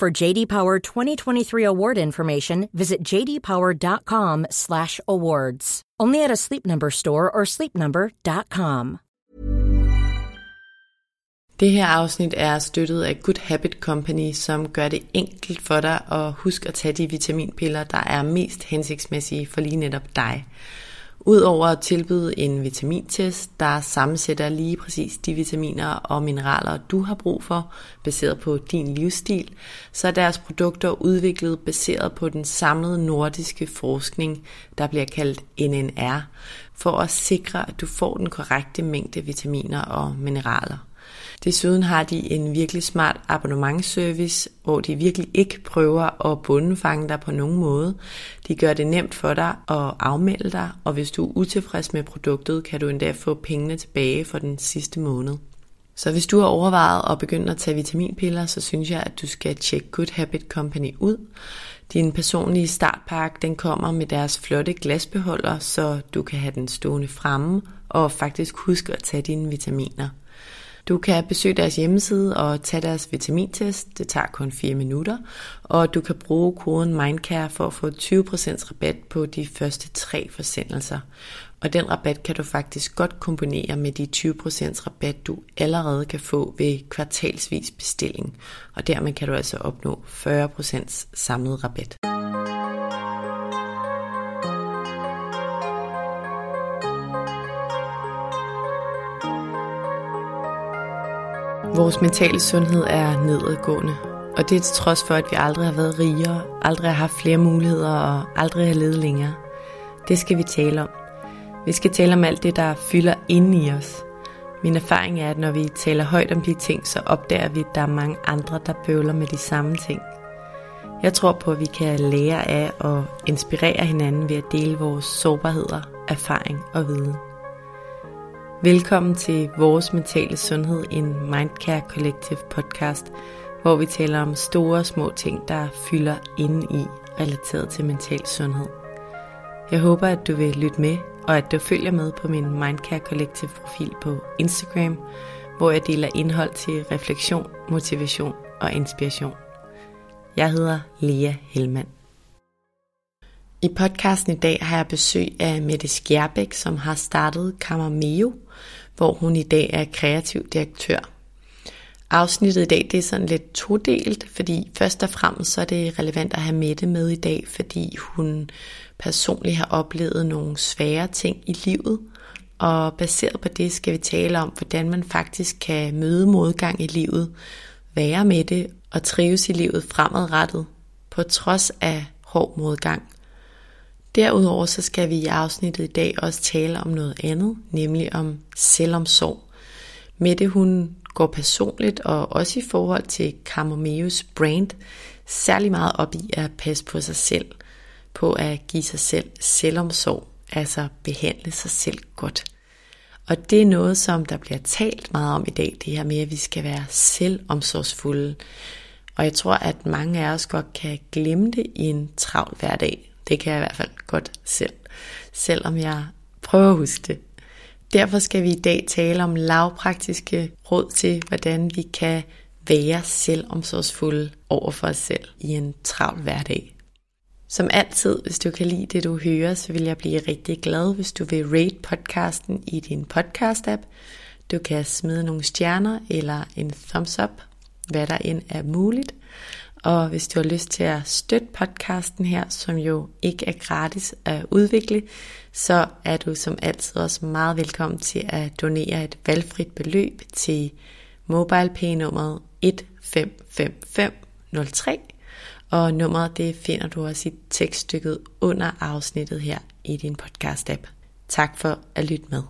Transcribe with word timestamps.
For 0.00 0.10
JD 0.22 0.48
Power 0.48 0.78
2023 0.78 1.66
award 1.66 1.98
information, 1.98 2.68
visit 2.72 2.98
jdpower.com/awards. 3.04 5.82
Only 6.02 6.24
at 6.24 6.30
a 6.30 6.36
Sleep 6.36 6.66
Number 6.66 6.90
store 6.90 7.30
or 7.34 7.44
sleepnumber.com. 7.44 8.98
Det 11.60 11.70
her 11.70 11.86
afsnit 11.86 12.34
er 12.36 12.58
støttet 12.58 13.02
af 13.02 13.20
Good 13.22 13.38
Habit 13.38 13.76
Company, 13.80 14.32
som 14.32 14.68
gør 14.68 14.88
det 14.88 15.02
enkelt 15.14 15.62
for 15.62 15.80
dig 15.80 16.00
at 16.12 16.32
huske 16.32 16.68
at 16.68 16.74
tage 16.74 16.92
de 16.92 17.10
vitaminpiller, 17.10 17.84
der 17.84 18.02
er 18.06 18.22
mest 18.22 18.64
hensigtsmæssige 18.64 19.46
for 19.46 19.60
lige 19.60 19.76
netop 19.76 20.16
dig. 20.16 20.46
Udover 21.26 21.66
at 21.66 21.80
tilbyde 21.80 22.38
en 22.38 22.62
vitamintest, 22.62 23.60
der 23.60 23.80
sammensætter 23.80 24.48
lige 24.48 24.76
præcis 24.76 25.18
de 25.18 25.34
vitaminer 25.34 25.88
og 25.88 26.22
mineraler, 26.22 26.78
du 26.90 27.02
har 27.02 27.14
brug 27.14 27.42
for, 27.42 27.72
baseret 28.04 28.40
på 28.40 28.58
din 28.70 28.94
livsstil, 28.94 29.50
så 29.92 30.08
er 30.08 30.12
deres 30.12 30.38
produkter 30.38 31.02
udviklet 31.02 31.58
baseret 31.58 32.12
på 32.12 32.28
den 32.28 32.44
samlede 32.44 33.06
nordiske 33.06 33.66
forskning, 33.66 34.46
der 34.78 34.86
bliver 34.86 35.04
kaldt 35.04 35.40
NNR, 35.60 36.20
for 36.74 36.90
at 36.90 37.10
sikre, 37.10 37.68
at 37.68 37.80
du 37.80 37.86
får 37.86 38.16
den 38.16 38.30
korrekte 38.30 38.82
mængde 38.82 39.20
vitaminer 39.20 39.82
og 39.82 40.14
mineraler. 40.18 40.89
Desuden 41.44 41.82
har 41.82 42.02
de 42.02 42.32
en 42.32 42.54
virkelig 42.54 42.82
smart 42.82 43.20
abonnementsservice, 43.28 44.50
hvor 44.64 44.80
de 44.80 44.96
virkelig 44.96 45.28
ikke 45.34 45.60
prøver 45.62 46.26
at 46.32 46.42
bundefange 46.42 47.08
dig 47.08 47.20
på 47.20 47.32
nogen 47.32 47.56
måde. 47.56 47.94
De 48.48 48.54
gør 48.54 48.72
det 48.72 48.86
nemt 48.86 49.14
for 49.14 49.34
dig 49.34 49.54
at 49.68 49.94
afmelde 50.00 50.50
dig, 50.50 50.70
og 50.84 50.92
hvis 50.92 51.10
du 51.10 51.26
er 51.26 51.32
utilfreds 51.34 51.92
med 51.92 52.02
produktet, 52.02 52.64
kan 52.64 52.80
du 52.80 52.88
endda 52.88 53.10
få 53.10 53.34
pengene 53.34 53.76
tilbage 53.76 54.24
for 54.24 54.38
den 54.38 54.58
sidste 54.58 55.00
måned. 55.00 55.36
Så 55.94 56.12
hvis 56.12 56.26
du 56.26 56.40
har 56.40 56.46
overvejet 56.46 57.02
at 57.10 57.18
begynde 57.18 57.50
at 57.50 57.56
tage 57.56 57.74
vitaminpiller, 57.74 58.46
så 58.46 58.60
synes 58.60 58.90
jeg, 58.90 59.02
at 59.06 59.20
du 59.20 59.26
skal 59.26 59.56
tjekke 59.56 59.90
Good 59.90 60.12
Habit 60.12 60.46
Company 60.48 60.94
ud. 60.98 61.16
Din 61.92 62.12
personlige 62.12 62.68
startpakke 62.68 63.38
den 63.42 63.56
kommer 63.56 63.92
med 63.92 64.06
deres 64.06 64.38
flotte 64.38 64.72
glasbeholder, 64.72 65.58
så 65.58 66.00
du 66.14 66.22
kan 66.22 66.38
have 66.38 66.54
den 66.54 66.68
stående 66.68 67.08
fremme 67.08 67.62
og 67.88 68.12
faktisk 68.12 68.56
huske 68.56 68.92
at 68.92 69.02
tage 69.02 69.22
dine 69.22 69.50
vitaminer. 69.50 70.08
Du 70.88 70.98
kan 70.98 71.24
besøge 71.28 71.54
deres 71.54 71.76
hjemmeside 71.76 72.36
og 72.36 72.62
tage 72.62 72.80
deres 72.80 73.08
vitamintest. 73.12 73.98
Det 73.98 74.08
tager 74.08 74.26
kun 74.32 74.52
4 74.52 74.74
minutter. 74.74 75.18
Og 75.62 75.94
du 75.94 76.00
kan 76.00 76.14
bruge 76.14 76.56
koden 76.56 76.94
MINDCARE 76.94 77.50
for 77.50 77.66
at 77.66 77.72
få 77.72 77.88
20% 77.88 78.70
rabat 78.70 78.96
på 79.10 79.26
de 79.26 79.46
første 79.46 79.88
tre 79.88 80.28
forsendelser. 80.30 81.00
Og 81.60 81.72
den 81.72 81.90
rabat 81.90 82.22
kan 82.22 82.34
du 82.34 82.42
faktisk 82.42 82.96
godt 82.96 83.20
kombinere 83.20 83.76
med 83.76 83.92
de 83.92 84.08
20% 84.16 84.86
rabat, 84.86 85.26
du 85.26 85.38
allerede 85.56 86.04
kan 86.04 86.20
få 86.20 86.54
ved 86.58 86.78
kvartalsvis 86.88 87.70
bestilling. 87.70 88.36
Og 88.74 88.86
dermed 88.86 89.12
kan 89.12 89.28
du 89.28 89.34
altså 89.34 89.56
opnå 89.56 90.02
40% 90.06 91.06
samlet 91.14 91.64
rabat. 91.64 91.96
Vores 101.74 102.00
mentale 102.00 102.40
sundhed 102.40 102.84
er 102.86 103.24
nedadgående, 103.24 103.96
og 104.36 104.48
det 104.50 104.56
er 104.56 104.60
til 104.60 104.74
trods 104.74 105.04
for, 105.04 105.14
at 105.14 105.24
vi 105.30 105.36
aldrig 105.38 105.66
har 105.66 105.72
været 105.72 105.98
rigere, 105.98 106.42
aldrig 106.62 106.90
har 106.90 106.96
haft 106.96 107.12
flere 107.12 107.38
muligheder 107.38 107.90
og 107.90 108.22
aldrig 108.36 108.66
har 108.66 108.74
levet 108.74 108.94
længere. 108.94 109.34
Det 110.08 110.18
skal 110.18 110.38
vi 110.38 110.42
tale 110.42 110.82
om. 110.82 110.88
Vi 111.66 111.72
skal 111.72 111.90
tale 111.90 112.12
om 112.12 112.24
alt 112.24 112.42
det, 112.42 112.56
der 112.56 112.74
fylder 112.74 113.14
inde 113.28 113.58
i 113.58 113.70
os. 113.70 114.04
Min 114.62 114.76
erfaring 114.76 115.20
er, 115.20 115.30
at 115.30 115.38
når 115.38 115.50
vi 115.50 115.68
taler 115.68 116.04
højt 116.04 116.32
om 116.32 116.40
de 116.40 116.54
ting, 116.54 116.86
så 116.86 117.00
opdager 117.06 117.48
vi, 117.48 117.60
at 117.60 117.74
der 117.74 117.80
er 117.80 117.86
mange 117.86 118.16
andre, 118.26 118.60
der 118.66 118.72
bøvler 118.86 119.12
med 119.12 119.26
de 119.26 119.36
samme 119.36 119.76
ting. 119.76 120.00
Jeg 121.02 121.12
tror 121.12 121.32
på, 121.32 121.52
at 121.52 121.60
vi 121.60 121.66
kan 121.66 122.00
lære 122.00 122.48
af 122.48 122.72
og 122.78 123.04
inspirere 123.26 123.84
hinanden 123.84 124.28
ved 124.28 124.36
at 124.36 124.52
dele 124.52 124.78
vores 124.78 125.04
sårbarheder, 125.04 125.80
erfaring 126.08 126.64
og 126.72 126.88
viden. 126.88 127.29
Velkommen 128.62 129.14
til 129.14 129.50
Vores 129.58 129.92
Mentale 129.92 130.36
Sundhed, 130.36 130.84
en 130.90 131.30
Mindcare 131.30 131.82
Collective 131.88 132.38
podcast, 132.50 133.12
hvor 133.62 133.76
vi 133.76 133.86
taler 133.86 134.20
om 134.20 134.34
store 134.34 134.78
og 134.78 134.86
små 134.86 135.12
ting, 135.16 135.48
der 135.48 135.68
fylder 135.90 136.16
inde 136.38 136.66
i 136.70 136.84
relateret 137.20 137.68
til 137.68 137.84
mental 137.84 138.26
sundhed. 138.26 138.66
Jeg 139.70 139.80
håber, 139.80 140.06
at 140.08 140.26
du 140.26 140.36
vil 140.36 140.56
lytte 140.56 140.80
med, 140.80 140.96
og 141.28 141.36
at 141.36 141.52
du 141.52 141.58
følger 141.58 141.90
med 141.90 142.12
på 142.12 142.28
min 142.28 142.50
Mindcare 142.50 142.98
Collective 142.98 143.50
profil 143.50 143.94
på 144.02 144.16
Instagram, 144.38 144.98
hvor 145.58 145.70
jeg 145.70 145.86
deler 145.86 146.08
indhold 146.14 146.54
til 146.54 146.84
refleksion, 146.84 147.46
motivation 147.70 148.34
og 148.60 148.72
inspiration. 148.72 149.34
Jeg 150.36 150.50
hedder 150.50 150.80
Lea 150.98 151.32
Helmand. 151.42 151.99
I 153.62 153.68
podcasten 153.68 154.32
i 154.32 154.36
dag 154.36 154.58
har 154.62 154.76
jeg 154.76 154.88
besøg 154.88 155.36
af 155.40 155.62
Mette 155.62 155.88
Skjerbæk, 155.88 156.52
som 156.52 156.76
har 156.76 156.94
startet 156.94 157.58
Kammermeo, 157.60 158.34
hvor 158.96 159.12
hun 159.12 159.36
i 159.36 159.42
dag 159.42 159.70
er 159.72 159.84
kreativ 159.92 160.48
direktør. 160.48 160.98
Afsnittet 162.10 162.62
i 162.62 162.64
dag 162.64 162.88
det 162.90 162.98
er 162.98 163.02
sådan 163.02 163.26
lidt 163.26 163.52
todelt, 163.52 164.26
fordi 164.30 164.70
først 164.78 165.02
og 165.02 165.10
fremmest 165.10 165.52
så 165.52 165.60
er 165.60 165.64
det 165.64 165.98
relevant 165.98 166.34
at 166.34 166.40
have 166.40 166.56
Mette 166.56 166.86
med 166.86 167.08
i 167.08 167.16
dag, 167.16 167.44
fordi 167.48 167.96
hun 167.98 168.50
personligt 168.98 169.56
har 169.56 169.68
oplevet 169.70 170.26
nogle 170.26 170.58
svære 170.58 171.06
ting 171.06 171.36
i 171.46 171.52
livet, 171.64 172.00
og 172.58 172.94
baseret 172.94 173.40
på 173.40 173.48
det 173.48 173.72
skal 173.72 173.92
vi 173.92 173.98
tale 173.98 174.40
om, 174.40 174.48
hvordan 174.48 174.90
man 174.90 175.04
faktisk 175.04 175.56
kan 175.60 175.94
møde 175.94 176.26
modgang 176.26 176.80
i 176.80 176.86
livet, 176.86 177.34
være 177.94 178.24
med 178.24 178.44
det 178.44 178.66
og 178.90 179.02
trives 179.02 179.48
i 179.48 179.52
livet 179.52 179.84
fremadrettet, 179.90 180.66
på 181.10 181.22
trods 181.22 181.72
af 181.80 182.06
hård 182.20 182.58
modgang– 182.58 183.02
Derudover 184.14 184.66
så 184.66 184.82
skal 184.82 185.08
vi 185.08 185.14
i 185.14 185.26
afsnittet 185.26 185.84
i 185.84 185.92
dag 185.92 186.14
også 186.18 186.42
tale 186.42 186.80
om 186.80 186.88
noget 186.88 187.14
andet, 187.24 187.56
nemlig 187.70 188.14
om 188.14 188.38
selvomsorg. 188.56 189.40
Mette 190.18 190.48
hun 190.48 190.96
går 191.14 191.26
personligt 191.26 192.00
og 192.00 192.32
også 192.32 192.58
i 192.58 192.62
forhold 192.70 193.02
til 193.02 193.34
Camomeus 193.44 194.22
brand 194.34 194.70
særlig 195.26 195.70
meget 195.70 195.92
op 195.94 196.14
i 196.14 196.30
at 196.32 196.50
passe 196.58 196.84
på 196.84 197.00
sig 197.00 197.16
selv, 197.16 197.46
på 198.14 198.32
at 198.32 198.66
give 198.68 198.82
sig 198.82 199.00
selv 199.00 199.30
selvomsorg, 199.40 200.28
altså 200.52 200.88
behandle 201.02 201.52
sig 201.52 201.70
selv 201.70 201.98
godt. 202.16 202.44
Og 203.28 203.50
det 203.50 203.62
er 203.62 203.66
noget, 203.66 203.98
som 203.98 204.26
der 204.26 204.36
bliver 204.36 204.58
talt 204.64 205.12
meget 205.12 205.34
om 205.34 205.44
i 205.46 205.50
dag, 205.50 205.76
det 205.84 205.96
her 205.96 206.04
med, 206.04 206.18
at 206.18 206.30
vi 206.30 206.36
skal 206.36 206.64
være 206.64 206.84
selvomsorgsfulde. 206.88 208.34
Og 209.16 209.24
jeg 209.24 209.32
tror, 209.32 209.54
at 209.54 209.86
mange 209.86 210.26
af 210.26 210.32
os 210.32 210.46
godt 210.46 210.72
kan 210.72 210.98
glemme 211.12 211.50
det 211.50 211.66
i 211.74 211.82
en 211.82 212.10
travl 212.16 212.56
hverdag. 212.60 213.09
Det 213.30 213.40
kan 213.40 213.52
jeg 213.52 213.58
i 213.58 213.64
hvert 213.64 213.76
fald 213.76 213.90
godt 214.06 214.32
selv, 214.44 214.72
selvom 215.32 215.76
jeg 215.76 216.04
prøver 216.42 216.70
at 216.70 216.76
huske 216.76 217.02
det. 217.06 217.18
Derfor 217.92 218.18
skal 218.18 218.42
vi 218.42 218.50
i 218.50 218.60
dag 218.60 218.84
tale 218.88 219.24
om 219.24 219.34
lavpraktiske 219.34 220.52
råd 220.72 220.90
til, 220.90 221.22
hvordan 221.28 221.70
vi 221.74 221.82
kan 221.82 222.22
være 222.68 223.02
selvomsorgsfulde 223.04 224.30
over 224.48 224.70
for 224.70 224.86
os 224.86 224.96
selv 224.96 225.24
i 225.38 225.48
en 225.48 225.74
travl 225.84 226.20
hverdag. 226.20 226.76
Som 227.48 227.68
altid, 227.72 228.22
hvis 228.22 228.38
du 228.38 228.50
kan 228.50 228.66
lide 228.66 228.86
det, 228.86 229.04
du 229.04 229.18
hører, 229.18 229.54
så 229.54 229.72
vil 229.72 229.82
jeg 229.82 229.98
blive 229.98 230.20
rigtig 230.28 230.60
glad, 230.60 230.94
hvis 230.94 231.12
du 231.12 231.24
vil 231.24 231.48
rate 231.48 231.76
podcasten 231.82 232.64
i 232.66 232.80
din 232.80 233.06
podcast-app. 233.14 233.80
Du 234.50 234.58
kan 234.58 234.84
smide 234.84 235.24
nogle 235.24 235.42
stjerner 235.42 236.00
eller 236.10 236.44
en 236.56 236.70
thumbs 236.70 237.18
up, 237.18 237.42
hvad 237.88 238.06
der 238.06 238.18
end 238.18 238.42
er 238.48 238.62
muligt. 238.62 239.14
Og 239.84 240.08
hvis 240.08 240.28
du 240.28 240.40
har 240.40 240.44
lyst 240.44 240.70
til 240.70 240.82
at 240.82 241.08
støtte 241.08 241.46
podcasten 241.52 242.24
her, 242.24 242.48
som 242.48 242.76
jo 242.76 243.08
ikke 243.22 243.48
er 243.48 243.52
gratis 243.52 244.14
at 244.24 244.46
udvikle, 244.50 245.02
så 245.52 245.86
er 246.04 246.16
du 246.16 246.34
som 246.34 246.58
altid 246.62 246.96
også 246.96 247.26
meget 247.26 247.56
velkommen 247.56 247.98
til 247.98 248.24
at 248.28 248.60
donere 248.60 249.04
et 249.04 249.18
valgfrit 249.26 249.72
beløb 249.72 250.22
til 250.32 250.72
MobilePay-nummeret 251.26 252.42
155503. 252.62 255.00
Og 255.70 255.94
nummeret 255.94 256.36
det 256.36 256.56
finder 256.56 256.86
du 256.86 257.06
også 257.06 257.28
i 257.28 257.32
tekststykket 257.50 258.18
under 258.40 258.70
afsnittet 258.80 259.40
her 259.40 259.58
i 259.84 259.96
din 259.96 260.16
podcast-app. 260.22 260.86
Tak 261.28 261.58
for 261.58 261.78
at 261.94 262.04
lytte 262.04 262.26
med. 262.30 262.42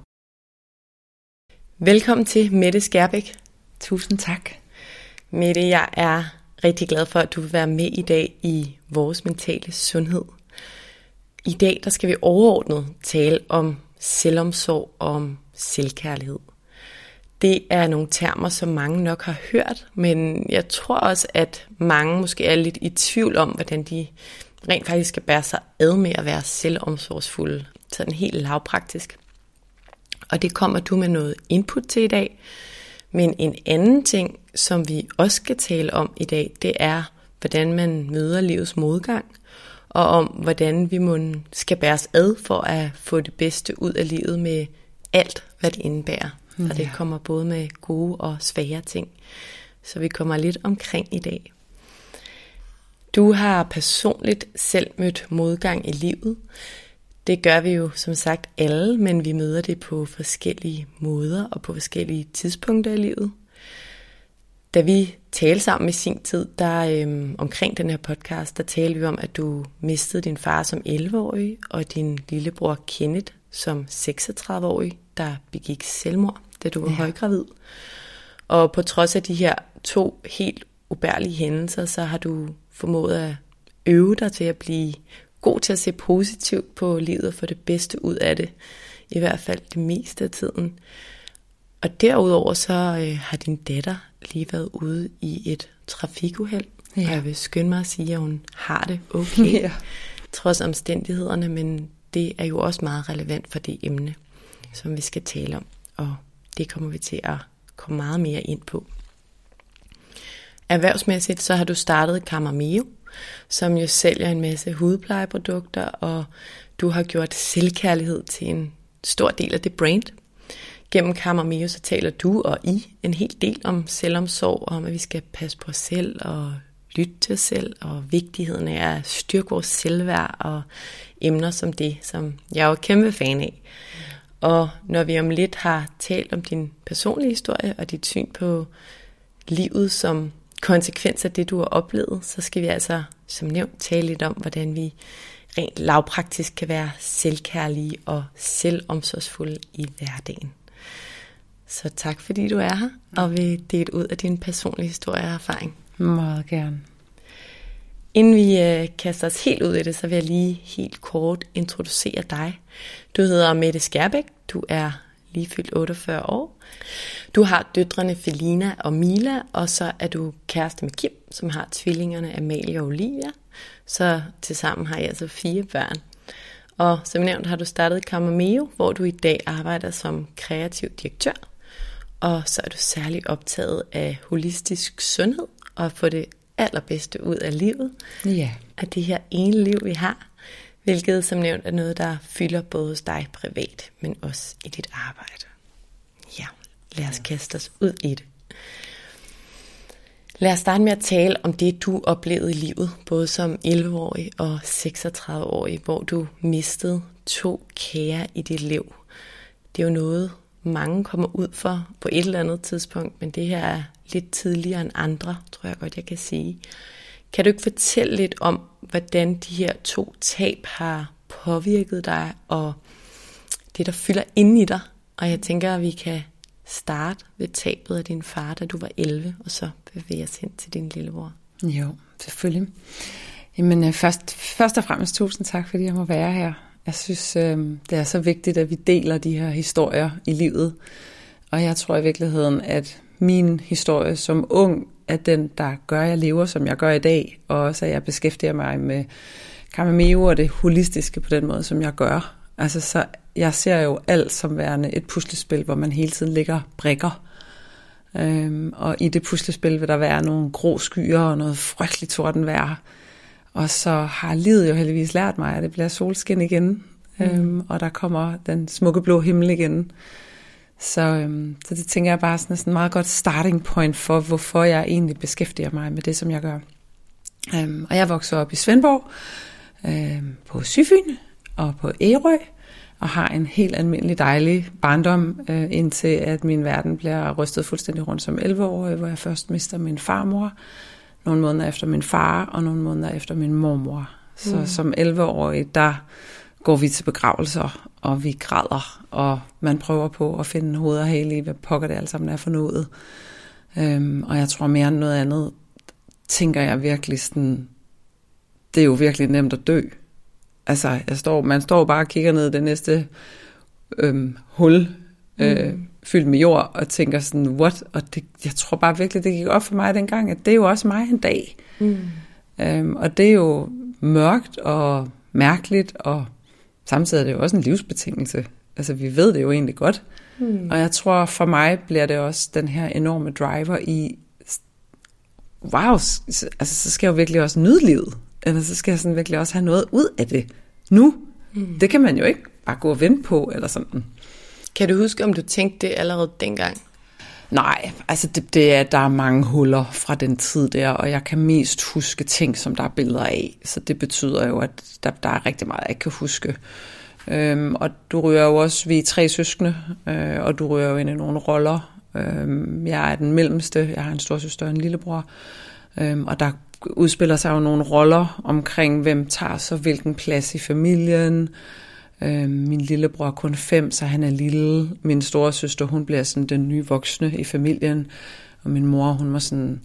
Velkommen 1.79 2.25
til 2.25 2.55
Mette 2.55 2.81
Skærbæk. 2.81 3.37
Tusind 3.81 4.19
tak. 4.19 4.51
Mette, 5.31 5.61
jeg 5.61 5.89
er 5.93 6.40
rigtig 6.65 6.89
glad 6.89 7.07
for, 7.07 7.21
at 7.21 7.35
du 7.35 7.41
vil 7.41 7.53
være 7.53 7.67
med 7.67 7.87
i 7.87 8.03
dag 8.03 8.35
i 8.43 8.77
vores 8.89 9.25
mentale 9.25 9.73
sundhed. 9.73 10.23
I 11.45 11.53
dag 11.53 11.81
der 11.85 11.91
skal 11.91 12.09
vi 12.09 12.17
overordnet 12.23 12.87
tale 13.03 13.39
om 13.49 13.77
selvomsorg 13.99 14.95
og 14.99 15.09
om 15.09 15.39
selvkærlighed. 15.55 16.39
Det 17.43 17.65
er 17.71 17.87
nogle 17.87 18.09
termer, 18.11 18.49
som 18.49 18.69
mange 18.69 19.05
nok 19.05 19.23
har 19.23 19.37
hørt, 19.53 19.87
men 19.95 20.47
jeg 20.49 20.69
tror 20.69 20.97
også, 20.97 21.27
at 21.35 21.67
mange 21.79 22.21
måske 22.21 22.47
er 22.47 22.55
lidt 22.55 22.79
i 22.81 22.89
tvivl 22.89 23.37
om, 23.37 23.49
hvordan 23.49 23.83
de 23.83 24.07
rent 24.69 24.87
faktisk 24.87 25.09
skal 25.09 25.23
bære 25.23 25.43
sig 25.43 25.61
ad 25.79 25.97
med 25.97 26.13
at 26.15 26.25
være 26.25 26.43
selvomsorgsfulde, 26.43 27.67
sådan 27.93 28.15
helt 28.15 28.35
lavpraktisk. 28.35 29.19
Og 30.31 30.43
det 30.43 30.55
kommer 30.55 30.81
du 30.81 30.97
med 30.97 31.09
noget 31.09 31.35
input 31.49 31.83
til 31.89 32.03
i 32.03 32.07
dag. 32.07 32.39
Men 33.13 33.35
en 33.39 33.55
anden 33.67 34.05
ting, 34.05 34.40
som 34.55 34.89
vi 34.89 35.09
også 35.17 35.37
skal 35.37 35.57
tale 35.57 35.95
om 35.95 36.13
i 36.17 36.25
dag, 36.25 36.53
det 36.63 36.73
er, 36.81 37.03
hvordan 37.41 37.73
man 37.73 38.11
møder 38.11 38.41
livets 38.41 38.77
modgang, 38.77 39.25
og 39.89 40.07
om, 40.07 40.27
hvordan 40.27 40.91
vi 40.91 40.99
må 40.99 41.19
skal 41.53 41.77
bæres 41.77 42.09
ad 42.15 42.37
for 42.37 42.61
at 42.61 42.91
få 42.95 43.21
det 43.21 43.35
bedste 43.35 43.83
ud 43.83 43.93
af 43.93 44.09
livet 44.09 44.39
med 44.39 44.67
alt, 45.13 45.45
hvad 45.61 45.71
det 45.71 45.81
indebærer. 45.81 46.31
Og 46.59 46.77
det 46.77 46.91
kommer 46.95 47.19
både 47.19 47.45
med 47.45 47.69
gode 47.81 48.17
og 48.17 48.37
svære 48.41 48.81
ting. 48.81 49.09
Så 49.83 49.99
vi 49.99 50.09
kommer 50.09 50.37
lidt 50.37 50.59
omkring 50.63 51.15
i 51.15 51.19
dag. 51.19 51.53
Du 53.15 53.33
har 53.33 53.63
personligt 53.63 54.45
selv 54.57 54.91
mødt 54.97 55.27
modgang 55.29 55.89
i 55.89 55.93
livet. 55.93 56.37
Det 57.27 57.43
gør 57.43 57.61
vi 57.61 57.71
jo 57.71 57.91
som 57.95 58.15
sagt 58.15 58.49
alle, 58.59 58.99
men 58.99 59.25
vi 59.25 59.33
møder 59.33 59.61
det 59.61 59.81
på 59.81 60.05
forskellige 60.05 60.87
måder 60.99 61.49
og 61.53 61.63
på 61.63 61.73
forskellige 61.73 62.27
tidspunkter 62.33 62.93
i 62.93 62.97
livet. 62.97 63.33
Da 64.75 64.81
vi 64.81 65.17
talte 65.33 65.65
sammen 65.65 65.89
i 65.89 65.93
sin 65.93 66.23
tid, 66.23 66.49
der 66.59 67.03
øhm, 67.03 67.35
omkring 67.39 67.77
den 67.77 67.91
her 67.91 67.97
podcast, 67.97 68.57
der 68.57 68.63
talte 68.63 69.01
vi 69.01 69.07
om, 69.07 69.19
at 69.21 69.37
du 69.37 69.65
mistede 69.81 70.23
din 70.23 70.37
far 70.37 70.63
som 70.63 70.83
11-årig, 70.87 71.59
og 71.71 71.95
din 71.95 72.19
lillebror 72.29 72.79
Kenneth 72.87 73.33
som 73.51 73.87
36-årig, 73.91 74.99
der 75.17 75.37
begik 75.51 75.83
selvmord, 75.83 76.41
da 76.63 76.69
du 76.69 76.81
var 76.81 76.91
ja. 76.91 76.95
højgravid. 76.95 77.45
Og 78.49 78.73
på 78.73 78.83
trods 78.83 79.17
af 79.17 79.23
de 79.23 79.35
her 79.35 79.55
to 79.85 80.21
helt 80.25 80.65
ubærlige 80.91 81.35
hændelser, 81.35 81.85
så 81.85 82.03
har 82.03 82.19
du 82.19 82.49
formået 82.71 83.15
at 83.15 83.35
øve 83.87 84.15
dig 84.15 84.33
til 84.33 84.45
at 84.45 84.57
blive 84.57 84.95
god 85.41 85.61
til 85.61 85.73
at 85.73 85.79
se 85.79 85.93
positivt 85.93 86.75
på 86.75 86.99
livet 86.99 87.25
og 87.25 87.35
få 87.35 87.47
det 87.47 87.61
bedste 87.61 88.05
ud 88.05 88.15
af 88.15 88.37
det. 88.37 88.53
I 89.11 89.19
hvert 89.19 89.41
fald 89.41 89.61
det 89.75 89.77
meste 89.77 90.25
af 90.25 90.31
tiden. 90.31 90.79
Og 91.83 92.01
derudover 92.01 92.55
så 92.55 92.73
øh, 92.73 93.19
har 93.19 93.37
din 93.37 93.57
datter 93.57 93.97
lige 94.33 94.47
været 94.53 94.69
ude 94.73 95.09
i 95.21 95.53
et 95.53 95.69
trafikuheld. 95.87 96.65
Ja. 96.97 97.03
Og 97.03 97.11
jeg 97.11 97.25
vil 97.25 97.37
skynde 97.37 97.69
mig 97.69 97.81
at 97.81 97.87
sige, 97.87 98.13
at 98.13 98.21
hun 98.21 98.41
har 98.55 98.85
det 98.89 99.01
okay. 99.11 99.53
ja. 99.63 99.73
Trods 100.33 100.61
omstændighederne, 100.61 101.49
men 101.49 101.91
det 102.15 102.33
er 102.39 102.45
jo 102.45 102.59
også 102.59 102.81
meget 102.83 103.09
relevant 103.09 103.51
for 103.51 103.59
det 103.59 103.79
emne, 103.83 104.15
som 104.73 104.97
vi 104.97 105.01
skal 105.01 105.23
tale 105.23 105.57
om. 105.57 105.67
Og 105.97 106.17
det 106.57 106.69
kommer 106.69 106.89
vi 106.89 106.99
til 106.99 107.21
at 107.23 107.37
komme 107.77 107.97
meget 107.97 108.21
mere 108.21 108.41
ind 108.41 108.61
på. 108.61 108.87
Erhvervsmæssigt 110.69 111.43
så 111.43 111.55
har 111.55 111.65
du 111.65 111.75
startet 111.75 112.23
Camarmeo, 112.23 112.87
som 113.49 113.77
jo 113.77 113.87
sælger 113.87 114.29
en 114.29 114.41
masse 114.41 114.73
hudplejeprodukter, 114.73 115.85
og 115.85 116.25
du 116.79 116.89
har 116.89 117.03
gjort 117.03 117.35
selvkærlighed 117.35 118.23
til 118.23 118.49
en 118.49 118.73
stor 119.05 119.31
del 119.31 119.55
af 119.55 119.61
det 119.61 119.73
brand. 119.73 120.03
Gennem 120.91 121.15
Camarmeo 121.15 121.69
så 121.69 121.81
taler 121.81 122.11
du 122.11 122.43
og 122.43 122.59
I 122.63 122.87
en 123.03 123.15
hel 123.15 123.37
del 123.41 123.61
om 123.65 123.87
selvomsorg, 123.87 124.65
om 124.69 124.85
at 124.85 124.93
vi 124.93 124.99
skal 124.99 125.23
passe 125.33 125.59
på 125.59 125.71
os 125.71 125.77
selv 125.77 126.19
og 126.21 126.55
lytte 126.97 127.15
til 127.21 127.33
os 127.33 127.41
selv, 127.41 127.77
og 127.81 128.05
vigtigheden 128.11 128.69
af 128.69 128.97
at 128.97 129.07
styrke 129.07 129.51
vores 129.51 129.67
selvværd 129.67 130.37
og 130.39 130.63
emner 131.21 131.51
som 131.51 131.73
det, 131.73 131.97
som 132.03 132.35
jeg 132.55 132.65
er 132.65 132.69
jo 132.69 132.75
kæmpe 132.75 133.13
fan 133.13 133.41
af. 133.41 133.63
Og 134.41 134.71
når 134.85 135.05
vi 135.05 135.19
om 135.19 135.31
lidt 135.31 135.55
har 135.55 135.91
talt 135.99 136.33
om 136.33 136.43
din 136.43 136.73
personlige 136.87 137.31
historie 137.31 137.75
og 137.79 137.91
dit 137.91 138.07
syn 138.07 138.27
på 138.27 138.67
livet 139.49 139.93
som 139.93 140.33
konsekvens 140.63 141.25
af 141.25 141.33
det, 141.33 141.51
du 141.51 141.59
har 141.59 141.65
oplevet, 141.65 142.19
så 142.23 142.41
skal 142.41 142.63
vi 142.63 142.67
altså 142.67 143.03
som 143.27 143.49
nævnt 143.49 143.81
tale 143.81 144.07
lidt 144.07 144.23
om, 144.23 144.33
hvordan 144.33 144.75
vi 144.75 144.95
rent 145.59 145.79
lavpraktisk 145.79 146.53
kan 146.57 146.69
være 146.69 146.91
selvkærlige 146.99 147.97
og 148.07 148.25
selvomsorgsfulde 148.37 149.59
i 149.73 149.87
hverdagen. 149.99 150.53
Så 151.71 151.89
tak 151.97 152.21
fordi 152.21 152.49
du 152.49 152.59
er 152.59 152.75
her 152.75 152.89
og 153.17 153.33
vil 153.33 153.71
dele 153.71 153.95
ud 153.95 154.05
af 154.05 154.17
din 154.17 154.39
personlige 154.39 154.89
historie 154.89 155.23
og 155.23 155.29
erfaring. 155.29 155.77
Meget 155.97 156.47
gerne. 156.47 156.81
Inden 158.15 158.35
vi 158.35 158.61
øh, 158.61 158.89
kaster 158.99 159.27
os 159.27 159.45
helt 159.45 159.63
ud 159.63 159.75
i 159.75 159.83
det, 159.83 159.97
så 159.97 160.07
vil 160.07 160.15
jeg 160.15 160.25
lige 160.25 160.61
helt 160.65 161.01
kort 161.01 161.45
introducere 161.55 162.23
dig. 162.31 162.61
Du 163.17 163.23
hedder 163.23 163.53
Mette 163.53 163.81
Skærbæk, 163.81 164.25
du 164.49 164.63
er 164.69 164.91
lige 165.33 165.47
fyldt 165.47 165.77
48 165.77 166.23
år. 166.23 166.57
Du 167.35 167.43
har 167.43 167.71
døtrene 167.75 168.17
Felina 168.17 168.75
og 168.79 168.93
Mila, 168.93 169.41
og 169.53 169.69
så 169.69 169.93
er 169.99 170.09
du 170.09 170.33
kæreste 170.47 170.85
med 170.85 170.93
Kim, 170.93 171.13
som 171.31 171.51
har 171.51 171.69
tvillingerne 171.73 172.37
Amalie 172.39 172.81
og 172.81 172.87
Olivia. 172.87 173.31
Så 173.87 174.23
tilsammen 174.43 174.87
har 174.87 174.97
jeg 174.97 175.09
altså 175.09 175.29
fire 175.29 175.63
børn. 175.63 175.97
Og 176.79 176.99
som 177.05 177.23
nævnt 177.23 177.47
har 177.47 177.57
du 177.57 177.65
startet 177.65 178.03
Camameo, 178.03 178.71
hvor 178.77 178.93
du 178.93 179.05
i 179.05 179.11
dag 179.11 179.41
arbejder 179.47 179.91
som 179.91 180.27
kreativ 180.37 180.89
direktør. 180.89 181.50
Og 182.21 182.43
så 182.47 182.61
er 182.65 182.69
du 182.69 182.77
særligt 182.79 183.27
optaget 183.27 183.83
af 183.93 184.19
holistisk 184.29 185.01
sundhed 185.01 185.47
og 185.75 185.87
at 185.87 185.93
få 185.93 186.09
det 186.09 186.27
allerbedste 186.59 187.25
ud 187.25 187.37
af 187.37 187.59
livet. 187.59 187.93
Ja. 188.25 188.51
Af 188.77 188.89
det 188.89 189.05
her 189.05 189.19
ene 189.31 189.65
liv, 189.65 189.79
vi 189.83 189.93
har. 189.93 190.27
Hvilket 190.85 191.25
som 191.25 191.39
nævnt 191.39 191.67
er 191.67 191.71
noget, 191.71 191.99
der 191.99 192.17
fylder 192.23 192.63
både 192.63 192.89
hos 192.89 193.01
dig 193.01 193.27
privat, 193.33 193.91
men 194.01 194.17
også 194.23 194.55
i 194.65 194.69
dit 194.69 194.89
arbejde. 194.93 195.45
Ja, 196.39 196.47
lad 196.97 197.09
os 197.09 197.19
kaste 197.19 197.57
os 197.57 197.73
ud 197.81 197.93
i 198.05 198.15
det. 198.15 198.25
Lad 200.39 200.53
os 200.53 200.59
starte 200.59 200.85
med 200.85 200.93
at 200.93 201.01
tale 201.01 201.37
om 201.45 201.53
det, 201.53 201.83
du 201.83 202.01
oplevede 202.05 202.51
i 202.51 202.55
livet, 202.55 202.91
både 203.07 203.27
som 203.27 203.59
11-årig 203.67 204.31
og 204.39 204.61
36-årig, 204.65 205.81
hvor 205.85 206.01
du 206.01 206.27
mistede 206.41 207.03
to 207.27 207.67
kære 207.75 208.27
i 208.35 208.43
dit 208.43 208.61
liv. 208.61 208.95
Det 209.77 209.83
er 209.83 209.87
jo 209.87 209.93
noget, 209.93 210.33
mange 210.63 211.05
kommer 211.05 211.37
ud 211.37 211.49
for 211.53 211.89
på 212.01 212.09
et 212.13 212.25
eller 212.25 212.41
andet 212.41 212.63
tidspunkt, 212.63 213.21
men 213.21 213.31
det 213.31 213.47
her 213.47 213.59
er 213.59 213.83
lidt 214.13 214.31
tidligere 214.31 214.81
end 214.81 214.91
andre, 214.95 215.37
tror 215.53 215.69
jeg 215.69 215.79
godt, 215.79 215.97
jeg 215.97 216.07
kan 216.07 216.17
sige. 216.17 216.59
Kan 217.33 217.45
du 217.45 217.49
ikke 217.49 217.63
fortælle 217.63 218.17
lidt 218.17 218.35
om, 218.41 218.61
hvordan 218.81 219.35
de 219.35 219.55
her 219.55 219.73
to 219.85 220.15
tab 220.21 220.67
har 220.67 221.13
påvirket 221.29 222.05
dig, 222.05 222.33
og 222.49 222.73
det, 223.77 223.87
der 223.87 223.93
fylder 223.93 224.23
inde 224.37 224.63
i 224.63 224.65
dig? 224.65 224.81
Og 225.17 225.31
jeg 225.31 225.41
tænker, 225.41 225.75
at 225.75 225.81
vi 225.81 225.91
kan 225.91 226.23
starte 226.65 227.25
ved 227.37 227.49
tabet 227.49 227.97
af 227.97 228.05
din 228.05 228.23
far, 228.23 228.55
da 228.55 228.65
du 228.67 228.79
var 228.79 228.91
11, 228.97 229.37
og 229.45 229.51
så 229.51 229.71
bevæge 229.93 230.25
os 230.25 230.37
hen 230.37 230.53
til 230.59 230.75
din 230.75 230.89
lillebror. 230.89 231.33
Jo, 231.63 231.95
selvfølgelig. 232.21 232.69
Jamen 233.59 233.85
øh, 233.85 233.93
først, 233.93 234.35
først 234.35 234.79
og 234.79 234.85
fremmest 234.85 235.15
tusind 235.15 235.47
tak, 235.47 235.69
fordi 235.69 235.85
jeg 235.85 235.95
må 235.95 236.05
være 236.05 236.33
her. 236.33 236.53
Jeg 236.87 236.95
synes, 236.95 237.37
øhm, 237.37 237.81
det 237.91 237.99
er 237.99 238.05
så 238.05 238.19
vigtigt, 238.19 238.57
at 238.57 238.71
vi 238.71 238.75
deler 238.75 239.19
de 239.19 239.39
her 239.39 239.51
historier 239.51 240.11
i 240.27 240.33
livet. 240.33 240.75
Og 241.51 241.63
jeg 241.63 241.77
tror 241.77 241.97
i 241.97 242.03
virkeligheden, 242.03 242.61
at 242.61 243.03
min 243.19 243.61
historie 243.61 244.17
som 244.17 244.47
ung 244.51 244.89
er 245.09 245.17
den, 245.17 245.51
der 245.59 245.77
gør, 245.87 246.03
at 246.03 246.09
jeg 246.09 246.19
lever, 246.19 246.45
som 246.45 246.67
jeg 246.67 246.77
gør 246.77 246.91
i 246.91 246.99
dag, 246.99 247.41
og 247.49 247.59
også 247.59 247.85
at 247.87 247.93
jeg 247.93 248.05
beskæftiger 248.05 248.53
mig 248.53 248.81
med 248.81 249.05
Kamameo 249.75 250.23
og 250.23 250.37
det 250.37 250.49
holistiske 250.49 251.21
på 251.21 251.29
den 251.31 251.47
måde, 251.47 251.63
som 251.63 251.83
jeg 251.83 251.95
gør. 251.95 252.37
Altså, 252.59 252.81
så 252.81 253.05
jeg 253.37 253.55
ser 253.55 253.81
jo 253.81 253.99
alt 254.07 254.33
som 254.33 254.57
værende 254.57 254.97
et 254.97 255.07
puslespil, 255.07 255.65
hvor 255.65 255.75
man 255.75 255.93
hele 255.93 256.11
tiden 256.11 256.33
ligger 256.33 256.61
brikker. 256.77 257.23
Øhm, 258.17 258.73
og 258.77 258.97
i 259.01 259.09
det 259.09 259.23
puslespil 259.23 259.81
vil 259.81 259.89
der 259.89 259.97
være 259.97 260.23
nogle 260.23 260.51
grå 260.51 260.79
skyer 260.79 261.19
og 261.19 261.39
noget 261.39 261.59
frygteligt 261.59 262.13
tordenvejr. 262.13 262.83
Og 263.53 263.71
så 263.71 263.91
har 263.91 264.35
livet 264.35 264.69
jo 264.69 264.75
heldigvis 264.75 265.15
lært 265.15 265.39
mig, 265.39 265.57
at 265.57 265.63
det 265.63 265.73
bliver 265.73 265.89
solskin 265.89 266.41
igen. 266.41 266.85
Mm. 267.19 267.25
Øhm, 267.25 267.63
og 267.69 267.81
der 267.81 267.89
kommer 267.89 268.35
den 268.47 268.69
smukke 268.69 269.03
blå 269.03 269.21
himmel 269.21 269.51
igen. 269.51 269.91
Så, 270.79 271.01
øhm, 271.01 271.57
så 271.67 271.75
det 271.75 271.87
tænker 271.87 272.11
jeg 272.11 272.19
bare 272.19 272.39
sådan 272.39 272.55
er 272.55 272.57
sådan 272.57 272.71
en 272.71 272.75
meget 272.75 272.93
godt 272.93 273.07
starting 273.07 273.65
point 273.65 273.97
for, 273.97 274.21
hvorfor 274.21 274.65
jeg 274.65 274.85
egentlig 274.89 275.19
beskæftiger 275.19 275.71
mig 275.73 275.93
med 275.93 276.03
det, 276.03 276.17
som 276.17 276.31
jeg 276.31 276.41
gør. 276.41 276.59
Øhm, 277.55 277.87
og 277.91 277.97
jeg 277.97 278.09
voksede 278.09 278.41
op 278.41 278.53
i 278.53 278.57
Svendborg, 278.57 279.05
øhm, 279.87 280.37
på 280.49 280.63
Syfyn 280.63 281.17
og 281.57 281.75
på 281.81 281.93
Ærø, 282.01 282.37
og 282.99 283.09
har 283.09 283.29
en 283.29 283.47
helt 283.47 283.77
almindelig 283.77 284.19
dejlig 284.19 284.71
barndom, 284.83 285.41
øh, 285.51 285.67
indtil 285.71 286.09
at 286.09 286.45
min 286.45 286.65
verden 286.65 286.97
bliver 286.97 287.33
rystet 287.33 287.67
fuldstændig 287.67 288.09
rundt 288.09 288.23
som 288.23 288.39
11-årig, 288.39 288.97
hvor 288.97 289.07
jeg 289.07 289.19
først 289.19 289.51
mister 289.51 289.79
min 289.79 289.99
farmor, 289.99 290.53
nogle 291.25 291.41
måneder 291.41 291.69
efter 291.69 291.87
min 291.87 292.03
far, 292.03 292.45
og 292.45 292.63
nogle 292.63 292.81
måneder 292.81 293.11
efter 293.11 293.35
min 293.35 293.55
mormor. 293.55 294.11
Så 294.37 294.57
mm. 294.57 294.67
som 294.67 294.95
11-årig, 294.99 295.75
der 295.75 295.95
går 296.63 296.77
vi 296.77 296.89
til 296.89 297.05
begravelser, 297.05 297.89
og 298.01 298.25
vi 298.25 298.37
græder, 298.41 299.05
og 299.11 299.41
man 299.61 299.79
prøver 299.79 300.09
på 300.09 300.39
at 300.39 300.47
finde 300.47 300.79
hoved 300.79 300.99
og 300.99 301.07
hale 301.07 301.37
i, 301.37 301.41
hvad 301.41 301.55
pokker 301.55 301.89
det 301.89 301.95
alt 301.95 302.11
sammen 302.11 302.29
er 302.29 302.37
for 302.37 302.51
noget. 302.51 302.89
Øhm, 303.79 304.23
og 304.23 304.37
jeg 304.37 304.49
tror 304.49 304.67
mere 304.67 304.89
end 304.89 304.97
noget 304.97 305.17
andet, 305.17 305.53
tænker 306.29 306.63
jeg 306.63 306.83
virkelig 306.83 307.21
sådan, 307.21 307.69
det 308.75 308.81
er 308.81 308.85
jo 308.85 308.93
virkelig 308.93 309.29
nemt 309.29 309.53
at 309.53 309.67
dø. 309.67 309.81
Altså, 310.67 311.01
jeg 311.09 311.19
står, 311.19 311.43
man 311.43 311.61
står 311.61 311.85
bare 311.85 312.01
og 312.01 312.09
kigger 312.09 312.33
ned 312.33 312.47
i 312.47 312.51
det 312.51 312.63
næste 312.63 313.09
øhm, 313.99 314.37
hul, 314.49 314.89
øh, 315.39 315.73
mm. 315.73 315.89
Fyldt 316.11 316.27
med 316.27 316.39
jord, 316.39 316.71
og 316.75 316.89
tænker 316.89 317.19
sådan, 317.19 317.49
what? 317.49 317.85
Og 317.93 318.15
det, 318.15 318.25
jeg 318.45 318.55
tror 318.55 318.77
bare 318.77 318.99
virkelig, 318.99 319.25
det 319.25 319.33
gik 319.33 319.47
op 319.47 319.63
for 319.63 319.75
mig 319.75 319.95
dengang, 319.95 320.31
at 320.31 320.39
det 320.45 320.51
er 320.51 320.55
jo 320.55 320.69
også 320.69 320.89
mig 320.89 321.03
en 321.11 321.19
dag. 321.19 321.57
Mm. 321.79 321.99
Øhm, 322.61 322.97
og 322.97 323.17
det 323.17 323.29
er 323.29 323.33
jo 323.33 323.69
mørkt 324.01 324.59
og 324.59 325.09
mærkeligt, 325.33 325.97
og 326.01 326.27
samtidig 326.85 327.21
er 327.21 327.25
det 327.25 327.33
jo 327.33 327.43
også 327.43 327.57
en 327.57 327.63
livsbetingelse. 327.63 328.47
Altså, 328.77 328.95
vi 328.95 329.17
ved 329.17 329.33
det 329.33 329.43
jo 329.43 329.53
egentlig 329.53 329.75
godt. 329.75 330.03
Mm. 330.39 330.69
Og 330.71 330.79
jeg 330.79 330.91
tror, 330.91 331.25
for 331.27 331.47
mig 331.47 331.79
bliver 331.87 332.07
det 332.07 332.19
også 332.19 332.51
den 332.55 332.69
her 332.69 332.87
enorme 332.87 333.31
driver 333.31 333.79
i, 333.81 334.19
wow, 335.75 335.93
altså, 335.93 336.49
så 336.61 336.91
skal 336.91 337.07
jeg 337.07 337.13
jo 337.13 337.17
virkelig 337.17 337.43
også 337.43 337.61
nyde 337.61 337.87
livet. 337.87 338.17
Eller 338.43 338.61
så 338.61 338.75
skal 338.75 338.93
jeg 338.93 338.99
sådan 338.99 339.17
virkelig 339.17 339.39
også 339.39 339.53
have 339.53 339.65
noget 339.65 339.85
ud 339.93 340.15
af 340.19 340.27
det 340.27 340.47
nu. 340.91 341.15
Mm. 341.55 341.79
Det 341.79 341.91
kan 341.91 342.01
man 342.01 342.17
jo 342.17 342.25
ikke 342.25 342.41
bare 342.67 342.77
gå 342.81 342.91
og 342.91 343.01
vente 343.01 343.23
på, 343.23 343.53
eller 343.55 343.69
sådan. 343.69 344.05
Kan 344.81 344.89
du 344.89 344.97
huske, 344.97 345.25
om 345.25 345.33
du 345.33 345.43
tænkte 345.43 345.87
det 345.87 345.95
allerede 345.97 346.31
dengang? 346.41 346.77
Nej, 347.51 347.91
altså 348.09 348.27
det, 348.27 348.55
det 348.55 348.75
er, 348.75 348.83
der 348.83 348.99
er 348.99 349.09
mange 349.09 349.45
huller 349.45 349.85
fra 349.93 350.15
den 350.15 350.37
tid 350.37 350.69
der, 350.69 350.89
og 350.89 351.11
jeg 351.11 351.25
kan 351.25 351.39
mest 351.39 351.85
huske 351.85 352.25
ting, 352.25 352.59
som 352.59 352.77
der 352.77 352.85
er 352.85 352.89
billeder 352.89 353.25
af. 353.25 353.59
Så 353.65 353.81
det 353.81 353.99
betyder 353.99 354.49
jo, 354.49 354.59
at 354.59 354.71
der, 355.03 355.11
der 355.23 355.29
er 355.29 355.47
rigtig 355.47 355.69
meget, 355.69 355.81
jeg 355.81 355.91
ikke 355.91 356.01
kan 356.01 356.13
huske. 356.13 356.57
Øhm, 357.29 357.75
og 357.75 357.91
du 358.11 358.21
rører 358.21 358.45
jo 358.45 358.57
også, 358.57 358.89
vi 358.89 358.99
er 358.99 359.03
tre 359.03 359.29
søskende, 359.29 359.77
øh, 360.09 360.41
og 360.41 360.59
du 360.59 360.69
rører 360.69 360.91
jo 360.91 360.97
ind 360.97 361.11
i 361.11 361.15
nogle 361.15 361.39
roller. 361.39 362.01
Øhm, 362.17 362.87
jeg 362.87 363.13
er 363.13 363.17
den 363.17 363.33
mellemste, 363.33 363.93
jeg 363.95 364.05
har 364.05 364.13
en 364.13 364.19
storsøster 364.19 364.67
og 364.67 364.71
en 364.71 364.81
lillebror. 364.81 365.25
Øhm, 366.01 366.27
og 366.27 366.41
der 366.41 366.51
udspiller 366.87 367.37
sig 367.37 367.51
jo 367.51 367.61
nogle 367.61 367.83
roller 367.83 368.41
omkring, 368.45 369.03
hvem 369.03 369.27
tager 369.27 369.57
så 369.57 369.77
hvilken 369.77 370.15
plads 370.15 370.55
i 370.55 370.59
familien. 370.59 371.49
Øhm, 372.23 372.51
min 372.51 372.81
lillebror 372.81 373.27
er 373.27 373.31
kun 373.31 373.55
fem, 373.55 373.91
så 373.91 374.07
han 374.07 374.23
er 374.23 374.31
lille. 374.31 374.91
Min 375.03 375.23
store 375.23 375.53
søster, 375.53 375.85
hun 375.85 376.07
bliver 376.07 376.23
sådan 376.23 376.47
den 376.47 376.69
nye 376.69 376.87
voksne 376.87 377.33
i 377.39 377.45
familien. 377.45 378.07
Og 378.63 378.71
min 378.71 378.87
mor, 378.87 379.13
hun 379.13 379.33
var 379.33 379.39
sådan 379.39 379.81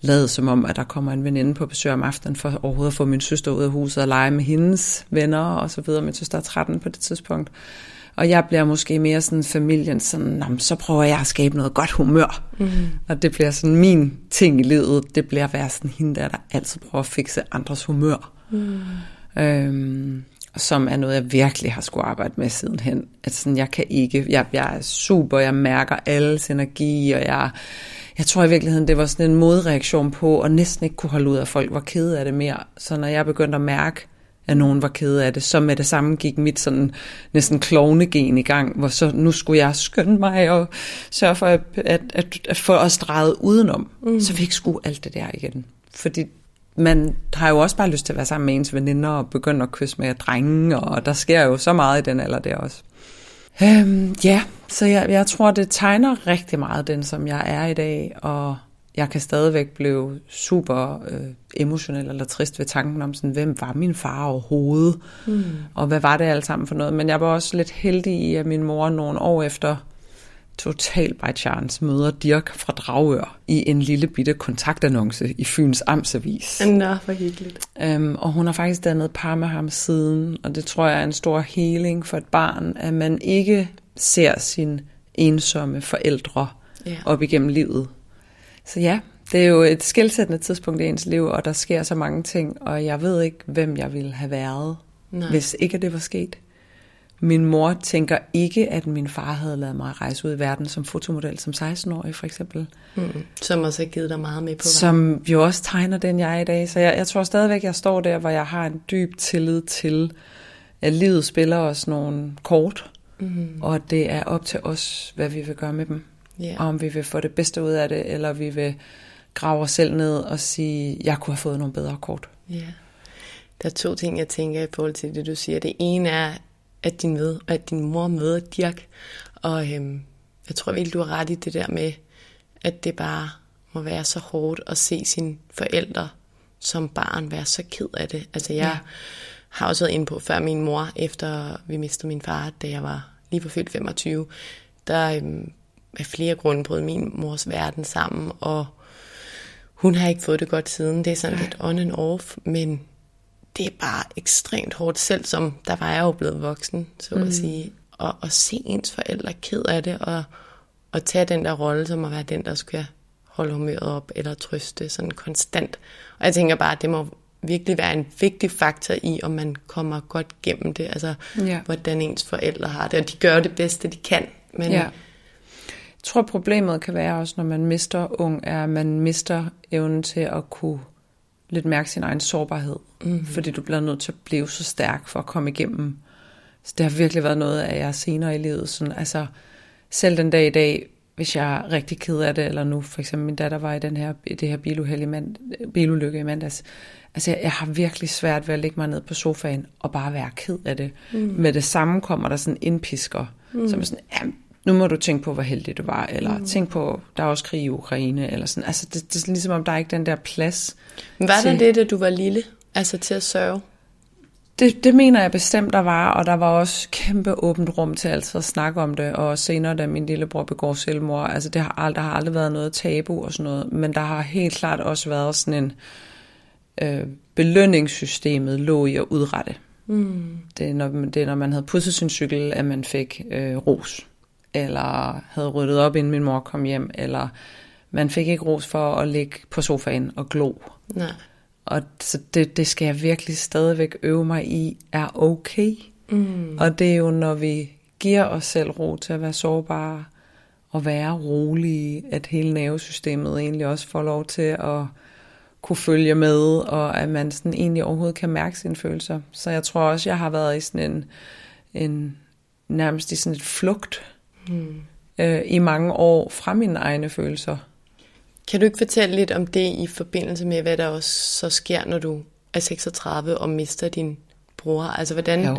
lavet 0.00 0.30
som 0.30 0.48
om, 0.48 0.64
at 0.64 0.76
der 0.76 0.84
kommer 0.84 1.12
en 1.12 1.24
veninde 1.24 1.54
på 1.54 1.66
besøg 1.66 1.92
om 1.92 2.02
aftenen, 2.02 2.36
for 2.36 2.60
overhovedet 2.62 2.90
at 2.92 2.96
få 2.96 3.04
min 3.04 3.20
søster 3.20 3.50
ud 3.50 3.62
af 3.62 3.70
huset 3.70 4.02
og 4.02 4.08
lege 4.08 4.30
med 4.30 4.44
hendes 4.44 5.06
venner 5.10 5.38
og 5.38 5.70
så 5.70 5.80
videre. 5.80 6.02
Min 6.02 6.14
søster 6.14 6.38
er 6.38 6.42
13 6.42 6.80
på 6.80 6.88
det 6.88 7.00
tidspunkt. 7.00 7.50
Og 8.16 8.28
jeg 8.28 8.44
bliver 8.48 8.64
måske 8.64 8.98
mere 8.98 9.20
sådan 9.20 9.44
familien, 9.44 10.00
sådan, 10.00 10.58
så 10.58 10.74
prøver 10.74 11.02
jeg 11.02 11.20
at 11.20 11.26
skabe 11.26 11.56
noget 11.56 11.74
godt 11.74 11.90
humør. 11.90 12.42
Mm. 12.58 12.68
Og 13.08 13.22
det 13.22 13.32
bliver 13.32 13.50
sådan 13.50 13.76
min 13.76 14.18
ting 14.30 14.60
i 14.60 14.62
livet, 14.62 15.14
det 15.14 15.28
bliver 15.28 15.44
at 15.44 15.52
være 15.52 15.68
sådan 15.68 15.90
hende 15.90 16.20
der, 16.20 16.28
der 16.28 16.38
altid 16.50 16.80
prøver 16.80 17.00
at 17.00 17.06
fikse 17.06 17.42
andres 17.52 17.84
humør. 17.84 18.32
Mm. 18.50 18.80
Øhm, 19.42 20.24
som 20.56 20.88
er 20.88 20.96
noget, 20.96 21.14
jeg 21.14 21.32
virkelig 21.32 21.72
har 21.72 21.80
skulle 21.80 22.06
arbejde 22.06 22.34
med 22.36 22.48
sidenhen. 22.48 23.08
At 23.24 23.32
sådan, 23.32 23.56
jeg 23.56 23.70
kan 23.70 23.84
ikke, 23.90 24.26
jeg, 24.28 24.46
jeg 24.52 24.76
er 24.76 24.80
super, 24.80 25.38
jeg 25.38 25.54
mærker 25.54 25.96
alles 26.06 26.50
energi, 26.50 27.12
og 27.12 27.20
jeg, 27.20 27.50
jeg 28.18 28.26
tror 28.26 28.44
i 28.44 28.48
virkeligheden, 28.48 28.88
det 28.88 28.96
var 28.96 29.06
sådan 29.06 29.30
en 29.30 29.36
modreaktion 29.36 30.10
på, 30.10 30.40
at 30.40 30.50
næsten 30.50 30.84
ikke 30.84 30.96
kunne 30.96 31.10
holde 31.10 31.30
ud, 31.30 31.36
at 31.38 31.48
folk 31.48 31.70
var 31.72 31.80
kede 31.80 32.18
af 32.18 32.24
det 32.24 32.34
mere. 32.34 32.56
Så 32.76 32.96
når 32.96 33.08
jeg 33.08 33.24
begyndte 33.24 33.56
at 33.56 33.62
mærke, 33.62 34.06
at 34.48 34.56
nogen 34.56 34.82
var 34.82 34.88
kede 34.88 35.24
af 35.24 35.32
det, 35.32 35.42
så 35.42 35.60
med 35.60 35.76
det 35.76 35.86
samme 35.86 36.16
gik 36.16 36.38
mit 36.38 36.60
sådan 36.60 36.90
næsten 37.32 37.58
klovnegen 37.60 38.38
i 38.38 38.42
gang, 38.42 38.78
hvor 38.78 38.88
så 38.88 39.10
nu 39.14 39.32
skulle 39.32 39.58
jeg 39.58 39.76
skynde 39.76 40.18
mig 40.18 40.50
og 40.50 40.68
sørge 41.10 41.34
for 41.34 41.46
at, 41.46 41.60
at, 41.76 42.00
at, 42.14 42.46
at 42.48 42.56
få 42.56 42.74
os 42.74 42.98
drejet 42.98 43.34
udenom, 43.40 43.90
mm. 44.02 44.20
så 44.20 44.32
vi 44.32 44.42
ikke 44.42 44.54
skulle 44.54 44.78
alt 44.84 45.04
det 45.04 45.14
der 45.14 45.26
igen. 45.34 45.64
Fordi 45.94 46.24
man 46.78 47.16
har 47.34 47.48
jo 47.48 47.58
også 47.58 47.76
bare 47.76 47.90
lyst 47.90 48.06
til 48.06 48.12
at 48.12 48.16
være 48.16 48.26
sammen 48.26 48.46
med 48.46 48.54
ens 48.54 48.74
veninder 48.74 49.08
og 49.08 49.30
begynde 49.30 49.62
at 49.62 49.72
kysse 49.72 49.96
med 49.98 50.14
drenge, 50.14 50.80
og 50.80 51.06
der 51.06 51.12
sker 51.12 51.44
jo 51.44 51.56
så 51.56 51.72
meget 51.72 51.98
i 51.98 52.10
den 52.10 52.20
alder 52.20 52.38
der 52.38 52.56
også. 52.56 52.82
Øhm, 53.62 54.14
ja, 54.24 54.42
så 54.68 54.86
jeg, 54.86 55.06
jeg 55.08 55.26
tror, 55.26 55.50
det 55.50 55.66
tegner 55.70 56.26
rigtig 56.26 56.58
meget 56.58 56.86
den, 56.86 57.02
som 57.02 57.26
jeg 57.26 57.42
er 57.46 57.66
i 57.66 57.74
dag, 57.74 58.16
og 58.22 58.56
jeg 58.96 59.10
kan 59.10 59.20
stadigvæk 59.20 59.70
blive 59.70 60.20
super 60.28 61.02
øh, 61.08 61.20
emotionel 61.56 62.08
eller 62.08 62.24
trist 62.24 62.58
ved 62.58 62.66
tanken 62.66 63.02
om, 63.02 63.14
sådan, 63.14 63.30
hvem 63.30 63.56
var 63.60 63.72
min 63.72 63.94
far 63.94 64.24
overhovedet, 64.24 64.98
mm. 65.26 65.42
og 65.74 65.86
hvad 65.86 66.00
var 66.00 66.16
det 66.16 66.24
alt 66.24 66.46
sammen 66.46 66.66
for 66.66 66.74
noget. 66.74 66.94
Men 66.94 67.08
jeg 67.08 67.20
var 67.20 67.26
også 67.26 67.56
lidt 67.56 67.70
heldig 67.70 68.20
i, 68.20 68.34
at 68.34 68.46
min 68.46 68.62
mor 68.62 68.88
nogle 68.88 69.18
år 69.18 69.42
efter 69.42 69.76
total 70.58 71.14
by 71.14 71.36
chance 71.36 71.84
møder 71.84 72.10
Dirk 72.10 72.54
fra 72.54 72.72
Dragør 72.72 73.38
i 73.48 73.70
en 73.70 73.82
lille 73.82 74.06
bitte 74.06 74.34
kontaktannonce 74.34 75.34
i 75.38 75.44
Fyns 75.44 75.82
Amtsavis. 75.86 76.62
Nå, 76.66 76.94
for 77.02 77.12
hyggeligt. 77.12 77.58
Øhm, 77.82 78.14
og 78.14 78.32
hun 78.32 78.46
har 78.46 78.52
faktisk 78.52 78.84
dannet 78.84 79.10
par 79.14 79.34
med 79.34 79.48
ham 79.48 79.68
siden, 79.68 80.36
og 80.44 80.54
det 80.54 80.64
tror 80.64 80.88
jeg 80.88 81.00
er 81.00 81.04
en 81.04 81.12
stor 81.12 81.40
healing 81.40 82.06
for 82.06 82.16
et 82.16 82.26
barn, 82.26 82.76
at 82.76 82.94
man 82.94 83.18
ikke 83.22 83.70
ser 83.96 84.38
sin 84.38 84.80
ensomme 85.14 85.80
forældre 85.80 86.48
ja. 86.86 86.96
op 87.04 87.22
igennem 87.22 87.48
livet. 87.48 87.88
Så 88.64 88.80
ja, 88.80 89.00
det 89.32 89.40
er 89.40 89.46
jo 89.48 89.62
et 89.62 89.82
skældsættende 89.82 90.38
tidspunkt 90.42 90.80
i 90.80 90.84
ens 90.84 91.06
liv, 91.06 91.24
og 91.24 91.44
der 91.44 91.52
sker 91.52 91.82
så 91.82 91.94
mange 91.94 92.22
ting, 92.22 92.62
og 92.62 92.84
jeg 92.84 93.02
ved 93.02 93.22
ikke, 93.22 93.38
hvem 93.46 93.76
jeg 93.76 93.92
ville 93.92 94.12
have 94.12 94.30
været, 94.30 94.76
Nej. 95.10 95.30
hvis 95.30 95.56
ikke 95.58 95.78
det 95.78 95.92
var 95.92 95.98
sket. 95.98 96.38
Min 97.20 97.44
mor 97.44 97.76
tænker 97.82 98.18
ikke, 98.32 98.68
at 98.68 98.86
min 98.86 99.08
far 99.08 99.32
havde 99.32 99.56
lavet 99.56 99.76
mig 99.76 100.00
rejse 100.00 100.28
ud 100.28 100.36
i 100.36 100.38
verden 100.38 100.66
som 100.66 100.84
fotomodel 100.84 101.38
som 101.38 101.52
16-årig 101.56 102.14
for 102.14 102.26
eksempel. 102.26 102.66
Mm. 102.94 103.24
Som 103.42 103.62
også 103.62 103.82
har 103.82 103.88
givet 103.88 104.10
dig 104.10 104.20
meget 104.20 104.42
med 104.42 104.56
på 104.56 104.64
vejen. 104.64 104.74
Som 104.74 105.24
jo 105.26 105.44
også 105.44 105.62
tegner 105.62 105.98
den, 105.98 106.18
jeg 106.18 106.36
er 106.36 106.40
i 106.40 106.44
dag. 106.44 106.68
Så 106.68 106.80
jeg, 106.80 106.96
jeg 106.96 107.06
tror 107.06 107.22
stadigvæk, 107.22 107.64
jeg 107.64 107.74
står 107.74 108.00
der, 108.00 108.18
hvor 108.18 108.30
jeg 108.30 108.46
har 108.46 108.66
en 108.66 108.82
dyb 108.90 109.16
tillid 109.16 109.62
til, 109.62 110.12
at 110.82 110.92
livet 110.92 111.24
spiller 111.24 111.56
os 111.56 111.86
nogle 111.86 112.32
kort, 112.42 112.90
mm. 113.20 113.58
og 113.62 113.90
det 113.90 114.10
er 114.10 114.22
op 114.24 114.44
til 114.44 114.60
os, 114.62 115.12
hvad 115.16 115.28
vi 115.28 115.40
vil 115.40 115.54
gøre 115.54 115.72
med 115.72 115.86
dem. 115.86 116.04
Yeah. 116.42 116.68
Om 116.68 116.80
vi 116.80 116.88
vil 116.88 117.04
få 117.04 117.20
det 117.20 117.32
bedste 117.32 117.62
ud 117.62 117.70
af 117.70 117.88
det, 117.88 118.12
eller 118.14 118.32
vi 118.32 118.50
vil 118.50 118.74
grave 119.34 119.62
os 119.62 119.70
selv 119.70 119.94
ned 119.94 120.16
og 120.16 120.40
sige, 120.40 121.00
jeg 121.04 121.18
kunne 121.20 121.34
have 121.34 121.40
fået 121.40 121.58
nogle 121.58 121.74
bedre 121.74 121.96
kort. 122.00 122.28
Yeah. 122.52 122.62
Der 123.62 123.68
er 123.68 123.72
to 123.72 123.94
ting, 123.94 124.18
jeg 124.18 124.28
tænker 124.28 124.62
i 124.62 124.66
forhold 124.74 124.94
til 124.94 125.14
det, 125.14 125.26
du 125.26 125.34
siger. 125.34 125.58
Det 125.58 125.72
ene 125.78 126.08
er, 126.08 126.32
at 126.82 127.02
din, 127.02 127.12
med, 127.12 127.40
at 127.46 127.70
din 127.70 127.80
mor 127.80 128.08
møder 128.08 128.40
Dirk. 128.40 128.86
Og 129.34 129.72
øhm, 129.72 130.02
jeg 130.48 130.56
tror 130.56 130.72
virkelig, 130.72 130.92
du 130.92 131.02
har 131.02 131.16
ret 131.16 131.30
i 131.30 131.34
det 131.34 131.54
der 131.54 131.66
med, 131.68 131.92
at 132.62 132.84
det 132.84 132.96
bare 132.96 133.30
må 133.72 133.80
være 133.80 134.04
så 134.04 134.18
hårdt 134.18 134.60
at 134.66 134.78
se 134.78 135.04
sine 135.04 135.38
forældre 135.50 136.08
som 136.58 136.88
barn 136.88 137.30
være 137.30 137.44
så 137.44 137.62
ked 137.70 137.88
af 137.94 138.08
det. 138.08 138.28
Altså 138.34 138.52
jeg 138.52 138.62
ja. 138.62 138.78
har 139.48 139.68
også 139.68 139.84
været 139.84 139.94
inde 139.94 140.06
på, 140.06 140.18
før 140.18 140.40
min 140.40 140.64
mor, 140.64 140.88
efter 140.96 141.56
vi 141.66 141.76
mistede 141.76 142.08
min 142.08 142.22
far, 142.22 142.52
da 142.62 142.68
jeg 142.68 142.82
var 142.82 143.10
lige 143.30 143.40
på 143.40 143.48
fyldt 143.48 143.70
25, 143.70 144.26
der 144.86 145.16
øhm, 145.16 145.52
af 145.98 146.06
flere 146.06 146.34
grunde 146.34 146.64
brød 146.64 146.82
min 146.82 147.12
mors 147.14 147.48
verden 147.48 147.84
sammen, 147.84 148.32
og 148.40 148.66
hun 149.74 149.94
har 149.94 150.08
ikke 150.08 150.22
fået 150.22 150.40
det 150.40 150.48
godt 150.48 150.68
siden. 150.68 151.04
Det 151.04 151.10
er 151.10 151.16
sådan 151.16 151.38
lidt 151.38 151.56
on 151.60 151.78
and 151.78 151.92
off, 151.92 152.36
men 152.44 152.80
det 153.58 153.66
er 153.66 153.70
bare 153.80 154.04
ekstremt 154.16 154.74
hårdt, 154.74 154.98
selv 154.98 155.24
som 155.24 155.54
der 155.66 155.76
var 155.76 155.92
jeg 155.92 156.02
jo 156.02 156.12
blevet 156.12 156.42
voksen, 156.42 156.86
så 157.00 157.14
mm. 157.14 157.22
at 157.22 157.34
sige. 157.34 157.72
Og 157.92 158.14
at 158.22 158.32
se 158.32 158.62
ens 158.66 158.92
forældre 158.92 159.32
ked 159.32 159.62
af 159.62 159.82
det, 159.82 159.98
og, 160.00 160.24
og 160.92 161.04
tage 161.04 161.24
den 161.24 161.44
der 161.44 161.52
rolle, 161.52 161.86
som 161.86 162.04
at 162.04 162.10
være 162.10 162.22
den, 162.22 162.44
der 162.44 162.54
skal 162.54 162.86
holde 163.24 163.52
humøret 163.52 163.82
op, 163.82 164.12
eller 164.16 164.34
trøste 164.34 164.88
sådan 164.88 165.10
konstant. 165.10 165.78
Og 166.18 166.26
jeg 166.26 166.34
tænker 166.34 166.54
bare, 166.54 166.72
at 166.72 166.82
det 166.82 166.90
må 166.90 167.06
virkelig 167.42 167.78
være 167.78 167.92
en 167.92 168.06
vigtig 168.20 168.50
faktor 168.50 168.94
i, 169.02 169.20
om 169.22 169.30
man 169.30 169.56
kommer 169.66 170.00
godt 170.00 170.42
gennem 170.42 170.74
det, 170.74 170.84
altså 170.84 171.14
ja. 171.38 171.60
hvordan 171.64 172.02
ens 172.02 172.24
forældre 172.24 172.68
har 172.68 172.88
det, 172.88 173.00
og 173.00 173.12
de 173.12 173.16
gør 173.16 173.40
det 173.40 173.54
bedste, 173.56 173.88
de 173.88 173.96
kan. 173.96 174.26
Men 174.52 174.70
ja. 174.70 174.78
Jeg 174.78 174.92
tror, 176.02 176.22
problemet 176.22 176.80
kan 176.80 176.94
være 176.94 177.18
også, 177.18 177.34
når 177.36 177.44
man 177.44 177.66
mister 177.66 178.20
ung, 178.20 178.40
er, 178.42 178.62
at 178.62 178.68
man 178.68 179.00
mister 179.00 179.44
evnen 179.70 180.02
til 180.02 180.20
at 180.20 180.50
kunne 180.50 180.80
lidt 181.50 181.64
mærke 181.64 181.90
sin 181.90 182.02
egen 182.02 182.20
sårbarhed. 182.20 182.76
Mm-hmm. 183.04 183.26
Fordi 183.26 183.50
du 183.50 183.62
bliver 183.62 183.80
nødt 183.80 184.00
til 184.00 184.12
at 184.12 184.18
blive 184.24 184.48
så 184.48 184.64
stærk 184.64 185.08
for 185.08 185.18
at 185.18 185.26
komme 185.26 185.50
igennem. 185.50 185.96
Så 186.62 186.74
det 186.78 186.84
har 186.86 186.98
virkelig 186.98 187.22
været 187.22 187.38
noget 187.38 187.60
af 187.60 187.78
jer 187.78 187.92
senere 187.92 188.34
i 188.34 188.38
livet. 188.38 188.68
Sådan, 188.68 188.92
altså, 188.92 189.26
selv 189.90 190.16
den 190.16 190.30
dag 190.30 190.46
i 190.46 190.50
dag, 190.50 190.88
hvis 191.16 191.36
jeg 191.36 191.54
er 191.56 191.72
rigtig 191.72 191.98
ked 191.98 192.20
af 192.20 192.34
det, 192.34 192.46
eller 192.46 192.64
nu 192.64 192.80
for 192.80 193.00
eksempel 193.00 193.26
min 193.26 193.36
datter 193.36 193.58
var 193.58 193.74
i 193.74 193.78
den 193.78 193.96
her, 193.96 194.12
i 194.26 194.34
det 194.34 194.48
her 194.48 194.56
biluheld 194.56 195.02
i 195.02 195.04
mand, 195.04 195.36
bilulykke 195.74 196.18
i 196.18 196.22
mandags, 196.22 196.62
altså 197.14 197.30
jeg, 197.30 197.40
jeg 197.42 197.50
har 197.50 197.66
virkelig 197.66 198.08
svært 198.08 198.48
ved 198.48 198.54
at 198.54 198.60
lægge 198.60 198.74
mig 198.76 198.88
ned 198.88 199.00
på 199.00 199.14
sofaen 199.14 199.66
og 199.78 199.92
bare 199.92 200.12
være 200.12 200.30
ked 200.36 200.58
af 200.64 200.76
det. 200.76 200.90
Mm. 201.12 201.18
Med 201.18 201.52
det 201.52 201.64
samme 201.64 202.00
kommer 202.00 202.28
der 202.28 202.36
sådan 202.36 202.56
en 202.56 202.72
indpisker, 202.72 203.26
mm. 203.52 203.68
som 203.68 203.80
er 203.80 203.84
sådan, 203.84 204.04
ja, 204.12 204.30
nu 204.64 204.72
må 204.72 204.86
du 204.86 204.96
tænke 204.96 205.24
på, 205.24 205.34
hvor 205.34 205.42
heldig 205.42 205.78
du 205.78 205.82
var, 205.82 206.06
eller 206.06 206.38
mm. 206.38 206.46
tænk 206.46 206.68
på, 206.68 207.00
der 207.16 207.22
er 207.22 207.26
også 207.26 207.44
krig 207.44 207.62
i 207.62 207.68
Ukraine, 207.68 208.32
eller 208.32 208.46
sådan. 208.46 208.66
Altså, 208.66 208.86
det, 208.92 209.12
det 209.12 209.22
er 209.28 209.32
ligesom, 209.32 209.52
om 209.52 209.64
der 209.64 209.72
er 209.72 209.76
ikke 209.76 209.90
den 209.90 210.06
der 210.06 210.16
plads. 210.16 210.76
Men 211.18 211.28
var 211.28 211.40
til... 211.42 211.50
det 211.50 211.60
det, 211.60 211.74
da 211.74 211.84
du 211.84 211.96
var 211.96 212.10
lille, 212.10 212.42
altså 212.74 212.98
til 212.98 213.14
at 213.14 213.22
sørge? 213.22 213.60
det, 214.58 214.84
det 214.84 214.94
mener 214.94 215.20
jeg 215.20 215.30
bestemt, 215.30 215.72
der 215.72 215.78
var, 215.78 216.10
og 216.10 216.26
der 216.26 216.34
var 216.34 216.50
også 216.50 216.88
kæmpe 216.90 217.44
åbent 217.44 217.78
rum 217.78 217.94
til 217.94 218.08
altid 218.08 218.38
at 218.38 218.44
snakke 218.44 218.80
om 218.80 218.94
det, 218.94 219.12
og 219.12 219.38
senere, 219.38 219.76
da 219.76 219.86
min 219.86 220.06
lillebror 220.06 220.42
begår 220.42 220.74
selvmord, 220.74 221.30
altså 221.30 221.48
det 221.48 221.62
har, 221.62 221.74
aldrig, 221.78 221.96
der 221.96 222.02
har 222.02 222.16
aldrig 222.16 222.34
været 222.34 222.52
noget 222.52 222.72
tabu 222.72 223.24
og 223.24 223.32
sådan 223.32 223.44
noget, 223.44 223.72
men 223.72 223.94
der 223.94 224.00
har 224.00 224.22
helt 224.22 224.54
klart 224.54 224.80
også 224.80 225.08
været 225.08 225.34
sådan 225.34 225.64
en, 225.64 225.72
øh, 226.82 227.06
belønningssystemet 227.34 228.60
lå 228.60 228.86
i 228.86 228.96
at 228.96 229.04
udrette. 229.10 229.54
Mm. 229.86 230.38
Det, 230.58 230.68
er, 230.68 230.74
når, 230.74 230.88
det 230.88 231.16
er, 231.16 231.26
når 231.26 231.34
man 231.34 231.52
havde 231.52 231.66
pudset 231.66 231.94
sin 231.94 232.10
cykel, 232.10 232.52
at 232.56 232.64
man 232.64 232.84
fik 232.84 233.22
øh, 233.30 233.56
ros, 233.56 234.06
eller 234.54 235.20
havde 235.28 235.48
ryddet 235.48 235.78
op, 235.78 235.96
inden 235.96 236.10
min 236.10 236.24
mor 236.24 236.40
kom 236.40 236.64
hjem, 236.64 236.90
eller 236.94 237.28
man 237.90 238.10
fik 238.10 238.28
ikke 238.28 238.44
ros 238.44 238.66
for 238.66 238.94
at 238.94 239.08
ligge 239.08 239.38
på 239.50 239.62
sofaen 239.62 240.12
og 240.16 240.28
glo. 240.28 240.52
Nej. 240.94 241.12
Og 241.64 241.82
så 242.00 242.18
det, 242.34 242.56
det 242.56 242.66
skal 242.66 242.86
jeg 242.86 243.02
virkelig 243.02 243.38
stadigvæk 243.38 243.96
øve 244.02 244.24
mig 244.24 244.46
i, 244.46 244.76
er 244.92 245.22
okay. 245.22 245.74
Mm. 246.08 246.58
Og 246.60 246.78
det 246.78 246.92
er 246.92 246.96
jo, 246.96 247.10
når 247.10 247.34
vi 247.34 247.72
giver 248.00 248.24
os 248.24 248.44
selv 248.44 248.70
ro 248.70 248.96
til 248.96 249.12
at 249.12 249.20
være 249.20 249.32
sårbare, 249.32 250.04
og 250.70 250.84
være 250.84 251.12
rolige, 251.12 252.04
at 252.10 252.26
hele 252.26 252.54
nervesystemet 252.54 253.40
egentlig 253.40 253.66
også 253.66 253.88
får 253.88 254.02
lov 254.02 254.24
til 254.24 254.56
at 254.58 254.84
kunne 255.62 255.76
følge 255.76 256.14
med, 256.14 256.40
og 256.58 257.00
at 257.00 257.08
man 257.08 257.30
sådan 257.30 257.54
egentlig 257.54 257.84
overhovedet 257.84 258.14
kan 258.14 258.28
mærke 258.28 258.58
sine 258.58 258.76
følelser. 258.76 259.20
Så 259.32 259.50
jeg 259.50 259.62
tror 259.62 259.80
også, 259.80 260.10
jeg 260.10 260.18
har 260.18 260.30
været 260.30 260.56
i 260.56 260.60
sådan 260.60 260.90
en, 260.90 261.04
en 261.74 262.16
nærmest 262.68 263.12
i 263.12 263.16
sådan 263.16 263.36
et 263.36 263.42
flugt 263.42 264.02
mm. 264.48 264.82
øh, 265.18 265.42
i 265.46 265.58
mange 265.58 265.92
år 265.92 266.28
fra 266.28 266.54
mine 266.54 266.78
egne 266.78 267.08
følelser. 267.08 267.56
Kan 268.50 268.60
du 268.60 268.66
ikke 268.66 268.78
fortælle 268.78 269.16
lidt 269.16 269.30
om 269.30 269.46
det 269.46 269.74
i 269.78 269.86
forbindelse 269.86 270.46
med, 270.46 270.62
hvad 270.62 270.76
der 270.76 270.86
også 270.86 271.10
så 271.10 271.50
sker, 271.50 271.84
når 271.84 271.98
du 271.98 272.22
er 272.52 272.60
36 272.60 273.38
og 273.38 273.50
mister 273.50 273.88
din 273.88 274.18
bror? 274.56 274.82
Altså, 274.82 275.14
hvordan, 275.14 275.58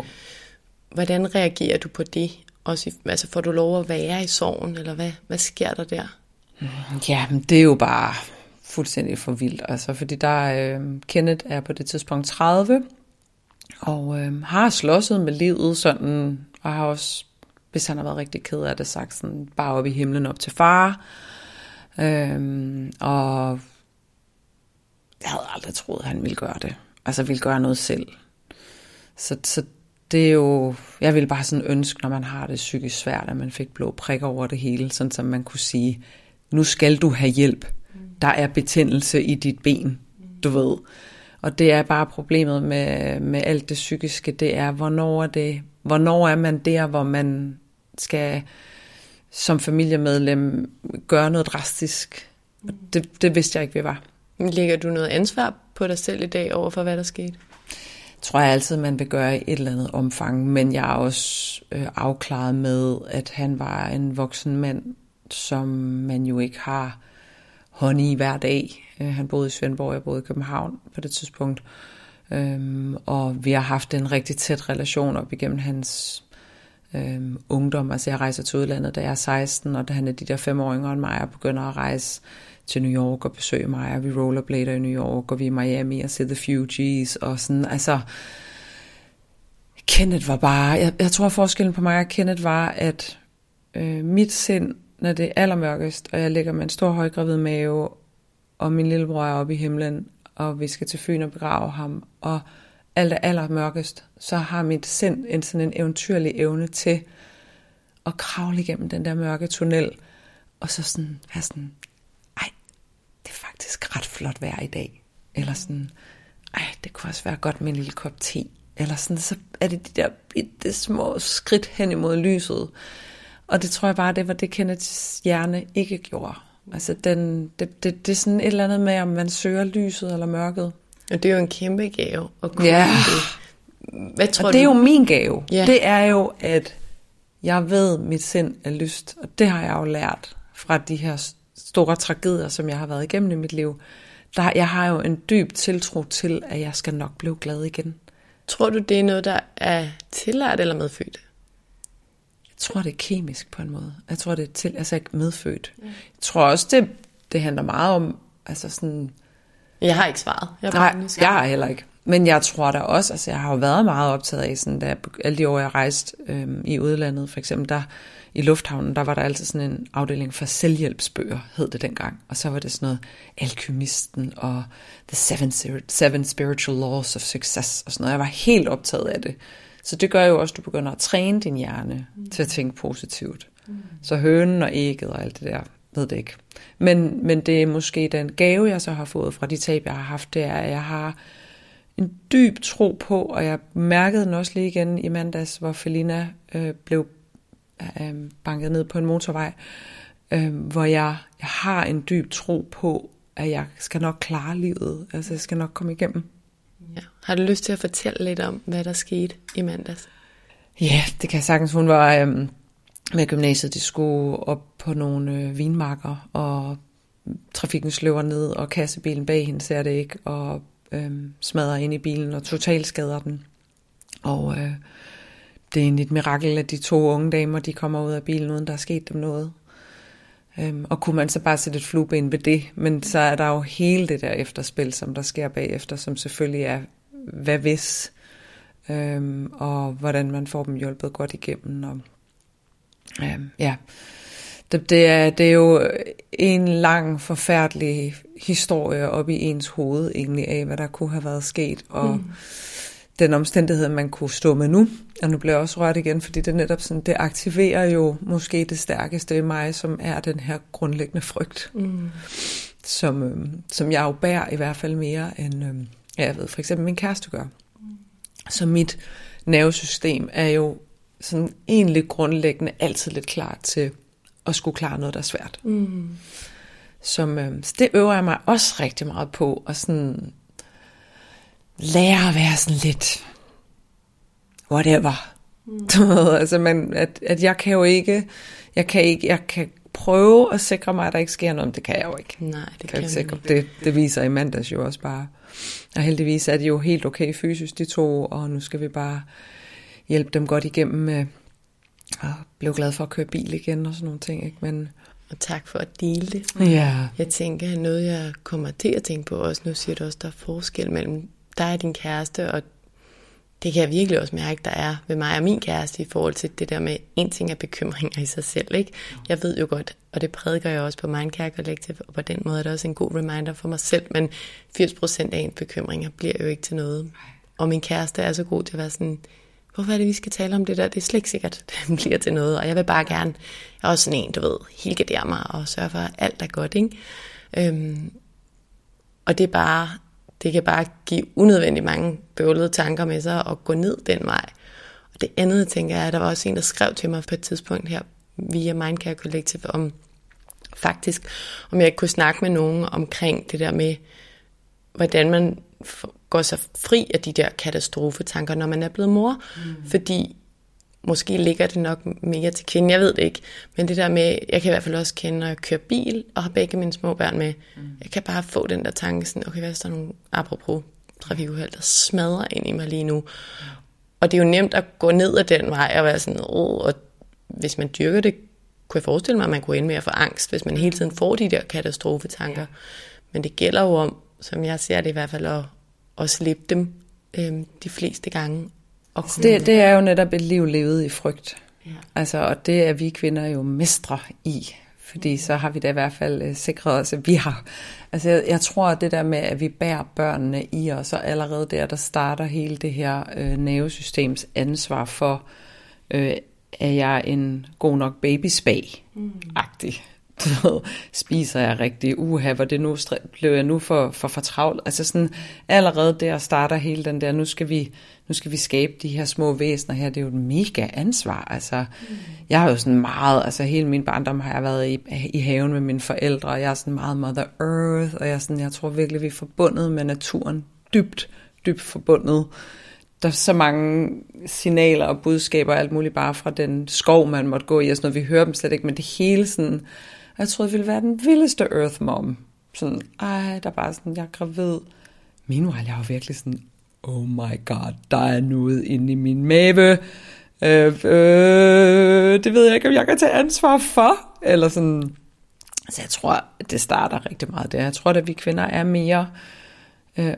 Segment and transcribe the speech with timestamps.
[0.94, 2.30] hvordan reagerer du på det?
[2.64, 5.84] Også i, altså, får du lov at være i sorgen, eller hvad, hvad sker der
[5.84, 6.16] der?
[7.08, 8.14] Ja, men det er jo bare
[8.62, 9.62] fuldstændig for vildt.
[9.68, 12.82] Altså, fordi der øh, Kenneth er på det tidspunkt 30,
[13.80, 17.24] og øh, har slåsset med livet sådan, og har også,
[17.72, 20.38] hvis han har været rigtig ked af det, sagt sådan, bare op i himlen op
[20.38, 21.04] til far.
[22.00, 23.60] Øhm, og
[25.22, 26.74] jeg havde aldrig troet, at han ville gøre det.
[27.06, 28.06] Altså ville gøre noget selv.
[29.16, 29.64] Så, så
[30.10, 33.36] det er jo, jeg ville bare sådan ønske, når man har det psykisk svært, at
[33.36, 36.04] man fik blå prikker over det hele, sådan som man kunne sige,
[36.50, 37.64] nu skal du have hjælp
[38.22, 39.98] der er betændelse i dit ben,
[40.44, 40.76] du ved.
[41.42, 45.62] Og det er bare problemet med, med alt det psykiske, det er, hvornår er, det,
[45.82, 47.58] hvornår er man der, hvor man
[48.00, 48.42] skal
[49.30, 50.70] som familiemedlem
[51.06, 52.30] gøre noget drastisk.
[52.92, 54.02] Det, det vidste jeg ikke, vi var.
[54.38, 57.34] Lægger du noget ansvar på dig selv i dag over for, hvad der skete?
[58.22, 61.60] tror jeg altid, man vil gøre i et eller andet omfang, men jeg er også
[61.72, 64.82] øh, afklaret med, at han var en voksen mand,
[65.30, 66.98] som man jo ikke har
[67.70, 68.94] hånd i hver dag.
[69.00, 71.62] Øh, han boede i Svendborg, jeg boede i København på det tidspunkt.
[72.30, 76.22] Øhm, og vi har haft en rigtig tæt relation op igennem hans
[76.94, 77.90] øhm, ungdom.
[77.90, 80.36] Altså jeg rejser til udlandet, da jeg er 16, og da han er de der
[80.36, 82.20] fem år yngre end mig, og begynder at rejse
[82.66, 85.50] til New York og besøge mig, og vi rollerblader i New York, og vi er
[85.50, 88.00] i Miami og ser The Fugees, og sådan, altså...
[89.86, 93.18] Kenneth var bare, jeg, jeg tror forskellen på mig og Kenneth var, at
[93.74, 97.88] øh, mit sind når det er allermørkest, og jeg ligger med en stor højgravid mave,
[98.58, 102.04] og min lillebror er oppe i himlen, og vi skal til Fyn og begrave ham,
[102.20, 102.40] og
[102.96, 107.02] aller, aller mørkest, så har mit sind en sådan en eventyrlig evne til
[108.06, 109.90] at kravle igennem den der mørke tunnel,
[110.60, 111.72] og så sådan være sådan,
[112.36, 112.48] ej,
[113.22, 115.02] det er faktisk ret flot vejr i dag.
[115.34, 115.90] Eller sådan,
[116.54, 118.44] ej, det kunne også være godt med en lille kop te.
[118.76, 122.70] Eller sådan, så er det de der bitte små skridt hen imod lyset.
[123.46, 126.34] Og det tror jeg bare, det var det Kenneths hjerne ikke gjorde.
[126.72, 130.12] Altså den, det, det, det er sådan et eller andet med, om man søger lyset
[130.12, 130.72] eller mørket.
[131.10, 132.88] Og det er jo en kæmpe gave at kunne ja.
[132.88, 134.14] det.
[134.14, 134.74] Hvad tror og det er du?
[134.74, 135.44] jo min gave.
[135.52, 135.66] Ja.
[135.66, 136.76] Det er jo, at
[137.42, 139.16] jeg ved, at mit sind er lyst.
[139.22, 143.04] Og det har jeg jo lært fra de her store tragedier, som jeg har været
[143.04, 143.80] igennem i mit liv.
[144.36, 147.94] Der, jeg har jo en dyb tiltro til, at jeg skal nok blive glad igen.
[148.46, 151.20] Tror du, det er noget, der er tillært eller medfødt?
[152.60, 153.94] tror, det er kemisk på en måde.
[154.10, 155.72] Jeg tror, det er til, altså ikke medfødt.
[155.76, 155.84] Mm.
[155.86, 156.88] Jeg tror også, det,
[157.32, 159.10] det handler meget om, altså sådan...
[159.80, 160.48] Jeg har ikke svaret.
[160.62, 161.84] Jeg nej, jeg har heller ikke.
[162.04, 164.96] Men jeg tror da også, altså jeg har jo været meget optaget af, sådan, da
[165.24, 167.82] alle de år, jeg rejste øhm, i udlandet, for eksempel, der
[168.34, 172.20] i lufthavnen, der var der altid sådan en afdeling for selvhjælpsbøger, hed det dengang.
[172.28, 172.98] Og så var det sådan noget
[173.38, 174.64] Alkymisten og
[175.08, 175.52] The Seven,
[175.88, 178.12] Seven Spiritual Laws of Success og sådan noget.
[178.12, 179.34] Jeg var helt optaget af det.
[179.84, 182.30] Så det gør jo også, at du begynder at træne din hjerne mm.
[182.30, 183.48] til at tænke positivt.
[183.66, 183.82] Mm.
[184.02, 185.60] Så hønen og ægget og alt det der,
[185.94, 186.34] ved det ikke.
[186.78, 189.94] Men, men det er måske den gave, jeg så har fået fra de tab, jeg
[189.94, 191.16] har haft, det er, at jeg har
[191.96, 196.28] en dyb tro på, og jeg mærkede den også lige igen i mandags, hvor Felina
[196.54, 197.06] øh, blev
[198.00, 199.52] øh, banket ned på en motorvej,
[200.30, 205.06] øh, hvor jeg, jeg har en dyb tro på, at jeg skal nok klare livet.
[205.12, 206.24] Altså, jeg skal nok komme igennem.
[206.96, 207.00] Ja.
[207.24, 210.08] Har du lyst til at fortælle lidt om, hvad der skete i mandags?
[210.80, 211.72] Ja, det kan jeg sagtens.
[211.72, 212.48] Hun var øhm,
[213.14, 213.74] med gymnasiet.
[213.74, 216.76] De skulle op på nogle øh, vinmarker, og
[217.54, 221.98] trafikken sløver ned, og kassebilen bag hende ser det ikke, og øh, smadrer ind i
[221.98, 223.44] bilen og totalt skader den.
[224.22, 224.72] Og øh,
[225.74, 228.50] det er egentlig et mirakel, at de to unge damer, de kommer ud af bilen,
[228.50, 229.52] uden der er sket dem noget.
[230.58, 233.46] Øhm, og kunne man så bare sætte et flueben ved det, men så er der
[233.46, 236.80] jo hele det der efterspil, som der sker bagefter, som selvfølgelig er,
[237.32, 238.12] hvad hvis?
[238.90, 241.84] øhm, og hvordan man får dem hjulpet godt igennem.
[241.84, 242.00] Og,
[243.22, 243.76] øhm, ja,
[244.72, 245.88] det, det, er, det er jo
[246.32, 251.44] en lang, forfærdelig historie op i ens hoved egentlig af, hvad der kunne have været
[251.44, 252.24] sket, og mm.
[253.18, 254.88] den omstændighed, man kunne stå med nu.
[255.22, 258.64] Og nu bliver jeg også rørt igen, fordi det netop sådan, det aktiverer jo måske
[258.64, 262.10] det stærkeste i mig, som er den her grundlæggende frygt, mm.
[262.84, 265.74] som, øh, som jeg jo bærer i hvert fald mere end, øh,
[266.18, 267.44] ja, jeg ved for eksempel min kæreste gør.
[267.44, 267.86] Mm.
[268.50, 268.98] Så mit
[269.46, 270.78] nervesystem er jo
[271.20, 273.90] sådan egentlig grundlæggende altid lidt klar til
[274.46, 275.60] at skulle klare noget, der er svært.
[275.62, 276.08] Mm.
[277.02, 280.32] Som, øh, så det øver jeg mig også rigtig meget på, at sådan
[281.78, 283.26] lære at være sådan lidt
[284.70, 285.34] whatever.
[285.66, 285.88] Mm.
[286.40, 288.28] altså, man, at, at jeg kan jo ikke,
[288.76, 291.74] jeg kan ikke, jeg kan prøve at sikre mig, at der ikke sker noget, men
[291.74, 292.36] det kan jeg jo ikke.
[292.38, 293.36] Nej, det kan, kan ikke.
[293.48, 295.28] Det, det viser i mandags jo også bare.
[295.96, 299.22] Og heldigvis er de jo helt okay fysisk, de to, og nu skal vi bare
[300.10, 301.26] hjælpe dem godt igennem med
[302.20, 304.44] og blev glad for at køre bil igen og sådan nogle ting.
[304.44, 304.56] Ikke?
[304.60, 304.88] Men,
[305.30, 306.60] og tak for at dele det.
[306.60, 307.08] Ja.
[307.18, 310.28] Jeg tænker, noget jeg kommer til at tænke på også, nu siger du også, der
[310.28, 312.62] er forskel mellem dig og din kæreste, og
[313.62, 316.34] det kan jeg virkelig også mærke, der er ved mig og min kæreste i forhold
[316.34, 318.74] til det der med, en ting er bekymringer i sig selv.
[318.74, 318.92] Ikke?
[319.28, 322.42] Jeg ved jo godt, og det prædiker jeg også på Mindcare Collective, og på den
[322.44, 324.28] måde er det også en god reminder for mig selv, men
[324.80, 327.10] 80% af en bekymringer bliver jo ikke til noget.
[327.58, 329.18] Og min kæreste er så god til at være sådan,
[329.74, 330.88] hvorfor er det, vi skal tale om det der?
[330.88, 332.58] Det er slet ikke sikkert, det bliver til noget.
[332.58, 333.34] Og jeg vil bare gerne,
[333.82, 336.46] jeg er også sådan en, du ved, helgardere mig og sørge for, at alt er
[336.46, 336.98] godt, ikke?
[337.56, 338.12] Øhm,
[339.24, 339.88] og det er bare,
[340.42, 344.44] det kan bare give unødvendigt mange bøvlede tanker med sig og gå ned den vej.
[345.14, 347.34] Og det andet, tænker jeg, at der var også en, der skrev til mig på
[347.34, 348.02] et tidspunkt her
[348.36, 349.92] via Mindcare Collective om
[350.76, 351.22] faktisk,
[351.70, 353.96] om jeg ikke kunne snakke med nogen omkring det der med,
[354.92, 355.58] hvordan man
[356.30, 359.42] går sig fri af de der katastrofetanker, når man er blevet mor.
[359.56, 359.90] Mm.
[359.90, 360.36] Fordi
[361.02, 363.40] måske ligger det nok mere til kvinden, jeg ved det ikke.
[363.76, 366.24] Men det der med, jeg kan i hvert fald også kende, når jeg kører bil
[366.34, 367.82] og har begge mine små børn med, mm.
[368.02, 370.82] jeg kan bare få den der tanke, sådan, okay, hvad er der nogle, apropos
[371.20, 373.24] trafikuheld, der smadrer ind i mig lige nu.
[374.20, 376.84] Og det er jo nemt at gå ned ad den vej og være sådan, oh,
[376.84, 376.94] og
[377.48, 378.34] hvis man dyrker det,
[378.88, 380.96] kunne jeg forestille mig, at man kunne ende med at få angst, hvis man hele
[380.96, 382.66] tiden får de der katastrofetanker.
[383.32, 385.62] Men det gælder jo om, som jeg ser det i hvert fald, at,
[386.20, 386.92] at slippe dem
[387.38, 387.52] øh,
[387.84, 388.70] de fleste gange.
[389.14, 391.56] Og det, det er jo netop et liv levet i frygt.
[391.86, 391.90] Ja.
[392.14, 394.74] Altså, og det er vi kvinder jo mestre i.
[394.98, 397.64] Fordi så har vi da i hvert fald øh, sikret os, at vi har...
[398.12, 401.26] Altså, jeg, jeg tror, at det der med, at vi bærer børnene i os, og
[401.26, 405.42] allerede der, der starter hele det her øh, nervesystems ansvar for,
[406.10, 406.36] øh,
[406.80, 410.02] er jeg en god nok babyspag-agtig.
[410.46, 410.80] Ved,
[411.12, 412.96] spiser jeg rigtig, uha, hvor det nu,
[413.32, 414.80] blev jeg nu for, for fortravlt.
[414.86, 415.30] Altså sådan,
[415.68, 417.92] allerede der starter hele den der, nu skal vi,
[418.28, 421.48] nu skal vi skabe de her små væsener her, det er jo et mega ansvar.
[421.50, 422.16] Altså, mm.
[422.50, 424.98] jeg har jo sådan meget, altså hele min barndom har jeg været i,
[425.34, 428.60] i haven med mine forældre, og jeg er sådan meget Mother Earth, og jeg, sådan,
[428.60, 431.28] jeg tror virkelig, vi er forbundet med naturen, dybt,
[431.66, 432.46] dybt forbundet.
[433.22, 434.10] Der er så mange
[434.46, 438.08] signaler og budskaber, alt muligt bare fra den skov, man måtte gå i, og sådan
[438.10, 438.22] noget.
[438.22, 439.80] Vi hører dem slet ikke, men det hele sådan,
[440.40, 442.36] jeg troede, det ville være den vildeste Earth Mom.
[442.74, 444.78] Sådan, ej, der er bare sådan, jeg er gravid.
[445.46, 446.60] Meanwhile, jeg var virkelig sådan,
[447.02, 449.98] oh my god, der er noget inde i min mave.
[450.62, 454.16] Øh, øh, det ved jeg ikke, om jeg kan tage ansvar for.
[454.42, 455.16] Eller sådan,
[455.90, 457.82] så jeg tror, det starter rigtig meget der.
[457.82, 459.30] Jeg tror, at vi kvinder er mere...
[460.16, 460.34] Øh,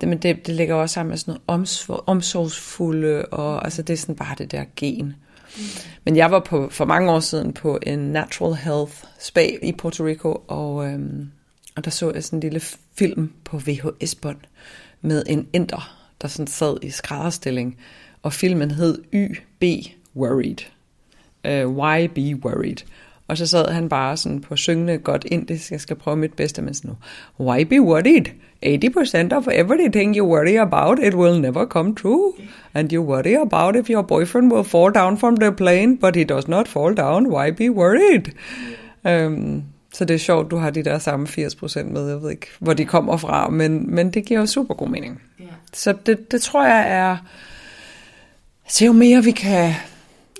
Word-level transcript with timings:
det, 0.00 0.08
men 0.08 0.18
det, 0.18 0.46
det 0.46 0.54
ligger 0.54 0.74
også 0.74 0.92
sammen 0.92 1.10
med 1.10 1.18
sådan 1.18 1.40
noget 1.48 2.02
omsorgsfulde, 2.06 3.26
og 3.26 3.64
altså 3.64 3.82
det 3.82 3.92
er 3.92 3.96
sådan 3.96 4.14
bare 4.14 4.34
det 4.38 4.52
der 4.52 4.64
gen. 4.76 5.14
Mm. 5.56 5.62
Men 6.04 6.16
jeg 6.16 6.30
var 6.30 6.40
på, 6.40 6.68
for 6.70 6.84
mange 6.84 7.12
år 7.12 7.20
siden 7.20 7.52
på 7.52 7.78
en 7.82 7.98
natural 7.98 8.54
health 8.54 8.92
spa 9.18 9.46
i 9.62 9.72
Puerto 9.72 10.04
Rico, 10.04 10.42
og, 10.48 10.86
øhm, 10.86 11.30
og 11.76 11.84
der 11.84 11.90
så 11.90 12.12
jeg 12.12 12.24
sådan 12.24 12.36
en 12.36 12.40
lille 12.40 12.60
film 12.98 13.32
på 13.44 13.58
VHS-bånd 13.58 14.38
med 15.00 15.22
en 15.26 15.48
inder, 15.52 15.96
der 16.22 16.28
sådan 16.28 16.46
sad 16.46 16.76
i 16.82 16.90
skrædderstilling, 16.90 17.78
og 18.22 18.32
filmen 18.32 18.70
hed 18.70 18.98
YB 19.14 19.64
Worried. 20.16 20.56
Øh, 21.44 21.68
uh, 21.68 21.76
why 21.76 22.06
be 22.06 22.44
worried? 22.44 22.76
Og 23.30 23.36
så 23.36 23.46
sad 23.46 23.68
han 23.68 23.88
bare 23.88 24.16
sådan 24.16 24.40
på 24.40 24.56
syngende 24.56 24.98
godt 24.98 25.24
indisk. 25.24 25.70
Jeg 25.70 25.80
skal 25.80 25.96
prøve 25.96 26.16
mit 26.16 26.32
bedste 26.32 26.62
med 26.62 26.74
sådan. 26.74 26.96
Why 27.40 27.62
be 27.62 27.82
worried? 27.82 28.26
80% 29.32 29.36
of 29.36 29.48
everything 29.52 30.16
you 30.16 30.26
worry 30.26 30.58
about, 30.58 30.98
it 30.98 31.14
will 31.14 31.40
never 31.40 31.66
come 31.66 31.94
true. 31.94 32.32
And 32.74 32.92
you 32.92 33.02
worry 33.02 33.34
about 33.34 33.76
if 33.76 33.90
your 33.90 34.02
boyfriend 34.02 34.52
will 34.52 34.64
fall 34.64 34.94
down 34.94 35.18
from 35.18 35.36
the 35.36 35.52
plane, 35.52 35.98
but 35.98 36.16
he 36.16 36.24
does 36.24 36.48
not 36.48 36.68
fall 36.68 36.94
down. 36.94 37.26
Why 37.26 37.50
be 37.50 37.70
worried? 37.70 38.32
Um, 39.04 39.62
så 39.92 40.04
det 40.04 40.14
er 40.14 40.18
sjovt, 40.18 40.50
du 40.50 40.56
har 40.56 40.70
de 40.70 40.82
der 40.82 40.98
samme 40.98 41.26
80% 41.26 41.82
med, 41.82 42.08
jeg 42.08 42.22
ved 42.22 42.30
ikke, 42.30 42.46
hvor 42.58 42.72
de 42.72 42.84
kommer 42.84 43.16
fra, 43.16 43.48
men, 43.48 43.94
men 43.94 44.10
det 44.10 44.24
giver 44.24 44.40
jo 44.40 44.46
super 44.46 44.74
god 44.74 44.88
mening. 44.88 45.20
Yeah. 45.40 45.52
Så 45.72 45.94
det, 46.06 46.32
det 46.32 46.42
tror 46.42 46.64
jeg 46.64 46.86
er, 46.88 47.16
så 48.68 48.84
jo 48.84 48.92
mere 48.92 49.24
vi 49.24 49.30
kan 49.30 49.74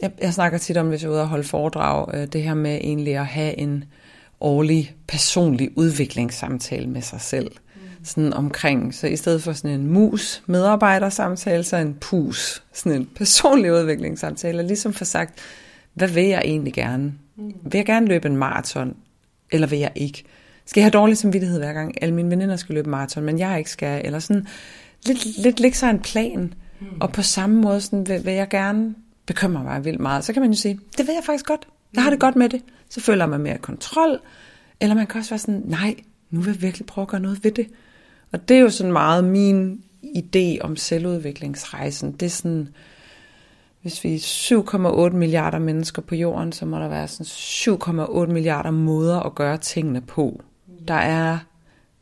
jeg, 0.03 0.11
jeg 0.21 0.35
snakker 0.35 0.59
tit 0.59 0.77
om, 0.77 0.89
hvis 0.89 1.03
jeg 1.03 1.09
er 1.09 1.13
ude 1.13 1.21
og 1.21 1.29
holde 1.29 1.45
foredrag, 1.45 2.15
øh, 2.15 2.27
det 2.27 2.43
her 2.43 2.55
med 2.55 2.75
egentlig 2.75 3.17
at 3.17 3.27
have 3.27 3.59
en 3.59 3.85
årlig 4.41 4.95
personlig 5.09 5.71
udviklingssamtale 5.77 6.87
med 6.87 7.03
sig 7.03 7.21
selv. 7.21 7.51
Mm. 7.75 8.05
Sådan 8.05 8.33
omkring, 8.33 8.95
så 8.95 9.07
i 9.07 9.17
stedet 9.17 9.43
for 9.43 9.53
sådan 9.53 9.81
en 9.81 9.87
mus 9.87 10.43
medarbejdersamtale, 10.47 11.63
så 11.63 11.77
en 11.77 11.95
pus, 12.01 12.63
sådan 12.73 13.01
en 13.01 13.09
personlig 13.17 13.73
udviklingssamtale, 13.73 14.59
og 14.59 14.65
ligesom 14.65 14.93
for 14.93 15.05
sagt, 15.05 15.39
hvad 15.95 16.09
vil 16.09 16.25
jeg 16.25 16.43
egentlig 16.45 16.73
gerne? 16.73 17.15
Mm. 17.37 17.53
Vil 17.63 17.79
jeg 17.79 17.87
gerne 17.87 18.07
løbe 18.07 18.29
en 18.29 18.37
maraton, 18.37 18.97
eller 19.51 19.67
vil 19.67 19.79
jeg 19.79 19.93
ikke? 19.95 20.25
Skal 20.67 20.81
jeg 20.81 20.85
have 20.85 21.01
dårlig 21.01 21.17
samvittighed 21.17 21.59
hver 21.59 21.73
gang 21.73 22.03
alle 22.03 22.15
mine 22.15 22.31
veninder 22.31 22.57
skal 22.57 22.75
løbe 22.75 22.91
maraton, 22.91 23.25
men 23.25 23.39
jeg 23.39 23.59
ikke 23.59 23.71
skal? 23.71 24.07
Eller 24.07 24.19
sådan 24.19 24.47
lidt, 25.07 25.39
lidt 25.39 25.61
lægge 25.61 25.77
sig 25.77 25.91
en 25.91 25.99
plan, 25.99 26.55
Mm. 26.81 26.87
Og 27.01 27.13
på 27.13 27.23
samme 27.23 27.61
måde 27.61 27.81
sådan, 27.81 28.09
vil, 28.09 28.25
vil 28.25 28.35
jeg 28.35 28.49
gerne 28.49 28.95
bekymrer 29.31 29.63
mig 29.63 29.85
vildt 29.85 30.01
meget. 30.01 30.25
Så 30.25 30.33
kan 30.33 30.43
man 30.43 30.51
jo 30.51 30.57
sige, 30.57 30.81
det 30.99 31.07
ved 31.07 31.15
jeg 31.15 31.25
faktisk 31.25 31.47
godt. 31.47 31.69
Jeg 31.95 32.03
har 32.03 32.11
det 32.11 32.21
godt 32.21 32.37
med 32.37 32.49
det. 32.49 32.63
Så 32.89 33.01
føler 33.01 33.27
man 33.27 33.41
mere 33.41 33.59
kontrol. 33.59 34.21
Eller 34.81 34.95
man 34.95 35.07
kan 35.07 35.19
også 35.19 35.31
være 35.31 35.39
sådan, 35.39 35.63
nej, 35.65 35.95
nu 36.31 36.41
vil 36.41 36.53
jeg 36.53 36.63
virkelig 36.63 36.87
prøve 36.87 37.03
at 37.03 37.09
gøre 37.09 37.21
noget 37.21 37.45
ved 37.45 37.51
det. 37.51 37.67
Og 38.33 38.49
det 38.49 38.57
er 38.57 38.61
jo 38.61 38.71
sådan 38.71 38.93
meget 38.93 39.25
min 39.25 39.83
idé 40.05 40.61
om 40.61 40.77
selvudviklingsrejsen. 40.77 42.13
Det 42.13 42.27
er 42.27 42.31
sådan, 42.31 42.69
hvis 43.83 44.05
vi 44.05 44.15
er 44.15 44.19
7,8 45.11 45.17
milliarder 45.17 45.59
mennesker 45.59 46.03
på 46.03 46.15
jorden, 46.15 46.53
så 46.53 46.67
må 46.67 46.79
der 46.79 46.89
være 46.89 47.09
sådan 47.09 47.27
7,8 48.27 48.33
milliarder 48.33 48.71
måder 48.71 49.21
at 49.21 49.35
gøre 49.35 49.59
tingene 49.59 50.01
på. 50.01 50.43
Der 50.89 50.95
er 50.95 51.39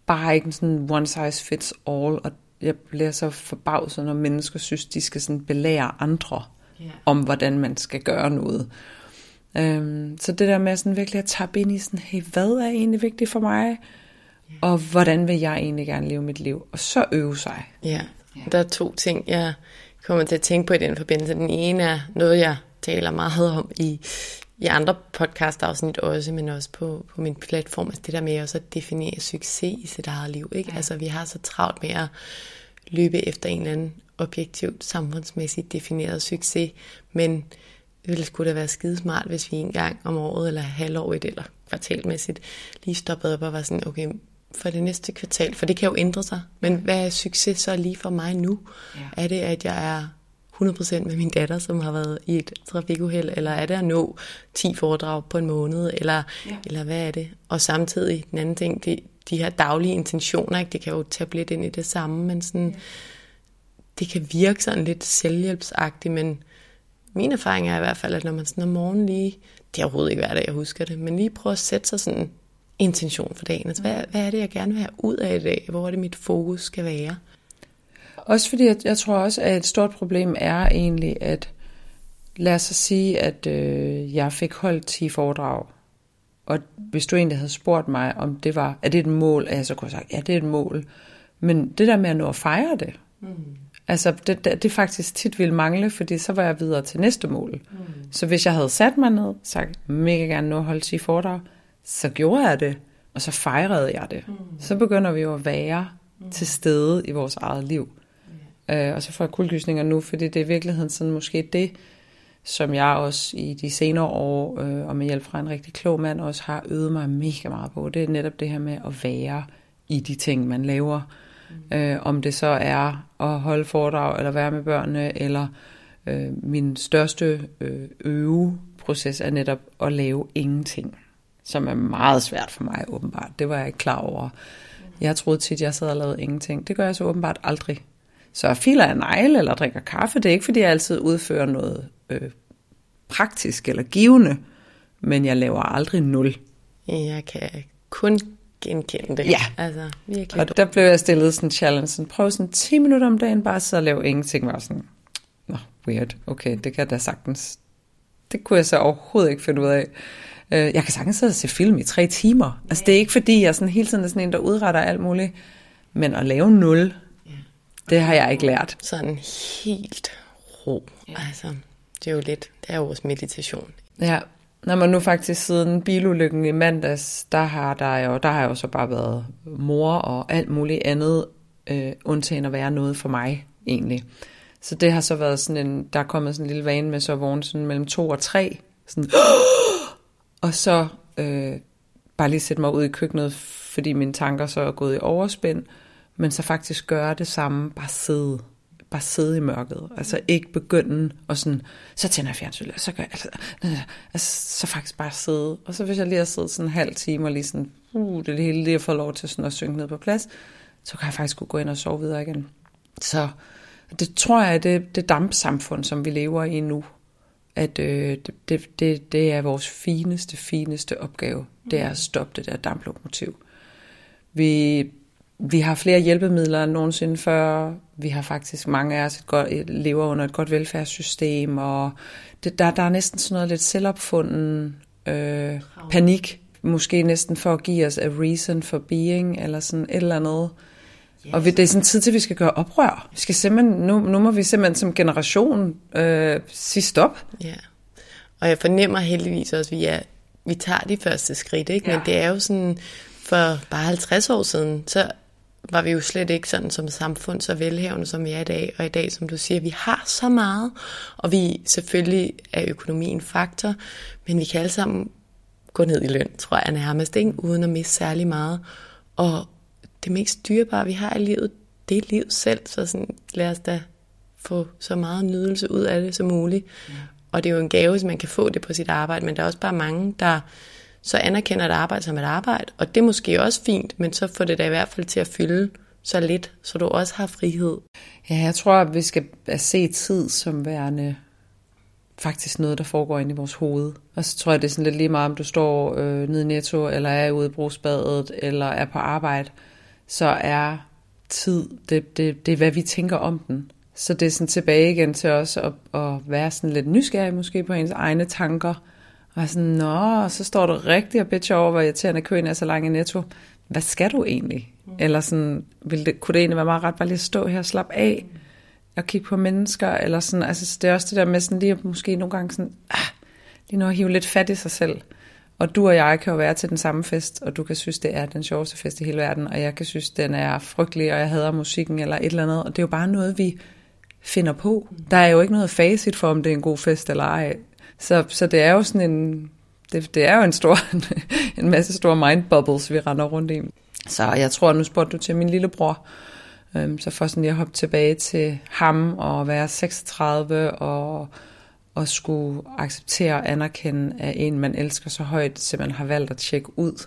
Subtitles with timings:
[0.06, 4.86] bare ikke sådan one size fits all, og jeg bliver så forbavset, når mennesker synes,
[4.86, 6.42] de skal sådan belære andre
[6.82, 6.90] yeah.
[7.04, 8.70] om, hvordan man skal gøre noget.
[9.58, 12.68] Um, så det der med sådan virkelig at tabe ind i sådan, hey, hvad er
[12.68, 13.66] egentlig vigtigt for mig?
[13.66, 13.78] Yeah.
[14.60, 16.66] Og hvordan vil jeg egentlig gerne leve mit liv?
[16.72, 17.64] Og så øve sig.
[17.84, 18.00] Ja,
[18.38, 18.52] yeah.
[18.52, 19.54] der er to ting, jeg
[20.06, 21.34] kommer til at tænke på i den forbindelse.
[21.34, 24.00] Den ene er noget, jeg taler meget om i,
[24.58, 28.58] i andre podcast-afsnit også, men også på, på min platform, altså det der med også
[28.58, 30.52] at definere succes i sit eget liv.
[30.54, 30.70] Ikke?
[30.70, 30.76] Ja.
[30.76, 32.06] Altså vi har så travlt med at
[32.88, 36.70] løbe efter en eller anden objektivt samfundsmæssigt defineret succes,
[37.12, 37.44] men
[38.02, 41.42] det ville sgu da være skidesmart, hvis vi en gang om året, eller halvåret, eller
[41.68, 42.40] kvartalmæssigt,
[42.84, 44.08] lige stoppede op og var sådan, okay,
[44.54, 47.76] for det næste kvartal, for det kan jo ændre sig, men hvad er succes så
[47.76, 48.58] lige for mig nu?
[48.96, 49.22] Ja.
[49.22, 50.08] Er det, at jeg er
[50.62, 54.16] 100% med min datter, som har været i et trafikuheld, eller er det at nå
[54.54, 56.56] 10 foredrag på en måned, eller, ja.
[56.66, 57.28] eller hvad er det?
[57.48, 59.00] Og samtidig, den anden ting, det,
[59.30, 60.70] de her daglige intentioner, ikke?
[60.70, 62.76] det kan jo tage lidt ind i det samme, men sådan, ja.
[63.98, 66.42] Det kan virke sådan lidt selvhjælpsagtigt, men
[67.12, 69.38] min erfaring er i hvert fald, at når man sådan om morgenen lige,
[69.74, 72.00] det er overhovedet ikke hver dag, jeg husker det, men lige prøve at sætte sig
[72.00, 72.30] sådan
[72.78, 73.66] intention for dagen.
[73.66, 75.66] Altså, hvad, hvad er det, jeg gerne vil have ud af i dag?
[75.68, 77.16] Hvor er det, mit fokus skal være?
[78.16, 81.50] Også fordi jeg, jeg tror også, at et stort problem er egentlig, at
[82.36, 85.66] lad os sige, at øh, jeg fik holdt 10 foredrag,
[86.46, 89.56] og hvis du egentlig havde spurgt mig, om det var, er det et mål, at
[89.56, 90.84] jeg så kunne have sagt, ja, det er et mål.
[91.40, 93.28] Men det der med at nå at fejre det, mm.
[93.88, 97.28] Altså det, det, det faktisk tit ville mangle, fordi så var jeg videre til næste
[97.28, 97.50] mål.
[97.52, 97.78] Mm.
[98.10, 101.40] Så hvis jeg havde sat mig ned, sagt, mega gerne at holde 10 foredrag,
[101.84, 102.78] så gjorde jeg det,
[103.14, 104.24] og så fejrede jeg det.
[104.28, 104.34] Mm.
[104.60, 106.30] Så begynder vi jo at være mm.
[106.30, 107.88] til stede i vores eget liv.
[108.70, 111.72] Øh, og så får jeg kuldegysninger nu, fordi det er i virkeligheden sådan måske det,
[112.44, 116.00] som jeg også i de senere år, øh, og med hjælp fra en rigtig klog
[116.00, 117.88] mand, også har øvet mig mega meget på.
[117.88, 119.44] Det er netop det her med at være
[119.88, 120.98] i de ting, man laver.
[120.98, 121.27] Mm.
[121.72, 125.48] Øh, om det så er at holde foredrag, eller være med børnene, eller
[126.06, 130.98] øh, min største øh, øveproces er netop at lave ingenting,
[131.44, 133.30] som er meget svært for mig åbenbart.
[133.38, 134.28] Det var jeg ikke klar over.
[135.00, 136.68] Jeg troede tit, jeg sad og lavede ingenting.
[136.68, 137.84] Det gør jeg så åbenbart aldrig.
[138.32, 141.88] Så filer jeg negle eller drikker kaffe, det er ikke fordi jeg altid udfører noget
[142.10, 142.30] øh,
[143.08, 144.36] praktisk eller givende,
[145.00, 146.34] men jeg laver aldrig nul.
[146.88, 148.18] Jeg kan kun
[148.60, 149.26] genkende det.
[149.26, 150.40] Ja, altså, virkelig.
[150.40, 153.42] og der blev jeg stillet sådan en challenge, sådan, prøv sådan 10 minutter om dagen
[153.42, 154.82] bare så at lave ingenting, var sådan,
[155.46, 155.56] nå,
[155.88, 157.58] weird, okay, det kan jeg da sagtens.
[158.32, 159.86] Det kunne jeg så overhovedet ikke finde ud af.
[160.50, 162.62] Øh, jeg kan sagtens sidde og se film i tre timer.
[162.70, 165.00] Altså det er ikke fordi, jeg sådan hele tiden er sådan en, der udretter alt
[165.00, 165.32] muligt,
[165.92, 166.94] men at lave nul,
[167.90, 168.76] det har jeg ikke lært.
[168.82, 169.18] Sådan
[169.64, 170.10] helt
[170.66, 170.88] ro.
[171.08, 171.14] Ja.
[171.26, 171.54] Altså,
[172.04, 173.70] det er jo lidt, det er jo vores meditation.
[174.00, 174.18] Ja,
[174.64, 178.48] når man nu faktisk siden bilulykken i mandags, der har, der jo, der har jeg
[178.48, 181.26] jo så bare været mor og alt muligt andet,
[181.70, 184.04] øh, undtagen at være noget for mig egentlig.
[184.60, 187.00] Så det har så været sådan en, der er kommet sådan en lille vane med
[187.00, 189.10] så vågen sådan mellem to og tre, sådan,
[190.42, 191.52] og så øh,
[192.16, 193.32] bare lige sætte mig ud i køkkenet,
[193.72, 195.62] fordi mine tanker så er gået i overspænd,
[196.16, 198.38] men så faktisk gøre det samme, bare sidde,
[198.90, 201.62] bare sidde i mørket, altså ikke begynde og sådan,
[201.94, 203.28] så tænder jeg fjernsynet, så gør jeg, altså,
[204.14, 206.94] altså, så faktisk bare sidde, og så hvis jeg lige har siddet sådan en halv
[206.94, 209.76] time, og lige sådan, uh, det hele lige har fået lov til sådan at synke
[209.76, 210.28] ned på plads,
[210.84, 212.48] så kan jeg faktisk gå ind og sove videre igen.
[213.00, 213.28] Så
[213.98, 216.84] det tror jeg, det, det dampsamfund, som vi lever i nu,
[217.56, 222.46] at øh, det, det, det er vores fineste, fineste opgave, det er at stoppe det
[222.46, 223.36] der damplokomotiv.
[224.32, 224.80] Vi
[225.38, 227.72] vi har flere hjælpemidler end nogensinde før.
[227.96, 231.90] Vi har faktisk mange af os et godt, lever under et godt velfærdssystem, og
[232.44, 237.62] det, der, der er næsten sådan noget lidt selvopfunden øh, panik, måske næsten for at
[237.62, 240.50] give os a reason for being, eller sådan et eller andet.
[241.26, 241.34] Yes.
[241.34, 243.08] Og vi, det er sådan tid til, at vi skal gøre oprør.
[243.12, 247.24] Vi skal simpelthen, nu, nu må vi simpelthen som generation øh, sige stop.
[247.44, 247.54] Ja,
[248.40, 250.00] og jeg fornemmer heldigvis også, at vi, er,
[250.44, 251.86] vi tager de første skridt, ikke?
[251.86, 252.02] men ja.
[252.06, 252.78] det er jo sådan,
[253.22, 255.10] for bare 50 år siden, så
[255.72, 258.74] var vi jo slet ikke sådan som samfund så velhavende, som vi er i dag.
[258.78, 260.70] Og i dag, som du siger, vi har så meget,
[261.16, 263.74] og vi selvfølgelig er økonomien faktor,
[264.26, 265.10] men vi kan alle sammen
[265.72, 267.44] gå ned i løn, tror jeg nærmest, ikke?
[267.44, 268.60] uden at miste særlig meget.
[269.16, 269.46] Og
[270.04, 271.50] det mest dyrebare, vi har i livet,
[271.88, 273.80] det er livet selv, så sådan, lad os da
[274.36, 276.66] få så meget nydelse ud af det som muligt.
[276.88, 276.94] Ja.
[277.32, 279.36] Og det er jo en gave, hvis man kan få det på sit arbejde, men
[279.36, 280.40] der er også bare mange, der
[281.02, 284.26] så anerkender et arbejde som et arbejde, og det er måske også fint, men så
[284.26, 285.70] får det da i hvert fald til at fylde
[286.02, 287.78] så lidt, så du også har frihed.
[288.30, 289.24] Ja, jeg tror, at vi skal
[289.56, 291.16] se tid som værende
[292.18, 293.92] faktisk noget, der foregår inde i vores hoved.
[294.14, 296.42] Og så tror jeg, det er sådan lidt lige meget, om du står øh, nede
[296.42, 299.50] i Netto, eller er ude i brugsbadet, eller er på arbejde,
[300.06, 300.76] så er
[301.28, 303.70] tid, det, det, det er, hvad vi tænker om den.
[303.94, 307.62] Så det er sådan tilbage igen til os at, at være sådan lidt nysgerrig måske
[307.62, 308.74] på ens egne tanker.
[309.38, 312.64] Og sådan, nå, så står du rigtig og bitcher over, hvor irriterende køen er så
[312.64, 313.22] lang i netto.
[313.68, 314.74] Hvad skal du egentlig?
[314.86, 314.92] Mm.
[314.98, 317.58] Eller sådan, ville det, kunne det egentlig være meget ret bare lige at stå her
[317.58, 318.26] og slappe af?
[318.32, 318.38] Mm.
[318.96, 319.90] Og kigge på mennesker?
[319.90, 322.50] Eller sådan, altså det er også det der med sådan lige at måske nogle gange
[322.50, 322.98] sådan, ah,
[323.70, 325.00] lige nu at hive lidt fat i sig selv.
[325.58, 327.98] Og du og jeg kan jo være til den samme fest, og du kan synes,
[327.98, 331.12] det er den sjoveste fest i hele verden, og jeg kan synes, den er frygtelig,
[331.12, 332.64] og jeg hader musikken eller et eller andet.
[332.64, 333.58] Og det er jo bare noget, vi
[334.20, 334.88] finder på.
[335.10, 337.56] Der er jo ikke noget facit for, om det er en god fest eller ej.
[337.98, 339.50] Så, så det er jo sådan en,
[339.92, 340.76] det, det er jo en stor,
[341.60, 343.60] en masse store mind bubbles, vi render rundt i.
[344.08, 346.06] Så jeg tror, nu spurgte du til min lillebror,
[346.76, 351.28] øhm, så for sådan lige at hoppe tilbage til ham og være 36 og,
[351.94, 356.36] og skulle acceptere og anerkende, at en, man elsker så højt, simpelthen har valgt at
[356.36, 357.06] tjekke ud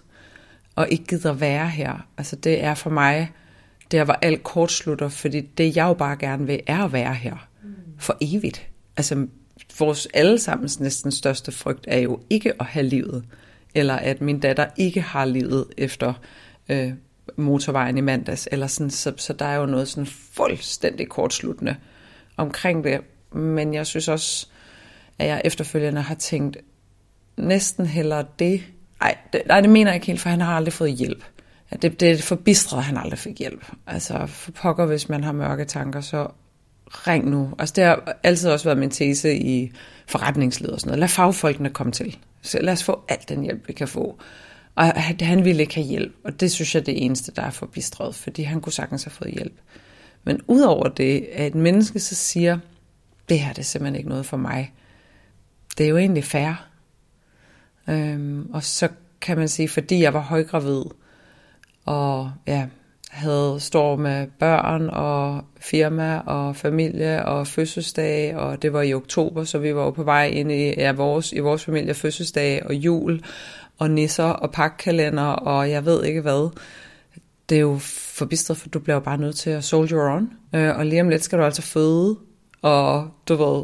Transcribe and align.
og 0.76 0.88
ikke 0.90 1.06
gider 1.06 1.34
være 1.34 1.70
her. 1.70 2.08
Altså 2.18 2.36
det 2.36 2.64
er 2.64 2.74
for 2.74 2.90
mig 2.90 3.32
der, 3.92 4.04
hvor 4.04 4.14
alt 4.14 4.44
kortslutter, 4.44 5.10
fordi 5.10 5.42
det 5.42 5.76
jeg 5.76 5.86
jo 5.86 5.94
bare 5.94 6.18
gerne 6.18 6.48
vil, 6.48 6.60
er 6.68 6.84
at 6.84 6.94
være 6.94 7.14
her 7.14 7.48
for 7.98 8.18
evigt. 8.22 8.68
Altså 8.98 9.28
vores 9.80 10.08
allesammens 10.14 10.80
næsten 10.80 11.12
største 11.12 11.52
frygt 11.52 11.86
er 11.88 12.00
jo 12.00 12.20
ikke 12.30 12.54
at 12.60 12.66
have 12.66 12.86
livet, 12.86 13.24
eller 13.76 13.96
at 13.96 14.22
min 14.22 14.40
datter 14.40 14.66
ikke 14.78 15.02
har 15.02 15.26
livet 15.26 15.66
efter 15.78 16.14
øh, 16.70 16.94
motorvejen 17.36 17.98
i 17.98 18.02
mandags, 18.02 18.48
eller 18.52 18.68
sådan, 18.68 18.90
så, 18.90 19.14
så 19.18 19.34
der 19.34 19.46
er 19.46 19.56
jo 19.56 19.66
noget 19.66 19.88
sådan 19.88 20.06
fuldstændig 20.06 21.10
kortsluttende 21.10 21.76
omkring 22.38 22.84
det. 22.84 23.02
Men 23.34 23.74
jeg 23.74 23.88
synes 23.88 24.08
også, 24.08 24.48
at 25.20 25.28
jeg 25.28 25.42
efterfølgende 25.46 26.02
har 26.02 26.16
tænkt 26.16 26.58
næsten 27.38 27.86
heller 27.86 28.22
det. 28.22 28.64
Ej, 29.02 29.18
det, 29.34 29.42
nej, 29.48 29.62
det 29.62 29.70
mener 29.70 29.92
jeg 29.92 29.96
ikke 29.96 30.08
helt, 30.08 30.20
for 30.20 30.30
han 30.30 30.42
har 30.42 30.56
aldrig 30.56 30.74
fået 30.74 30.94
hjælp. 30.94 31.24
Det, 31.82 32.00
det 32.00 32.12
er 32.12 32.22
forbistret, 32.22 32.78
at 32.78 32.84
han 32.84 32.98
aldrig 32.98 33.20
fik 33.20 33.40
hjælp. 33.40 33.72
Altså, 33.88 34.26
for 34.26 34.52
pokker, 34.52 34.86
hvis 34.86 35.10
man 35.10 35.24
har 35.24 35.32
mørke 35.32 35.66
tanker, 35.66 36.02
så 36.02 36.28
ring 36.92 37.30
nu. 37.30 37.54
Altså, 37.60 37.74
det 37.76 37.84
har 37.84 38.18
altid 38.24 38.50
også 38.50 38.66
været 38.66 38.78
min 38.78 38.90
tese 38.90 39.36
i 39.36 39.72
forretningslivet 40.08 40.74
og 40.74 40.80
sådan 40.80 40.90
noget. 40.90 41.00
Lad 41.00 41.08
fagfolkene 41.08 41.70
komme 41.70 41.94
til. 41.94 42.18
Så 42.42 42.60
lad 42.62 42.74
os 42.74 42.84
få 42.84 43.04
alt 43.10 43.30
den 43.30 43.44
hjælp, 43.44 43.68
vi 43.68 43.74
kan 43.74 43.88
få. 43.88 44.20
Og 44.76 44.86
han 45.22 45.46
ville 45.46 45.62
ikke 45.62 45.76
have 45.76 45.88
hjælp, 45.88 46.16
og 46.24 46.40
det 46.40 46.52
synes 46.52 46.76
jeg 46.76 46.82
er 46.82 46.86
det 46.86 47.06
eneste, 47.06 47.32
der 47.32 47.42
er 47.42 47.50
forbistret, 47.50 48.16
fordi 48.16 48.44
han 48.44 48.62
kunne 48.62 48.74
sagtens 48.74 49.04
have 49.04 49.12
fået 49.12 49.32
hjælp. 49.32 49.54
Men 50.24 50.42
udover 50.48 50.88
det, 50.88 51.28
at 51.34 51.48
et 51.48 51.56
menneske 51.56 52.00
så 52.00 52.16
siger, 52.16 52.60
det 53.30 53.40
her 53.40 53.54
det 53.54 53.60
er 53.60 53.64
simpelthen 53.64 53.96
ikke 53.96 54.10
noget 54.10 54.26
for 54.26 54.38
mig, 54.38 54.74
det 55.78 55.86
er 55.86 55.90
jo 55.90 55.98
egentlig 55.98 56.24
fair. 56.24 56.68
Øhm, 57.90 58.50
og 58.54 58.64
så 58.64 58.90
kan 59.22 59.38
man 59.38 59.48
sige, 59.48 59.70
fordi 59.70 60.02
jeg 60.02 60.14
var 60.14 60.20
højgravid, 60.20 60.84
og 61.86 62.32
ja, 62.48 62.68
havde 63.12 63.56
står 63.60 63.96
med 63.96 64.28
børn 64.40 64.90
og 64.90 65.44
firma 65.60 66.18
og 66.18 66.56
familie 66.56 67.26
og 67.26 67.48
fødselsdag, 67.48 68.36
og 68.36 68.62
det 68.62 68.74
var 68.74 68.82
i 68.82 68.94
oktober, 68.94 69.44
så 69.44 69.58
vi 69.58 69.76
var 69.76 69.84
jo 69.84 69.92
på 69.92 70.04
vej 70.04 70.28
ind 70.28 70.52
i, 70.52 70.74
ja, 70.78 70.92
vores, 70.92 71.34
i 71.34 71.40
vores 71.40 71.66
familie 71.66 71.94
fødselsdag 71.94 72.66
og 72.66 72.74
jul 72.74 73.24
og 73.80 73.92
nisser 73.92 74.24
og 74.24 74.52
pakkalender 74.52 75.24
og 75.24 75.70
jeg 75.70 75.86
ved 75.86 76.04
ikke 76.04 76.22
hvad. 76.22 76.50
Det 77.50 77.56
er 77.56 77.62
jo 77.62 77.78
forbistret, 78.18 78.58
for 78.58 78.70
du 78.70 78.80
bliver 78.80 78.96
jo 78.96 79.00
bare 79.00 79.18
nødt 79.18 79.36
til 79.36 79.50
at 79.50 79.64
soldier 79.64 80.16
on, 80.16 80.30
øh, 80.56 80.78
og 80.78 80.86
lige 80.86 81.02
om 81.02 81.10
lidt 81.10 81.24
skal 81.24 81.40
du 81.40 81.44
altså 81.44 81.62
føde, 81.62 82.18
og 82.62 83.08
du 83.28 83.36
ved, 83.36 83.64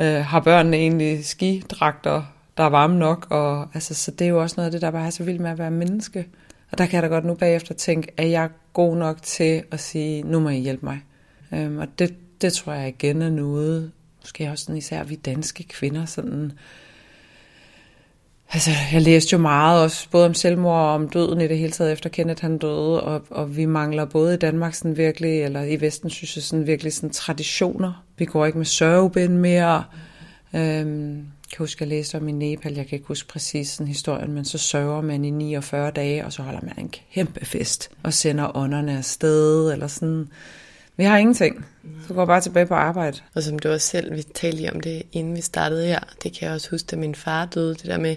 øh, 0.00 0.24
har 0.24 0.40
børnene 0.40 0.76
egentlig 0.76 1.24
skidragter, 1.24 2.22
der 2.56 2.64
er 2.64 2.68
varme 2.68 2.98
nok, 2.98 3.26
og 3.30 3.68
altså, 3.74 3.94
så 3.94 4.10
det 4.10 4.24
er 4.24 4.28
jo 4.28 4.42
også 4.42 4.54
noget 4.56 4.66
af 4.66 4.72
det, 4.72 4.82
der 4.82 4.90
bare 4.90 5.06
er 5.06 5.10
så 5.10 5.24
vildt 5.24 5.40
med 5.40 5.50
at 5.50 5.58
være 5.58 5.70
menneske. 5.70 6.26
Og 6.72 6.78
der 6.78 6.86
kan 6.86 6.94
jeg 6.94 7.02
da 7.02 7.08
godt 7.08 7.24
nu 7.24 7.34
bagefter 7.34 7.74
tænke, 7.74 8.12
at 8.16 8.30
jeg 8.30 8.44
er 8.44 8.48
god 8.72 8.96
nok 8.96 9.22
til 9.22 9.62
at 9.70 9.80
sige, 9.80 10.22
nu 10.22 10.40
må 10.40 10.48
I 10.48 10.58
hjælpe 10.58 10.86
mig. 10.86 11.00
Øhm, 11.52 11.78
og 11.78 11.86
det, 11.98 12.14
det 12.40 12.52
tror 12.52 12.72
jeg 12.72 12.88
igen 12.88 13.22
er 13.22 13.30
noget, 13.30 13.92
måske 14.20 14.50
også 14.50 14.64
sådan 14.64 14.76
især 14.76 15.04
vi 15.04 15.14
danske 15.14 15.64
kvinder, 15.64 16.04
sådan, 16.04 16.52
Altså, 18.52 18.70
jeg 18.92 19.02
læste 19.02 19.32
jo 19.32 19.38
meget 19.38 19.82
også, 19.82 20.10
både 20.10 20.26
om 20.26 20.34
selvmord 20.34 20.80
og 20.80 20.94
om 20.94 21.08
døden 21.08 21.40
i 21.40 21.48
det 21.48 21.58
hele 21.58 21.72
taget, 21.72 21.92
efter 21.92 22.10
Kenneth 22.10 22.42
han 22.42 22.58
døde, 22.58 23.02
og, 23.02 23.22
og 23.30 23.56
vi 23.56 23.64
mangler 23.64 24.04
både 24.04 24.34
i 24.34 24.36
Danmark 24.36 24.74
sådan 24.74 24.96
virkelig, 24.96 25.42
eller 25.42 25.62
i 25.62 25.80
Vesten 25.80 26.10
synes 26.10 26.36
jeg 26.36 26.42
sådan 26.42 26.66
virkelig 26.66 26.92
sådan 26.92 27.10
traditioner. 27.10 28.04
Vi 28.18 28.24
går 28.24 28.46
ikke 28.46 28.58
med 28.58 28.66
sørgebind 28.66 29.32
mere. 29.32 29.84
Øhm, 30.54 31.26
kan 31.50 31.58
huske, 31.58 31.82
jeg 31.82 31.88
læste 31.88 32.16
om 32.16 32.28
i 32.28 32.32
Nepal, 32.32 32.74
jeg 32.74 32.86
kan 32.86 32.96
ikke 32.96 33.08
huske 33.08 33.28
præcis 33.28 33.68
sådan 33.68 33.86
historien, 33.86 34.32
men 34.32 34.44
så 34.44 34.58
sørger 34.58 35.00
man 35.00 35.24
i 35.24 35.30
49 35.30 35.90
dage, 35.90 36.24
og 36.24 36.32
så 36.32 36.42
holder 36.42 36.60
man 36.62 36.74
en 36.78 36.92
kæmpe 37.12 37.44
fest, 37.44 37.90
og 38.02 38.14
sender 38.14 38.56
ånderne 38.56 38.98
afsted, 38.98 39.72
eller 39.72 39.86
sådan. 39.86 40.28
Vi 40.96 41.04
har 41.04 41.18
ingenting. 41.18 41.66
Så 42.08 42.14
går 42.14 42.24
bare 42.24 42.40
tilbage 42.40 42.66
på 42.66 42.74
arbejde. 42.74 43.18
Og 43.34 43.42
som 43.42 43.58
du 43.58 43.68
også 43.68 43.86
selv, 43.88 44.16
vi 44.16 44.22
talte 44.22 44.56
lige 44.56 44.72
om 44.72 44.80
det, 44.80 45.02
inden 45.12 45.36
vi 45.36 45.40
startede 45.40 45.86
her, 45.86 46.00
det 46.22 46.32
kan 46.32 46.46
jeg 46.46 46.54
også 46.54 46.70
huske, 46.70 46.86
da 46.86 46.96
min 46.96 47.14
far 47.14 47.46
døde, 47.46 47.74
det 47.74 47.84
der 47.84 47.98
med, 47.98 48.16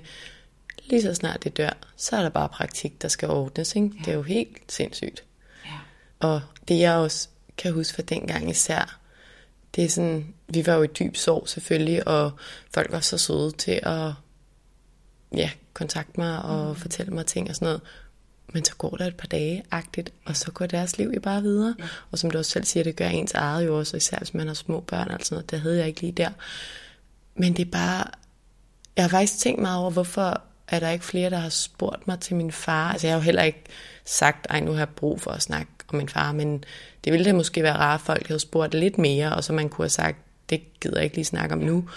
lige 0.86 1.02
så 1.02 1.14
snart 1.14 1.44
det 1.44 1.58
dør, 1.58 1.78
så 1.96 2.16
er 2.16 2.22
der 2.22 2.30
bare 2.30 2.50
praktik, 2.50 3.02
der 3.02 3.08
skal 3.08 3.30
ordnes. 3.30 3.76
Ikke? 3.76 3.92
Ja. 3.98 4.02
Det 4.06 4.12
er 4.12 4.16
jo 4.16 4.22
helt 4.22 4.72
sindssygt. 4.72 5.24
Ja. 5.66 5.72
Og 6.20 6.42
det 6.68 6.80
jeg 6.80 6.94
også 6.94 7.28
kan 7.58 7.74
huske 7.74 7.96
fra 7.96 8.02
dengang 8.02 8.50
især, 8.50 8.99
det 9.76 9.84
er 9.84 9.90
sådan, 9.90 10.34
vi 10.48 10.66
var 10.66 10.74
jo 10.76 10.84
i 10.84 10.88
dyb 10.88 11.16
sorg 11.16 11.50
selvfølgelig, 11.50 12.08
og 12.08 12.32
folk 12.74 12.92
var 12.92 13.00
så 13.00 13.18
søde 13.18 13.52
til 13.52 13.80
at 13.84 14.12
ja, 15.36 15.52
kontakte 15.74 16.20
mig 16.20 16.42
og 16.42 16.70
mm. 16.70 16.76
fortælle 16.76 17.14
mig 17.14 17.26
ting 17.26 17.50
og 17.50 17.56
sådan 17.56 17.66
noget. 17.66 17.82
Men 18.54 18.66
så 18.66 18.76
går 18.76 18.90
der 18.90 19.06
et 19.06 19.16
par 19.16 19.28
dage 19.28 19.64
agtigt, 19.72 20.14
og 20.26 20.36
så 20.36 20.52
går 20.52 20.66
deres 20.66 20.98
liv 20.98 21.12
jo 21.16 21.20
bare 21.20 21.42
videre. 21.42 21.76
Ja. 21.80 21.84
Og 22.12 22.20
som 22.20 22.32
du 22.32 22.38
også 22.38 22.52
selv 22.52 22.66
siger, 22.66 22.84
det 22.84 22.96
gør 22.96 23.08
ens 23.08 23.34
eget 23.34 23.66
jo 23.66 23.80
også, 23.80 23.98
især 23.98 24.18
hvis 24.18 24.34
man 24.34 24.48
har 24.48 24.54
små 24.54 24.80
børn 24.80 25.12
og 25.12 25.20
sådan 25.22 25.36
noget. 25.36 25.52
Det 25.52 25.62
havde 25.62 25.78
jeg 25.78 25.88
ikke 25.88 26.02
lige 26.02 26.12
der. 26.12 26.30
Men 27.36 27.54
det 27.58 27.68
er 27.68 27.72
bare... 27.72 28.06
Jeg 28.96 29.04
har 29.04 29.10
faktisk 29.10 29.40
tænkt 29.40 29.62
meget 29.62 29.80
over, 29.80 29.92
hvorfor 29.92 30.42
er 30.68 30.80
der 30.80 30.90
ikke 30.90 31.06
flere, 31.06 31.30
der 31.30 31.38
har 31.38 31.50
spurgt 31.50 32.08
mig 32.08 32.20
til 32.20 32.36
min 32.36 32.52
far. 32.52 32.92
Altså 32.92 33.08
jeg 33.08 33.14
har 33.14 33.20
jo 33.20 33.24
heller 33.24 33.44
ikke 33.44 33.64
sagt, 34.06 34.48
ej 34.50 34.60
nu 34.60 34.72
har 34.72 34.80
jeg 34.80 34.90
brug 34.90 35.22
for 35.22 35.32
at 35.32 35.42
snakke 35.42 35.72
om 35.94 35.98
min 35.98 36.10
far, 36.10 36.32
men 36.32 36.64
det 37.04 37.14
ville 37.14 37.26
da 37.26 37.34
måske 37.34 37.64
være 37.64 37.78
rart, 37.78 38.00
at 38.00 38.06
folk 38.06 38.28
havde 38.28 38.40
spurgt 38.40 38.74
lidt 38.74 38.98
mere, 38.98 39.36
og 39.36 39.44
så 39.44 39.54
man 39.54 39.70
kunne 39.70 39.84
have 39.84 39.90
sagt, 39.90 40.18
det 40.50 40.62
gider 40.82 40.98
jeg 40.98 41.04
ikke 41.04 41.16
lige 41.16 41.26
snakke 41.26 41.56
om 41.56 41.60
nu. 41.60 41.90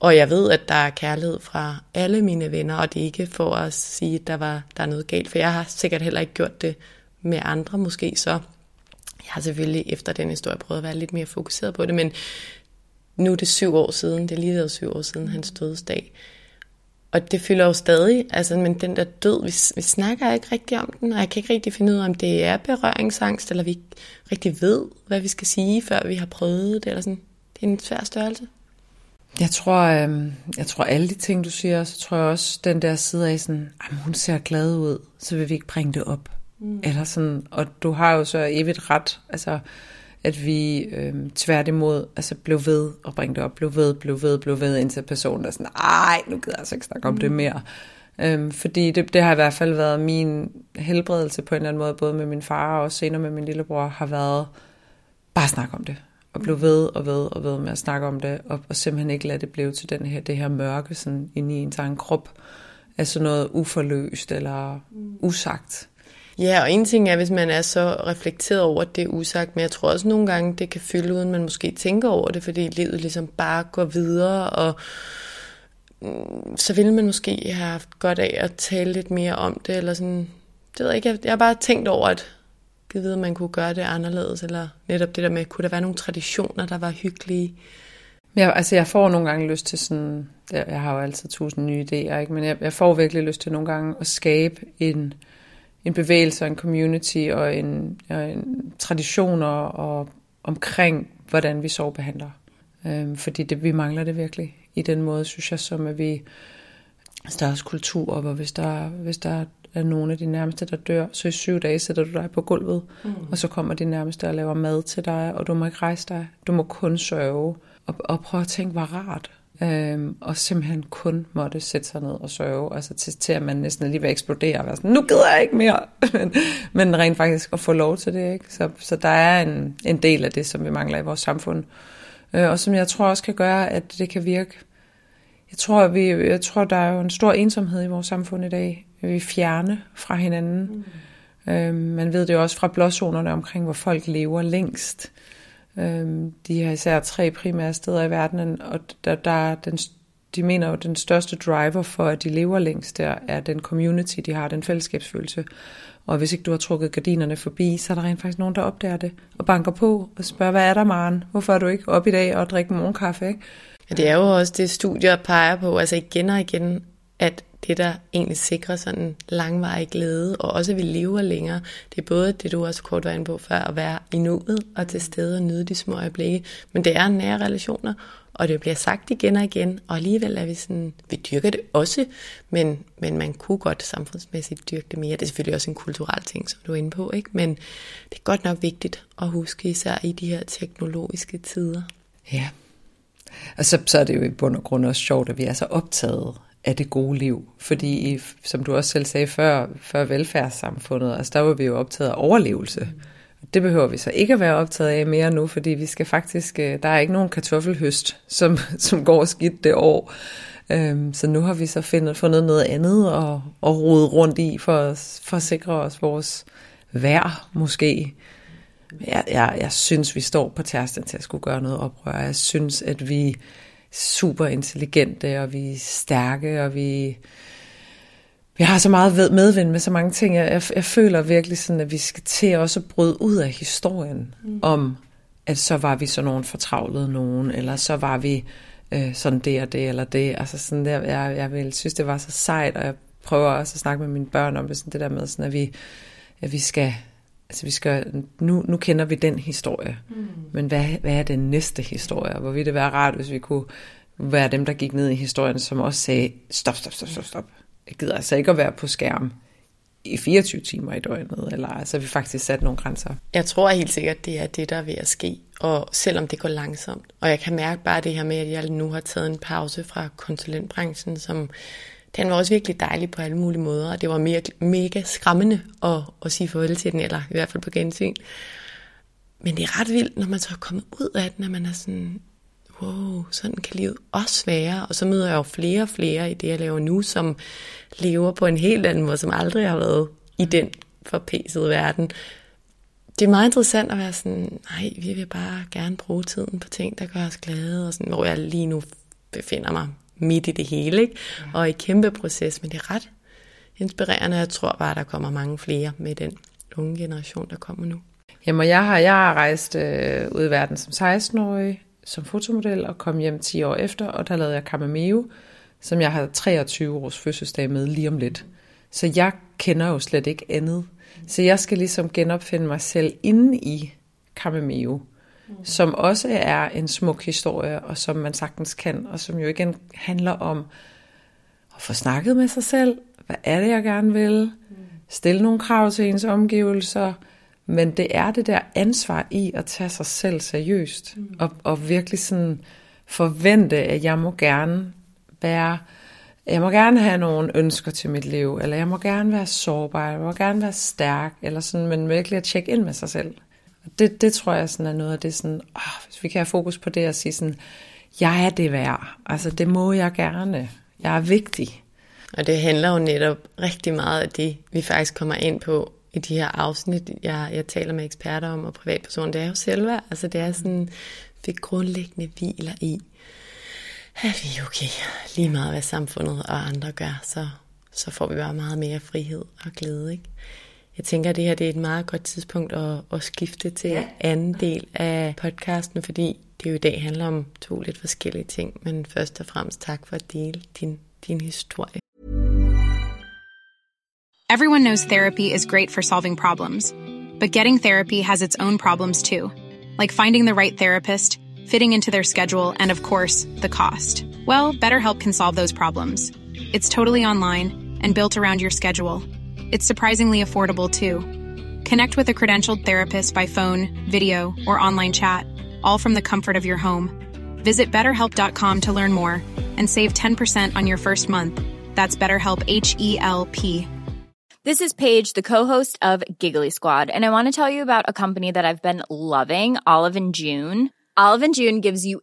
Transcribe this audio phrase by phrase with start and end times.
[0.00, 3.26] Og jeg ved, at der er kærlighed fra alle mine venner, og det er ikke
[3.26, 6.20] for at sige, at der, var, der er noget galt, for jeg har sikkert heller
[6.20, 6.74] ikke gjort det
[7.22, 11.26] med andre måske, så jeg har selvfølgelig efter den historie prøvet at være lidt mere
[11.26, 12.12] fokuseret på det, men
[13.16, 16.12] nu er det syv år siden, det er lige været syv år siden hans dødsdag,
[17.14, 20.80] og det fylder jo stadig, altså, men den der død, vi, vi snakker ikke rigtig
[20.80, 23.64] om den, og jeg kan ikke rigtig finde ud af, om det er berøringsangst, eller
[23.64, 23.82] vi ikke
[24.32, 27.20] rigtig ved, hvad vi skal sige, før vi har prøvet det, eller sådan.
[27.54, 28.46] Det er en svær størrelse.
[29.40, 32.82] Jeg tror, øh, jeg tror alle de ting, du siger, så tror jeg også den
[32.82, 33.72] der side af sådan,
[34.04, 36.28] hun ser glad ud, så vil vi ikke bringe det op.
[36.58, 36.80] Mm.
[36.82, 39.20] Eller sådan, og du har jo så evigt ret.
[39.28, 39.58] Altså,
[40.24, 44.38] at vi øh, tværtimod altså blev ved og bringe det op, blev ved, blev ved,
[44.38, 47.20] blev ved, indtil personen er sådan, ej, nu gider jeg altså ikke snakke om mm.
[47.20, 47.60] det mere.
[48.18, 51.78] Øhm, fordi det, det har i hvert fald været min helbredelse på en eller anden
[51.78, 54.46] måde, både med min far og også senere med min lillebror, har været
[55.34, 55.96] bare snakke om det.
[56.32, 59.10] Og blive ved og ved og ved med at snakke om det, og, og simpelthen
[59.10, 61.96] ikke lade det blive til den her, det her mørke sådan inde i ens egen
[61.96, 62.28] krop,
[62.98, 64.80] altså noget uforløst eller
[65.20, 65.88] usagt.
[66.38, 69.70] Ja, og en ting er, hvis man er så reflekteret over, det usagt, men jeg
[69.70, 73.00] tror også nogle gange, det kan fylde, uden man måske tænker over det, fordi livet
[73.00, 74.74] ligesom bare går videre, og
[76.00, 79.76] mm, så ville man måske have haft godt af at tale lidt mere om det,
[79.76, 80.28] eller sådan,
[80.72, 82.26] det ved jeg ikke, jeg har bare tænkt over, at
[82.92, 85.68] givet vide, at man kunne gøre det anderledes, eller netop det der med, kunne der
[85.68, 87.54] være nogle traditioner, der var hyggelige?
[88.36, 91.84] Ja, altså jeg får nogle gange lyst til sådan, jeg har jo altid tusind nye
[91.84, 92.32] idéer, ikke?
[92.32, 95.14] men jeg, jeg får virkelig lyst til nogle gange at skabe en,
[95.84, 100.08] en bevægelse, en community og en, og en traditioner og
[100.42, 102.30] omkring, hvordan vi sovebehandler.
[102.86, 106.22] Øhm, fordi det, vi mangler det virkelig i den måde, synes jeg, som at vi,
[107.24, 110.66] altså der er også kultur, hvor hvis der, hvis der er nogle af de nærmeste,
[110.66, 113.14] der dør, så i syv dage sætter du dig på gulvet, mm.
[113.30, 116.06] og så kommer de nærmeste og laver mad til dig, og du må ikke rejse
[116.08, 116.28] dig.
[116.46, 117.54] Du må kun sørge.
[117.86, 119.30] Og, og prøve at tænke, hvor rart.
[119.64, 123.56] Øhm, og simpelthen kun måtte sætte sig ned og sørge, altså til, til at man
[123.56, 125.80] næsten lige vil eksplodere og være sådan, nu gider jeg ikke mere,
[126.12, 126.32] men,
[126.72, 128.44] men rent faktisk at få lov til det, ikke?
[128.48, 131.64] Så, så der er en, en del af det, som vi mangler i vores samfund,
[132.32, 134.54] øh, og som jeg tror også kan gøre, at det kan virke,
[135.50, 138.48] jeg tror, vi, jeg tror, der er jo en stor ensomhed i vores samfund i
[138.48, 140.84] dag, vi fjerne fra hinanden.
[141.46, 141.52] Mm.
[141.52, 145.12] Øhm, man ved det jo også fra blåzonerne omkring, hvor folk lever længst.
[145.78, 149.78] Øhm, de har især tre primære steder i verden, og der, der den,
[150.34, 153.60] de mener jo, at den største driver for, at de lever længst, der er den
[153.60, 155.44] community, de har, den fællesskabsfølelse.
[156.06, 158.62] Og hvis ikke du har trukket gardinerne forbi, så er der rent faktisk nogen, der
[158.62, 161.24] opdager det og banker på og spørger, hvad er der, Maren?
[161.30, 163.28] Hvorfor er du ikke op i dag og drikke morgenkaffe?
[163.28, 163.40] Ikke?
[163.90, 166.84] Ja, det er jo også det, studier peger på, altså igen og igen,
[167.18, 171.60] at det, der egentlig sikrer sådan langvarig glæde, og også at vi lever længere.
[171.94, 174.64] Det er både det, du også kort var inde på før, at være i nuet
[174.76, 177.94] og til stede og nyde de små øjeblikke, men det er nære relationer,
[178.34, 181.60] og det bliver sagt igen og igen, og alligevel er vi sådan, vi dyrker det
[181.72, 182.04] også,
[182.50, 185.16] men, men man kunne godt samfundsmæssigt dyrke det mere.
[185.16, 187.30] Det er selvfølgelig også en kulturel ting, som du er inde på, ikke?
[187.32, 187.50] men
[188.10, 191.82] det er godt nok vigtigt at huske, især i de her teknologiske tider.
[192.32, 192.48] Ja,
[193.56, 195.52] og så, så er det jo i bund og grund også sjovt, at vi er
[195.52, 196.34] så optaget
[196.64, 197.48] af det gode liv.
[197.58, 202.10] Fordi, som du også selv sagde før, før velfærdssamfundet, altså der var vi jo optaget
[202.10, 202.88] af overlevelse.
[203.54, 206.58] Det behøver vi så ikke at være optaget af mere nu, fordi vi skal faktisk,
[206.58, 210.12] øh, der er ikke nogen kartoffelhøst, som, som går skidt det år.
[210.72, 214.58] Øhm, så nu har vi så fundet, fundet noget andet og, og rodet rundt i
[214.58, 216.44] for, for at sikre os vores
[216.92, 218.14] vær måske.
[219.06, 222.18] Jeg, jeg, jeg synes, vi står på tærsten til at skulle gøre noget oprør.
[222.18, 223.36] Jeg synes, at vi
[223.94, 227.18] super intelligente, og vi er stærke, og vi,
[228.58, 230.36] vi har så meget medvind med så mange ting.
[230.36, 233.48] Jeg, jeg, jeg føler virkelig sådan, at vi skal til også at bryde ud af
[233.48, 234.58] historien mm.
[234.62, 234.96] om,
[235.46, 238.44] at så var vi sådan nogen fortravlede nogen, eller så var vi
[238.92, 240.34] øh, sådan det og det, eller det.
[240.38, 243.74] Altså sådan der, jeg, jeg vil synes, det var så sejt, og jeg prøver også
[243.74, 245.72] at snakke med mine børn om det, sådan det der med, sådan, at vi,
[246.42, 246.94] at vi skal
[247.54, 250.26] altså vi skal, nu, nu kender vi den historie, mm.
[250.52, 252.38] men hvad, hvad er den næste historie?
[252.40, 253.64] Hvor ville det være rart, hvis vi kunne
[254.18, 257.44] være dem, der gik ned i historien, som også sagde, stop, stop, stop, stop, stop.
[257.86, 259.32] Jeg gider altså ikke at være på skærm
[260.04, 263.14] i 24 timer i døgnet, eller altså vi faktisk sat nogle grænser.
[263.34, 266.38] Jeg tror helt sikkert, det er det, der er ved at ske, og selvom det
[266.38, 267.04] går langsomt.
[267.20, 269.84] Og jeg kan mærke bare det her med, at jeg nu har taget en pause
[269.84, 271.50] fra konsulentbranchen, som
[272.16, 275.60] den var også virkelig dejlig på alle mulige måder, og det var mere, mega skræmmende
[275.82, 278.14] at, at sige farvel til den, eller i hvert fald på gensyn.
[279.40, 281.66] Men det er ret vildt, når man så er kommet ud af den, at man
[281.66, 282.20] er sådan,
[282.82, 284.86] wow, sådan kan livet også være.
[284.86, 287.36] Og så møder jeg jo flere og flere i det, jeg laver nu, som
[287.98, 290.08] lever på en helt anden måde, som aldrig har været
[290.38, 290.70] i den
[291.06, 292.10] forpæsede verden.
[293.18, 296.68] Det er meget interessant at være sådan, nej, vi vil bare gerne bruge tiden på
[296.68, 298.82] ting, der gør os glade, og sådan, hvor jeg lige nu
[299.30, 301.16] befinder mig midt i det hele, ikke?
[301.54, 303.10] og i kæmpe proces, men det er ret
[303.78, 306.38] inspirerende, jeg tror bare, der kommer mange flere med den
[306.76, 308.00] unge generation, der kommer nu.
[308.46, 312.98] Jamen, jeg har, jeg har rejst øh, ud i verden som 16-årig, som fotomodel, og
[312.98, 315.26] kom hjem 10 år efter, og der lavede jeg Camameo,
[315.80, 318.44] som jeg har 23 års fødselsdag med lige om lidt.
[318.90, 320.84] Så jeg kender jo slet ikke andet.
[321.26, 323.94] Så jeg skal ligesom genopfinde mig selv inde i
[324.36, 325.00] Camameo
[325.48, 325.54] mm.
[325.64, 329.74] som også er en smuk historie, og som man sagtens kan, og som jo igen
[329.94, 330.58] handler om
[331.76, 332.98] at få snakket med sig selv.
[333.26, 334.42] Hvad er det, jeg gerne vil?
[334.70, 334.76] Mm.
[335.08, 337.12] Stille nogle krav til ens omgivelser.
[337.66, 341.36] Men det er det der ansvar i at tage sig selv seriøst, mm.
[341.38, 342.60] og, og virkelig sådan
[343.06, 344.92] forvente, at jeg må gerne
[345.42, 345.78] være,
[346.46, 350.10] jeg må gerne have nogle ønsker til mit liv, eller jeg må gerne være sårbar,
[350.10, 353.34] jeg må gerne være stærk, eller sådan, men virkelig at tjekke ind med sig selv.
[353.98, 356.46] Det, det tror jeg sådan er noget af det sådan, åh, hvis vi kan have
[356.46, 357.56] fokus på det og sige sådan,
[358.20, 360.70] jeg er det værd, altså det må jeg gerne,
[361.00, 361.84] jeg er vigtig.
[362.38, 366.18] Og det handler jo netop rigtig meget af det, vi faktisk kommer ind på i
[366.18, 370.04] de her afsnit, jeg, jeg taler med eksperter om og privatpersoner, det er jo selvværd.
[370.10, 370.88] Altså det er sådan,
[371.46, 373.00] vi grundlæggende hviler i,
[374.16, 374.86] at vi er okay,
[375.36, 377.48] lige meget hvad samfundet og andre gør, så,
[377.92, 380.12] så får vi bare meget mere frihed og glæde.
[380.12, 380.24] Ikke?
[380.98, 383.90] Jeg tænker, at det her det er et meget godt tidspunkt at, at skifte til
[383.90, 384.04] ja.
[384.20, 388.80] anden del af podcasten, fordi det jo i dag handler om to lidt forskellige ting,
[388.82, 392.00] men først og fremmest tak for at dele din, din historie.
[394.50, 396.94] Everyone knows therapy is great for solving problems,
[397.40, 399.50] but getting therapy has its own problems too,
[399.98, 404.24] like finding the right therapist, fitting into their schedule, and of course, the cost.
[404.46, 406.30] Well, BetterHelp can solve those problems.
[406.72, 409.22] It's totally online and built around your schedule.
[409.74, 411.18] It's surprisingly affordable too.
[411.82, 415.48] Connect with a credentialed therapist by phone, video, or online chat,
[415.82, 417.10] all from the comfort of your home.
[417.64, 419.42] Visit betterhelp.com to learn more
[419.76, 421.60] and save 10% on your first month.
[421.96, 423.88] That's BetterHelp H E L P.
[424.62, 428.04] This is Paige, the co-host of Giggly Squad, and I want to tell you about
[428.06, 430.90] a company that I've been loving, Olive and June.
[431.16, 432.22] Olive and June gives you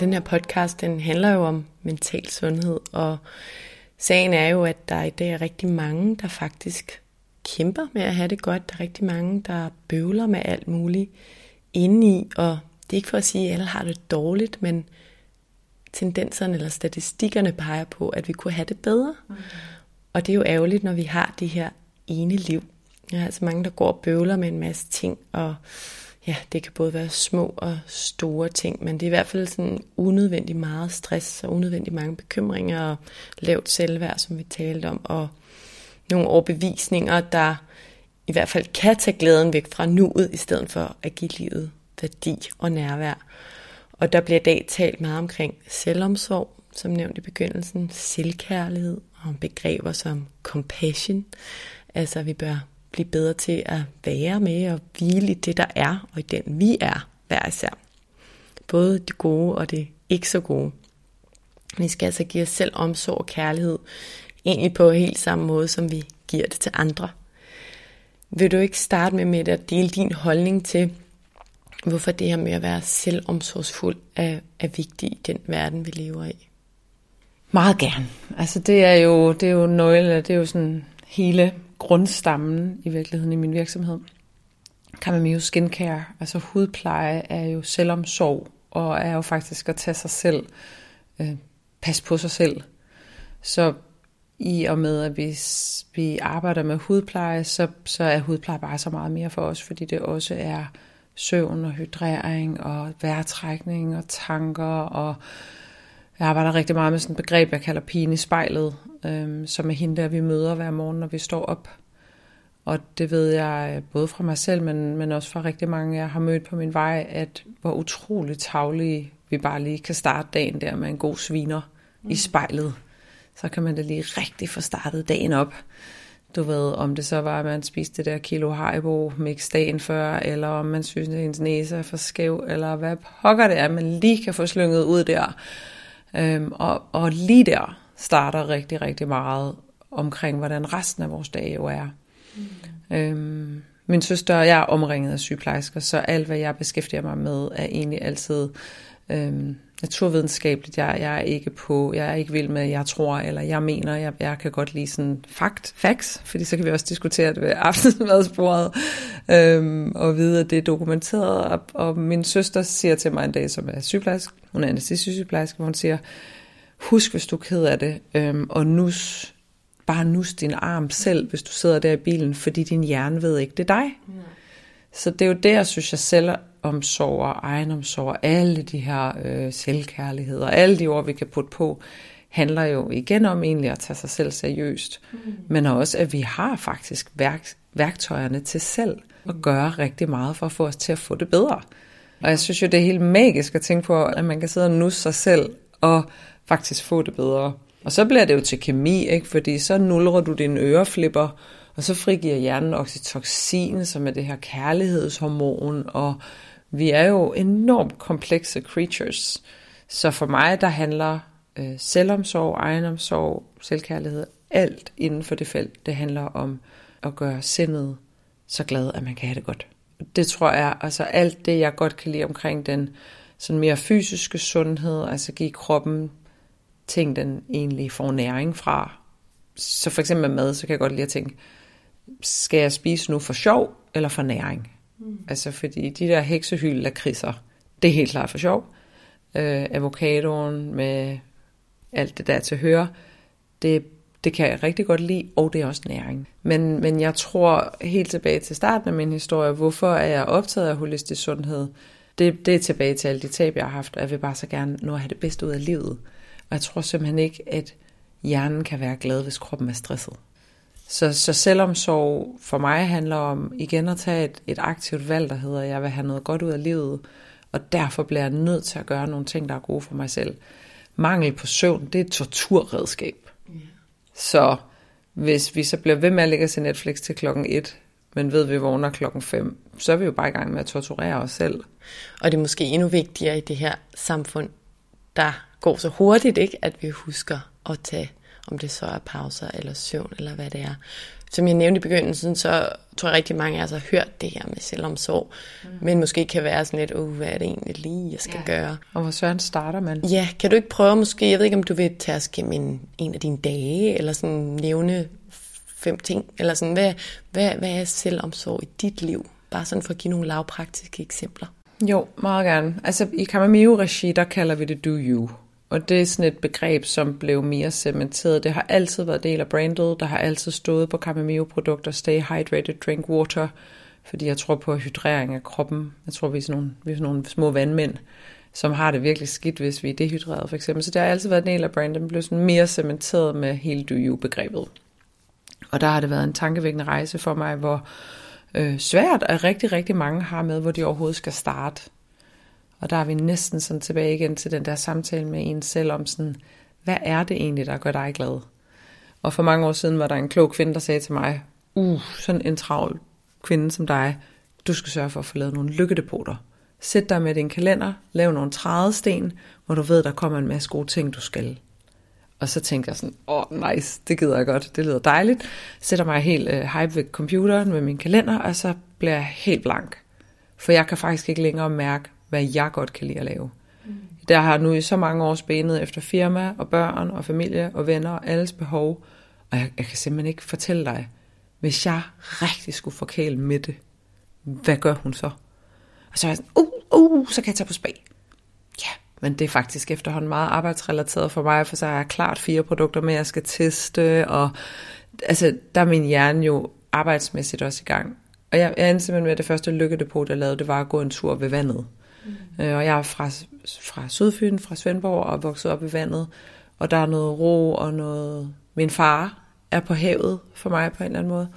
[0.00, 3.18] Den her podcast, den handler jo om mental sundhed, og
[3.98, 7.02] sagen er jo, at der i dag er rigtig mange, der faktisk
[7.56, 8.70] kæmper med at have det godt.
[8.70, 11.10] Der er rigtig mange, der bøvler med alt muligt
[11.72, 12.58] indeni, og
[12.90, 14.84] det er ikke for at sige, at alle har det dårligt, men
[15.92, 19.14] tendenserne eller statistikkerne peger på, at vi kunne have det bedre.
[19.28, 19.34] Mm.
[20.12, 21.70] Og det er jo ærgerligt, når vi har det her
[22.06, 22.62] ene liv.
[23.10, 25.54] Der er altså mange, der går og bøvler med en masse ting, og
[26.26, 29.46] ja, det kan både være små og store ting, men det er i hvert fald
[29.46, 32.96] sådan unødvendig meget stress og unødvendig mange bekymringer og
[33.38, 35.28] lavt selvværd, som vi talte om, og
[36.10, 37.54] nogle overbevisninger, der
[38.26, 41.70] i hvert fald kan tage glæden væk fra nuet, i stedet for at give livet
[42.02, 43.26] værdi og nærvær.
[43.92, 49.34] Og der bliver i dag talt meget omkring selvomsorg, som nævnt i begyndelsen, selvkærlighed og
[49.40, 51.24] begreber som compassion.
[51.94, 56.08] Altså vi bør blive bedre til at være med og hvile i det, der er,
[56.12, 57.78] og i den vi er hver især.
[58.66, 60.70] Både det gode og det ikke så gode.
[61.78, 63.78] Vi skal altså give os selv omsorg og kærlighed,
[64.44, 67.08] egentlig på helt samme måde, som vi giver det til andre.
[68.30, 70.90] Vil du ikke starte med, med at dele din holdning til,
[71.86, 76.24] hvorfor det her med at være selvomsorgsfuld er, er vigtigt i den verden, vi lever
[76.24, 76.48] i.
[77.50, 78.06] Meget gerne.
[78.38, 82.88] Altså det er jo, det er jo nøgle, det er jo sådan hele grundstammen i
[82.88, 83.98] virkeligheden i min virksomhed.
[85.00, 90.46] Camamio Skincare, altså hudpleje, er jo selvomsorg, og er jo faktisk at tage sig selv,
[91.20, 91.36] øh,
[91.80, 92.60] passe på sig selv.
[93.42, 93.74] Så
[94.38, 95.38] i og med, at vi,
[95.94, 99.84] vi arbejder med hudpleje, så, så er hudpleje bare så meget mere for os, fordi
[99.84, 100.64] det også er
[101.14, 105.14] søvn og hydrering og vejrtrækning og tanker og
[106.18, 109.70] jeg arbejder rigtig meget med sådan et begreb, jeg kalder pigen i spejlet, øhm, som
[109.70, 111.68] er hende der, vi møder hver morgen, når vi står op.
[112.64, 115.96] Og det ved jeg øh, både fra mig selv, men, men også fra rigtig mange,
[115.96, 120.28] jeg har mødt på min vej, at hvor utroligt tavlige vi bare lige kan starte
[120.34, 121.60] dagen der med en god sviner
[122.02, 122.10] mm.
[122.10, 122.74] i spejlet.
[123.36, 125.54] Så kan man da lige rigtig få startet dagen op.
[126.36, 129.80] Du ved, om det så var, at man spiste det der kilo Haribo mix dagen
[129.80, 133.58] før, eller om man synes, at ens næse er for skæv, eller hvad pokker det
[133.58, 135.36] er, man lige kan få slynget ud der.
[136.16, 139.56] Øhm, og, og lige der starter rigtig, rigtig meget
[139.90, 141.88] omkring, hvordan resten af vores dag jo er.
[142.36, 142.96] Mm.
[142.96, 147.18] Øhm, min søster og jeg er omringet af sygeplejersker, så alt, hvad jeg beskæftiger mig
[147.18, 148.48] med, er egentlig altid
[149.08, 150.78] øhm, naturvidenskabeligt.
[150.78, 153.96] Jeg, jeg er ikke på, jeg er ikke vild med, jeg tror, eller jeg mener,
[153.96, 157.42] jeg, jeg kan godt lide sådan fakt, facts, fordi så kan vi også diskutere det
[157.42, 158.72] ved aftensmadsbordet,
[159.30, 161.44] øhm, og vide, at det er dokumenteret.
[161.44, 165.56] Og, og min søster siger til mig en dag, som er sygeplejerske, hun er anestesisygeplejerske,
[165.56, 165.98] hvor hun siger,
[166.80, 169.34] husk, hvis du er ked af det, øhm, og nus,
[169.86, 173.38] bare nus din arm selv, hvis du sidder der i bilen, fordi din hjerne ved
[173.38, 173.90] ikke, det er dig.
[174.06, 174.14] Mm.
[174.92, 175.98] Så det er jo der, synes jeg,
[176.64, 181.50] selvomsorg og egenomsorg, alle de her øh, selvkærlighed og alle de ord, vi kan putte
[181.50, 181.80] på,
[182.28, 185.18] handler jo igen om egentlig at tage sig selv seriøst, mm.
[185.48, 188.98] men også, at vi har faktisk værk, værktøjerne til selv
[189.28, 191.60] at gøre rigtig meget for at få os til at få det bedre.
[192.22, 194.66] Og jeg synes jo, det er helt magisk at tænke på, at man kan sidde
[194.66, 195.50] og nusse sig selv
[195.80, 196.04] og
[196.46, 197.52] faktisk få det bedre.
[197.84, 199.28] Og så bliver det jo til kemi, ikke?
[199.28, 201.28] fordi så nulrer du dine øreflipper,
[201.76, 206.14] og så frigiver hjernen oxytocin, som er det her kærlighedshormon, og
[206.74, 209.42] vi er jo enormt komplekse creatures.
[209.88, 211.18] Så for mig, der handler
[211.56, 216.60] øh, selvomsorg, egenomsorg, selvkærlighed, alt inden for det felt, det handler om
[217.02, 217.96] at gøre sindet
[218.46, 219.66] så glad, at man kan have det godt.
[220.16, 222.90] Det tror jeg, altså alt det, jeg godt kan lide omkring den
[223.38, 226.10] sådan mere fysiske sundhed, altså give kroppen
[226.86, 228.92] ting, den egentlig får næring fra.
[229.56, 231.36] Så for eksempel med mad, så kan jeg godt lide at tænke,
[232.22, 234.73] skal jeg spise nu for sjov eller for næring?
[235.04, 235.18] Mm.
[235.28, 237.32] Altså fordi de der heksehyl lakridser,
[237.82, 238.64] det er helt klart for sjov.
[239.36, 241.18] Øh, avocadoen med
[241.92, 242.88] alt det der til høre,
[243.62, 243.84] det,
[244.24, 246.28] det kan jeg rigtig godt lide, og det er også næring.
[246.42, 250.68] Men, men jeg tror helt tilbage til starten af min historie, hvorfor er jeg optaget
[250.68, 251.68] af holistisk sundhed?
[252.18, 254.34] Det, det er tilbage til alle de tab, jeg har haft, og jeg vil bare
[254.34, 255.98] så gerne nå at have det bedste ud af livet.
[256.38, 257.74] Og jeg tror simpelthen ikke, at
[258.22, 260.14] hjernen kan være glad, hvis kroppen er stresset.
[260.88, 265.36] Så, så selvomsorg for mig handler om igen at tage et, et aktivt valg, der
[265.36, 267.00] hedder, at jeg vil have noget godt ud af livet,
[267.52, 270.10] og derfor bliver jeg nødt til at gøre nogle ting, der er gode for mig
[270.10, 270.36] selv.
[270.96, 273.30] Mangel på søvn, det er et torturredskab.
[273.50, 273.62] Yeah.
[274.14, 274.56] Så
[275.14, 277.78] hvis vi så bliver ved med at lægge os i Netflix til klokken 1,
[278.14, 280.66] men ved vi vågner klokken 5, så er vi jo bare i gang med at
[280.66, 281.64] torturere os selv.
[282.20, 284.48] Og det er måske endnu vigtigere i det her samfund,
[285.16, 287.38] der går så hurtigt, ikke, at vi husker
[287.70, 288.12] at tage
[288.48, 290.74] om det så er pauser eller søvn eller hvad det er.
[291.32, 294.30] Som jeg nævnte i begyndelsen, så tror jeg rigtig mange af os har hørt det
[294.30, 295.30] her med selvomsorg,
[295.64, 295.68] mm.
[295.80, 298.52] men måske kan være sådan lidt, uh, hvad er det egentlig lige, jeg skal ja.
[298.52, 298.76] gøre?
[298.94, 300.04] Og hvor søren starter man?
[300.04, 302.52] Ja, kan du ikke prøve måske, jeg ved ikke, om du vil tage os gennem
[302.52, 305.08] en, en af dine dage, eller sådan nævne
[305.76, 306.94] fem ting, eller sådan, hvad,
[307.30, 309.30] hvad, hvad er selvomsorg i dit liv?
[309.50, 311.46] Bare sådan for at give nogle lavpraktiske eksempler.
[311.82, 312.74] Jo, meget gerne.
[312.84, 315.28] Altså i Kamamio-regi, der kalder vi det do you.
[315.74, 318.44] Og det er sådan et begreb, som blev mere cementeret.
[318.44, 320.00] Det har altid været del af brandet.
[320.00, 323.48] Der har altid stået på Camamio-produkter, stay hydrated, drink water,
[324.04, 325.92] fordi jeg tror på hydrering af kroppen.
[326.06, 327.94] Jeg tror, vi er sådan nogle, vi er sådan nogle små vandmænd,
[328.52, 330.84] som har det virkelig skidt, hvis vi er dehydreret for eksempel.
[330.84, 332.02] Så det har altid været en del af brandet.
[332.02, 334.68] men blev sådan mere cementeret med hele do you-begrebet.
[335.70, 337.86] Og der har det været en tankevækkende rejse for mig, hvor
[338.54, 341.82] øh, svært, at rigtig, rigtig mange har med, hvor de overhovedet skal starte.
[342.84, 345.92] Og der er vi næsten sådan tilbage igen til den der samtale med en selv
[345.92, 346.36] om sådan,
[346.82, 348.40] hvad er det egentlig, der gør dig glad?
[349.22, 351.42] Og for mange år siden var der en klog kvinde, der sagde til mig,
[351.74, 353.00] uh, sådan en travl
[353.42, 354.18] kvinde som dig,
[354.66, 356.36] du skal sørge for at få lavet nogle lykkedepoter.
[356.80, 359.32] Sæt dig med din kalender, lav nogle trædesten,
[359.66, 361.58] hvor du ved, der kommer en masse gode ting, du skal.
[362.40, 365.42] Og så tænkte jeg sådan, åh oh, nice, det gider jeg godt, det lyder dejligt.
[365.80, 369.62] Sætter mig helt øh, hype ved computeren med min kalender, og så bliver jeg helt
[369.62, 369.96] blank.
[370.56, 373.50] For jeg kan faktisk ikke længere mærke, hvad jeg godt kan lide at lave.
[373.84, 373.94] Mm.
[374.28, 377.86] Der har nu i så mange år spændet efter firma og børn og familie og
[377.86, 379.04] venner og alles behov.
[379.50, 381.08] Og jeg, jeg kan simpelthen ikke fortælle dig,
[381.60, 383.74] hvis jeg rigtig skulle forkæle med det,
[384.42, 385.26] hvad gør hun så?
[386.12, 388.04] Og så er jeg sådan, uh, uh, så kan jeg tage på spag.
[388.82, 392.38] Ja, men det er faktisk efterhånden meget arbejdsrelateret for mig, for så er jeg klart
[392.38, 394.50] fire produkter med, jeg skal teste, og
[395.22, 398.16] altså, der er min hjerne jo arbejdsmæssigt også i gang.
[398.52, 400.88] Og jeg, jeg endte simpelthen med, at det første lykkedepot, jeg lavede, det var at
[400.88, 401.86] gå en tur ved vandet.
[402.24, 402.64] Mm.
[402.64, 403.30] Øh, og jeg er fra,
[403.80, 406.26] fra Sydfyn, fra Svendborg, og vokset op i vandet.
[406.78, 408.54] Og der er noget ro og noget...
[408.74, 409.38] Min far
[409.70, 411.48] er på havet for mig på en eller anden måde.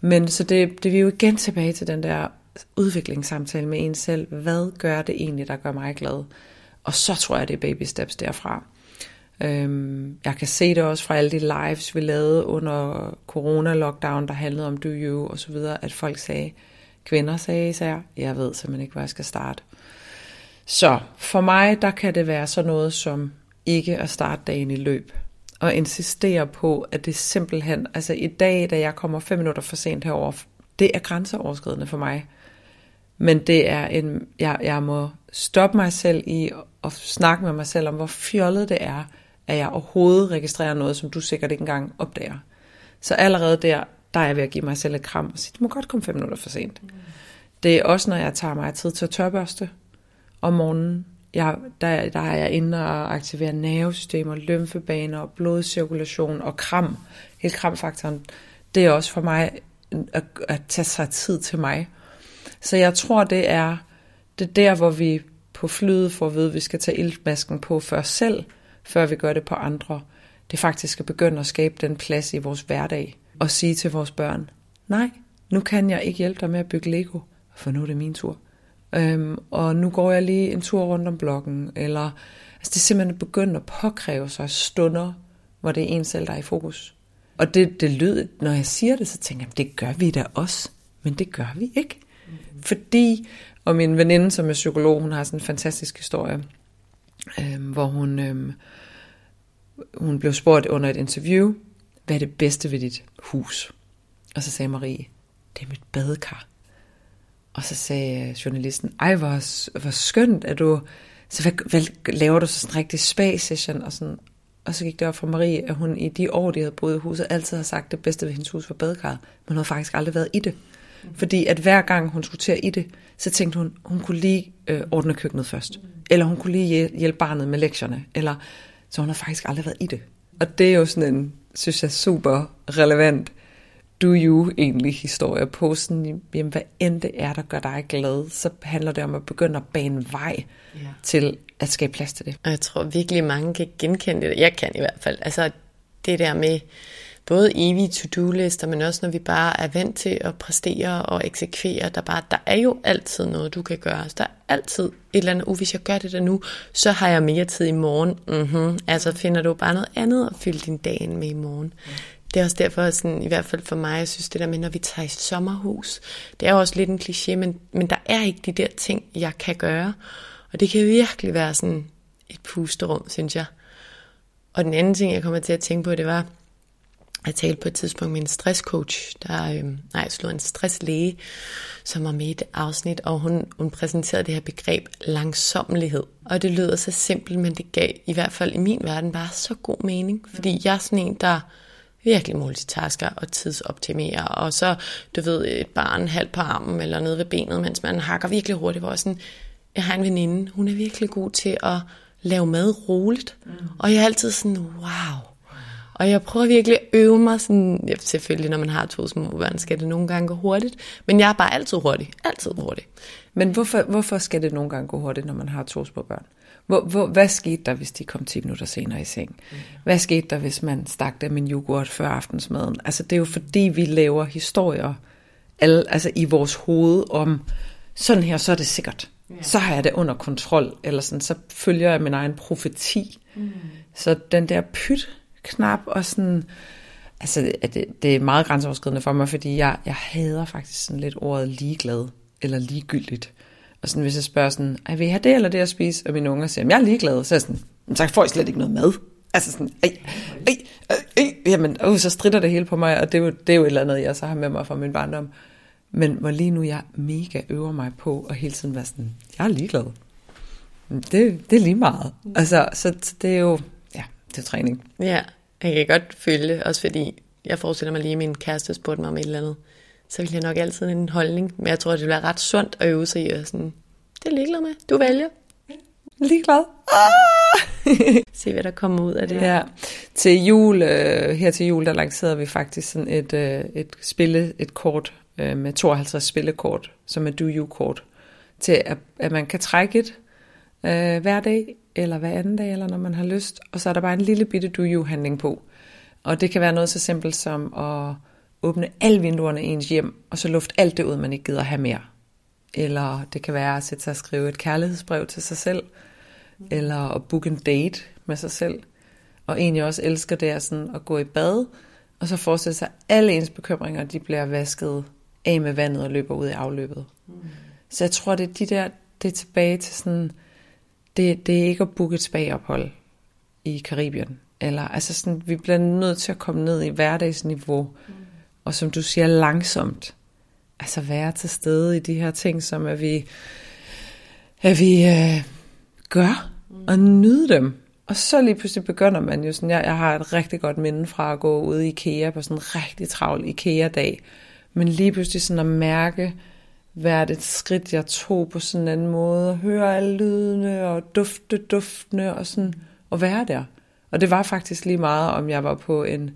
[0.00, 2.28] Men så det, det er vi jo igen tilbage til den der
[2.76, 4.26] udviklingssamtale med en selv.
[4.34, 6.24] Hvad gør det egentlig, der gør mig glad?
[6.84, 8.64] Og så tror jeg, det er baby steps derfra.
[9.42, 14.32] Øhm, jeg kan se det også fra alle de lives, vi lavede under corona-lockdown, der
[14.32, 16.50] handlede om do you og så videre, at folk sagde,
[17.08, 19.62] kvinder sagde især, jeg ved simpelthen ikke, hvor jeg skal starte.
[20.66, 23.32] Så for mig, der kan det være sådan noget som
[23.66, 25.12] ikke at starte dagen i løb.
[25.60, 29.76] Og insistere på, at det simpelthen, altså i dag, da jeg kommer fem minutter for
[29.76, 30.32] sent herover,
[30.78, 32.26] det er grænseoverskridende for mig.
[33.18, 36.50] Men det er en, jeg, jeg må stoppe mig selv i
[36.84, 39.04] at snakke med mig selv om, hvor fjollet det er,
[39.46, 42.38] at jeg overhovedet registrerer noget, som du sikkert ikke engang opdager.
[43.00, 43.84] Så allerede der,
[44.14, 45.88] der er jeg ved at give mig selv et kram og sige, det må godt
[45.88, 46.82] komme fem minutter for sent.
[46.82, 46.88] Mm.
[47.62, 49.70] Det er også, når jeg tager mig tid til at tørbørste
[50.40, 51.06] om morgenen.
[51.34, 56.96] Jeg, der, der er jeg inde og aktiverer nervesystemer, lymfebaner, blodcirkulation og kram.
[57.38, 58.24] Hele kramfaktoren.
[58.74, 59.50] Det er også for mig
[60.12, 61.88] at, at tage sig tid til mig.
[62.60, 63.76] Så jeg tror, det er,
[64.38, 67.58] det er der, hvor vi på flyet får at vide, at vi skal tage iltmasken
[67.60, 68.44] på før selv,
[68.84, 70.00] før vi gør det på andre.
[70.50, 73.90] Det er faktisk at begynde at skabe den plads i vores hverdag og sige til
[73.90, 74.50] vores børn,
[74.88, 75.10] nej,
[75.50, 77.20] nu kan jeg ikke hjælpe dig med at bygge Lego,
[77.56, 78.38] for nu er det min tur.
[78.94, 82.10] Øhm, og nu går jeg lige en tur rundt om blokken, eller
[82.56, 85.12] altså det er simpelthen begyndt at påkræve sig stunder,
[85.60, 86.94] hvor det er en selv, der er i fokus.
[87.38, 90.24] Og det, det lyder, når jeg siger det, så tænker jeg, det gør vi da
[90.34, 90.70] også,
[91.02, 92.00] men det gør vi ikke.
[92.26, 92.62] Mm-hmm.
[92.62, 93.28] Fordi,
[93.64, 96.44] og min veninde, som er psykolog, hun har sådan en fantastisk historie,
[97.40, 98.52] øhm, hvor hun, øhm,
[99.94, 101.54] hun blev spurgt under et interview,
[102.08, 103.72] hvad er det bedste ved dit hus?
[104.36, 105.06] Og så sagde Marie,
[105.54, 106.46] det er mit badekar.
[107.52, 110.80] Og så sagde journalisten, ej hvor, hvor skønt, at du,
[111.28, 113.82] så hvad, hvad laver du så sådan en rigtig spa-session?
[113.82, 114.18] Og, sådan,
[114.64, 116.94] og så gik det op for Marie, at hun i de år, de havde boet
[116.94, 119.56] i huset, altid har sagt, at det bedste ved hendes hus var badekarret, men hun
[119.56, 120.54] havde faktisk aldrig været i det.
[121.14, 122.86] Fordi at hver gang hun skulle til at i det,
[123.16, 125.80] så tænkte hun, hun kunne lige øh, ordne køkkenet først.
[126.10, 128.04] Eller hun kunne lige hjælpe barnet med lektierne.
[128.14, 128.34] Eller,
[128.90, 130.00] så hun har faktisk aldrig været i det.
[130.40, 133.32] Og det er jo sådan en, synes jeg, super relevant
[134.02, 138.30] do you egentlig historie på sådan, jamen, hvad end det er, der gør dig glad,
[138.30, 140.88] så handler det om at begynde at bane vej ja.
[141.02, 142.36] til at skabe plads til det.
[142.44, 144.36] Og jeg tror virkelig, mange kan genkende det.
[144.36, 145.18] Jeg kan i hvert fald.
[145.20, 145.50] Altså
[146.06, 146.60] det der med
[147.28, 151.88] både evige to-do-lister, men også når vi bare er vant til at præstere og eksekvere,
[151.88, 154.02] der, bare, der er jo altid noget, du kan gøre.
[154.02, 156.90] Altså, der er altid et eller andet, uh, hvis jeg gør det der nu, så
[156.90, 158.18] har jeg mere tid i morgen.
[158.28, 158.78] Mm-hmm.
[158.86, 161.74] Altså finder du bare noget andet at fylde din dag med i morgen.
[161.86, 161.92] Mm
[162.34, 164.58] det er også derfor, sådan, i hvert fald for mig, jeg synes det der med,
[164.58, 166.00] når vi tager i sommerhus,
[166.40, 169.04] det er jo også lidt en kliché, men, men der er ikke de der ting,
[169.14, 169.94] jeg kan gøre.
[170.52, 171.86] Og det kan virkelig være sådan
[172.28, 173.44] et pusterum, synes jeg.
[174.52, 176.26] Og den anden ting, jeg kommer til at tænke på, det var,
[177.26, 181.16] jeg talte på et tidspunkt med en stresscoach, der, øh, nej, jeg slog en stresslæge,
[181.84, 186.02] som var med i et afsnit, og hun, hun præsenterede det her begreb langsommelighed.
[186.24, 189.28] Og det lyder så simpelt, men det gav i hvert fald i min verden bare
[189.32, 191.40] så god mening, fordi jeg er sådan en, der
[192.04, 194.74] virkelig multitasker og tidsoptimerer, og så,
[195.16, 198.56] du ved, et barn halvt på armen eller nede ved benet, mens man hakker virkelig
[198.56, 199.20] hurtigt, hvor sådan,
[199.76, 201.76] jeg har en veninde, hun er virkelig god til at
[202.22, 203.52] lave mad roligt, mm.
[203.78, 205.27] og jeg er altid sådan, wow,
[205.98, 209.28] og jeg prøver virkelig at øve mig sådan, ja, selvfølgelig når man har to små
[209.28, 210.76] børn, skal det nogle gange gå hurtigt,
[211.06, 212.86] men jeg er bare altid hurtig, altid hurtig.
[213.34, 216.24] Men hvorfor, hvorfor skal det nogle gange gå hurtigt, når man har to små børn?
[216.66, 219.36] Hvor, hvor, hvad skete der, hvis de kom 10 minutter senere i seng?
[219.84, 222.76] Hvad skete der, hvis man stak dem en yoghurt før aftensmaden?
[222.84, 224.94] Altså det er jo fordi, vi laver historier
[225.58, 227.40] alle, altså i vores hoved om,
[227.94, 229.10] sådan her, så er det sikkert.
[229.30, 229.34] Ja.
[229.42, 233.18] Så har jeg det under kontrol, eller sådan, så følger jeg min egen profeti.
[233.36, 233.50] Mm.
[233.94, 235.08] Så den der pyt
[235.42, 236.44] knap og sådan,
[237.20, 241.14] altså det, det er meget grænseoverskridende for mig, fordi jeg, jeg hader faktisk sådan lidt
[241.16, 242.08] ordet ligeglad,
[242.42, 243.32] eller ligegyldigt.
[243.82, 246.06] Og sådan, hvis jeg spørger sådan, vil I have det eller det at spise?
[246.06, 247.24] Og mine unger siger, jeg er ligeglad.
[247.24, 248.92] Så er jeg sådan, så får I slet ikke noget mad.
[249.34, 249.98] Altså sådan, ej,
[250.46, 250.56] ej,
[251.16, 253.56] ej, jamen, uh, så strider det hele på mig, og det er, jo, det er
[253.56, 255.28] jo et eller andet, jeg så har med mig fra min barndom.
[255.90, 259.44] Men hvor lige nu jeg mega øver mig på at hele tiden være sådan, jeg
[259.44, 259.84] er ligeglad.
[260.88, 262.12] Det, det er lige meget.
[262.36, 263.58] Altså, så, så det er jo,
[264.38, 264.92] er træning.
[265.00, 265.22] Ja,
[265.62, 269.00] jeg kan godt føle det, også fordi jeg forestiller mig lige, at min kæreste spurgte
[269.00, 269.56] mig om et eller andet
[270.08, 271.54] så vil jeg nok altid have en holdning.
[271.56, 273.72] Men jeg tror, det bliver ret sundt at øve sig i at sådan,
[274.24, 274.74] det er ligeglad med.
[274.90, 275.28] Du vælger.
[276.18, 276.64] Ligeglad.
[276.92, 278.22] Ah!
[278.32, 279.36] Se, hvad der kommer ud af det.
[279.36, 279.62] Ja.
[280.14, 284.52] Til jul, øh, her til jul, der lancerede vi faktisk sådan et, øh, et spille,
[284.58, 288.02] et kort øh, med 52 spillekort, som er do-you-kort,
[288.60, 290.14] til at, at man kan trække et
[290.84, 293.60] øh, hver dag, eller hver anden dag, eller når man har lyst.
[293.72, 295.62] Og så er der bare en lille bitte do-you-handling på.
[296.22, 298.14] Og det kan være noget så simpelt som at
[298.62, 301.62] åbne alle vinduerne i ens hjem, og så luft alt det ud, man ikke gider
[301.62, 302.00] have mere.
[302.74, 305.82] Eller det kan være at sætte sig og skrive et kærlighedsbrev til sig selv,
[306.70, 308.82] eller at booke en date med sig selv.
[309.46, 311.66] Og en, jeg også elsker, det er sådan at gå i bad,
[312.20, 315.04] og så forestille sig, at alle ens bekymringer, de bliver vasket
[315.44, 317.04] af med vandet og løber ud i afløbet.
[317.26, 317.34] Mm.
[317.88, 318.88] Så jeg tror, det er de der,
[319.22, 320.32] det er tilbage til sådan,
[321.18, 322.90] det, det er ikke at booke et spagophold
[323.64, 324.40] i Karibien.
[324.60, 328.14] Eller, altså sådan, vi bliver nødt til at komme ned i hverdagsniveau, mm.
[328.64, 330.14] Og som du siger, langsomt.
[330.80, 333.28] Altså være til stede i de her ting, som at vi,
[334.62, 335.44] at vi øh,
[336.08, 336.50] gør,
[336.86, 337.74] og nyde dem.
[338.06, 341.06] Og så lige pludselig begynder man jo sådan, jeg, jeg har et rigtig godt minde
[341.06, 344.20] fra at gå ud i IKEA på sådan en rigtig travl IKEA-dag,
[344.74, 346.34] men lige pludselig sådan at mærke
[347.00, 351.14] hvert et skridt, jeg tog på sådan en anden måde, og høre alle lydene og
[351.14, 352.74] dufte duftene og sådan,
[353.10, 353.64] og være der.
[354.10, 356.30] Og det var faktisk lige meget, om jeg var på en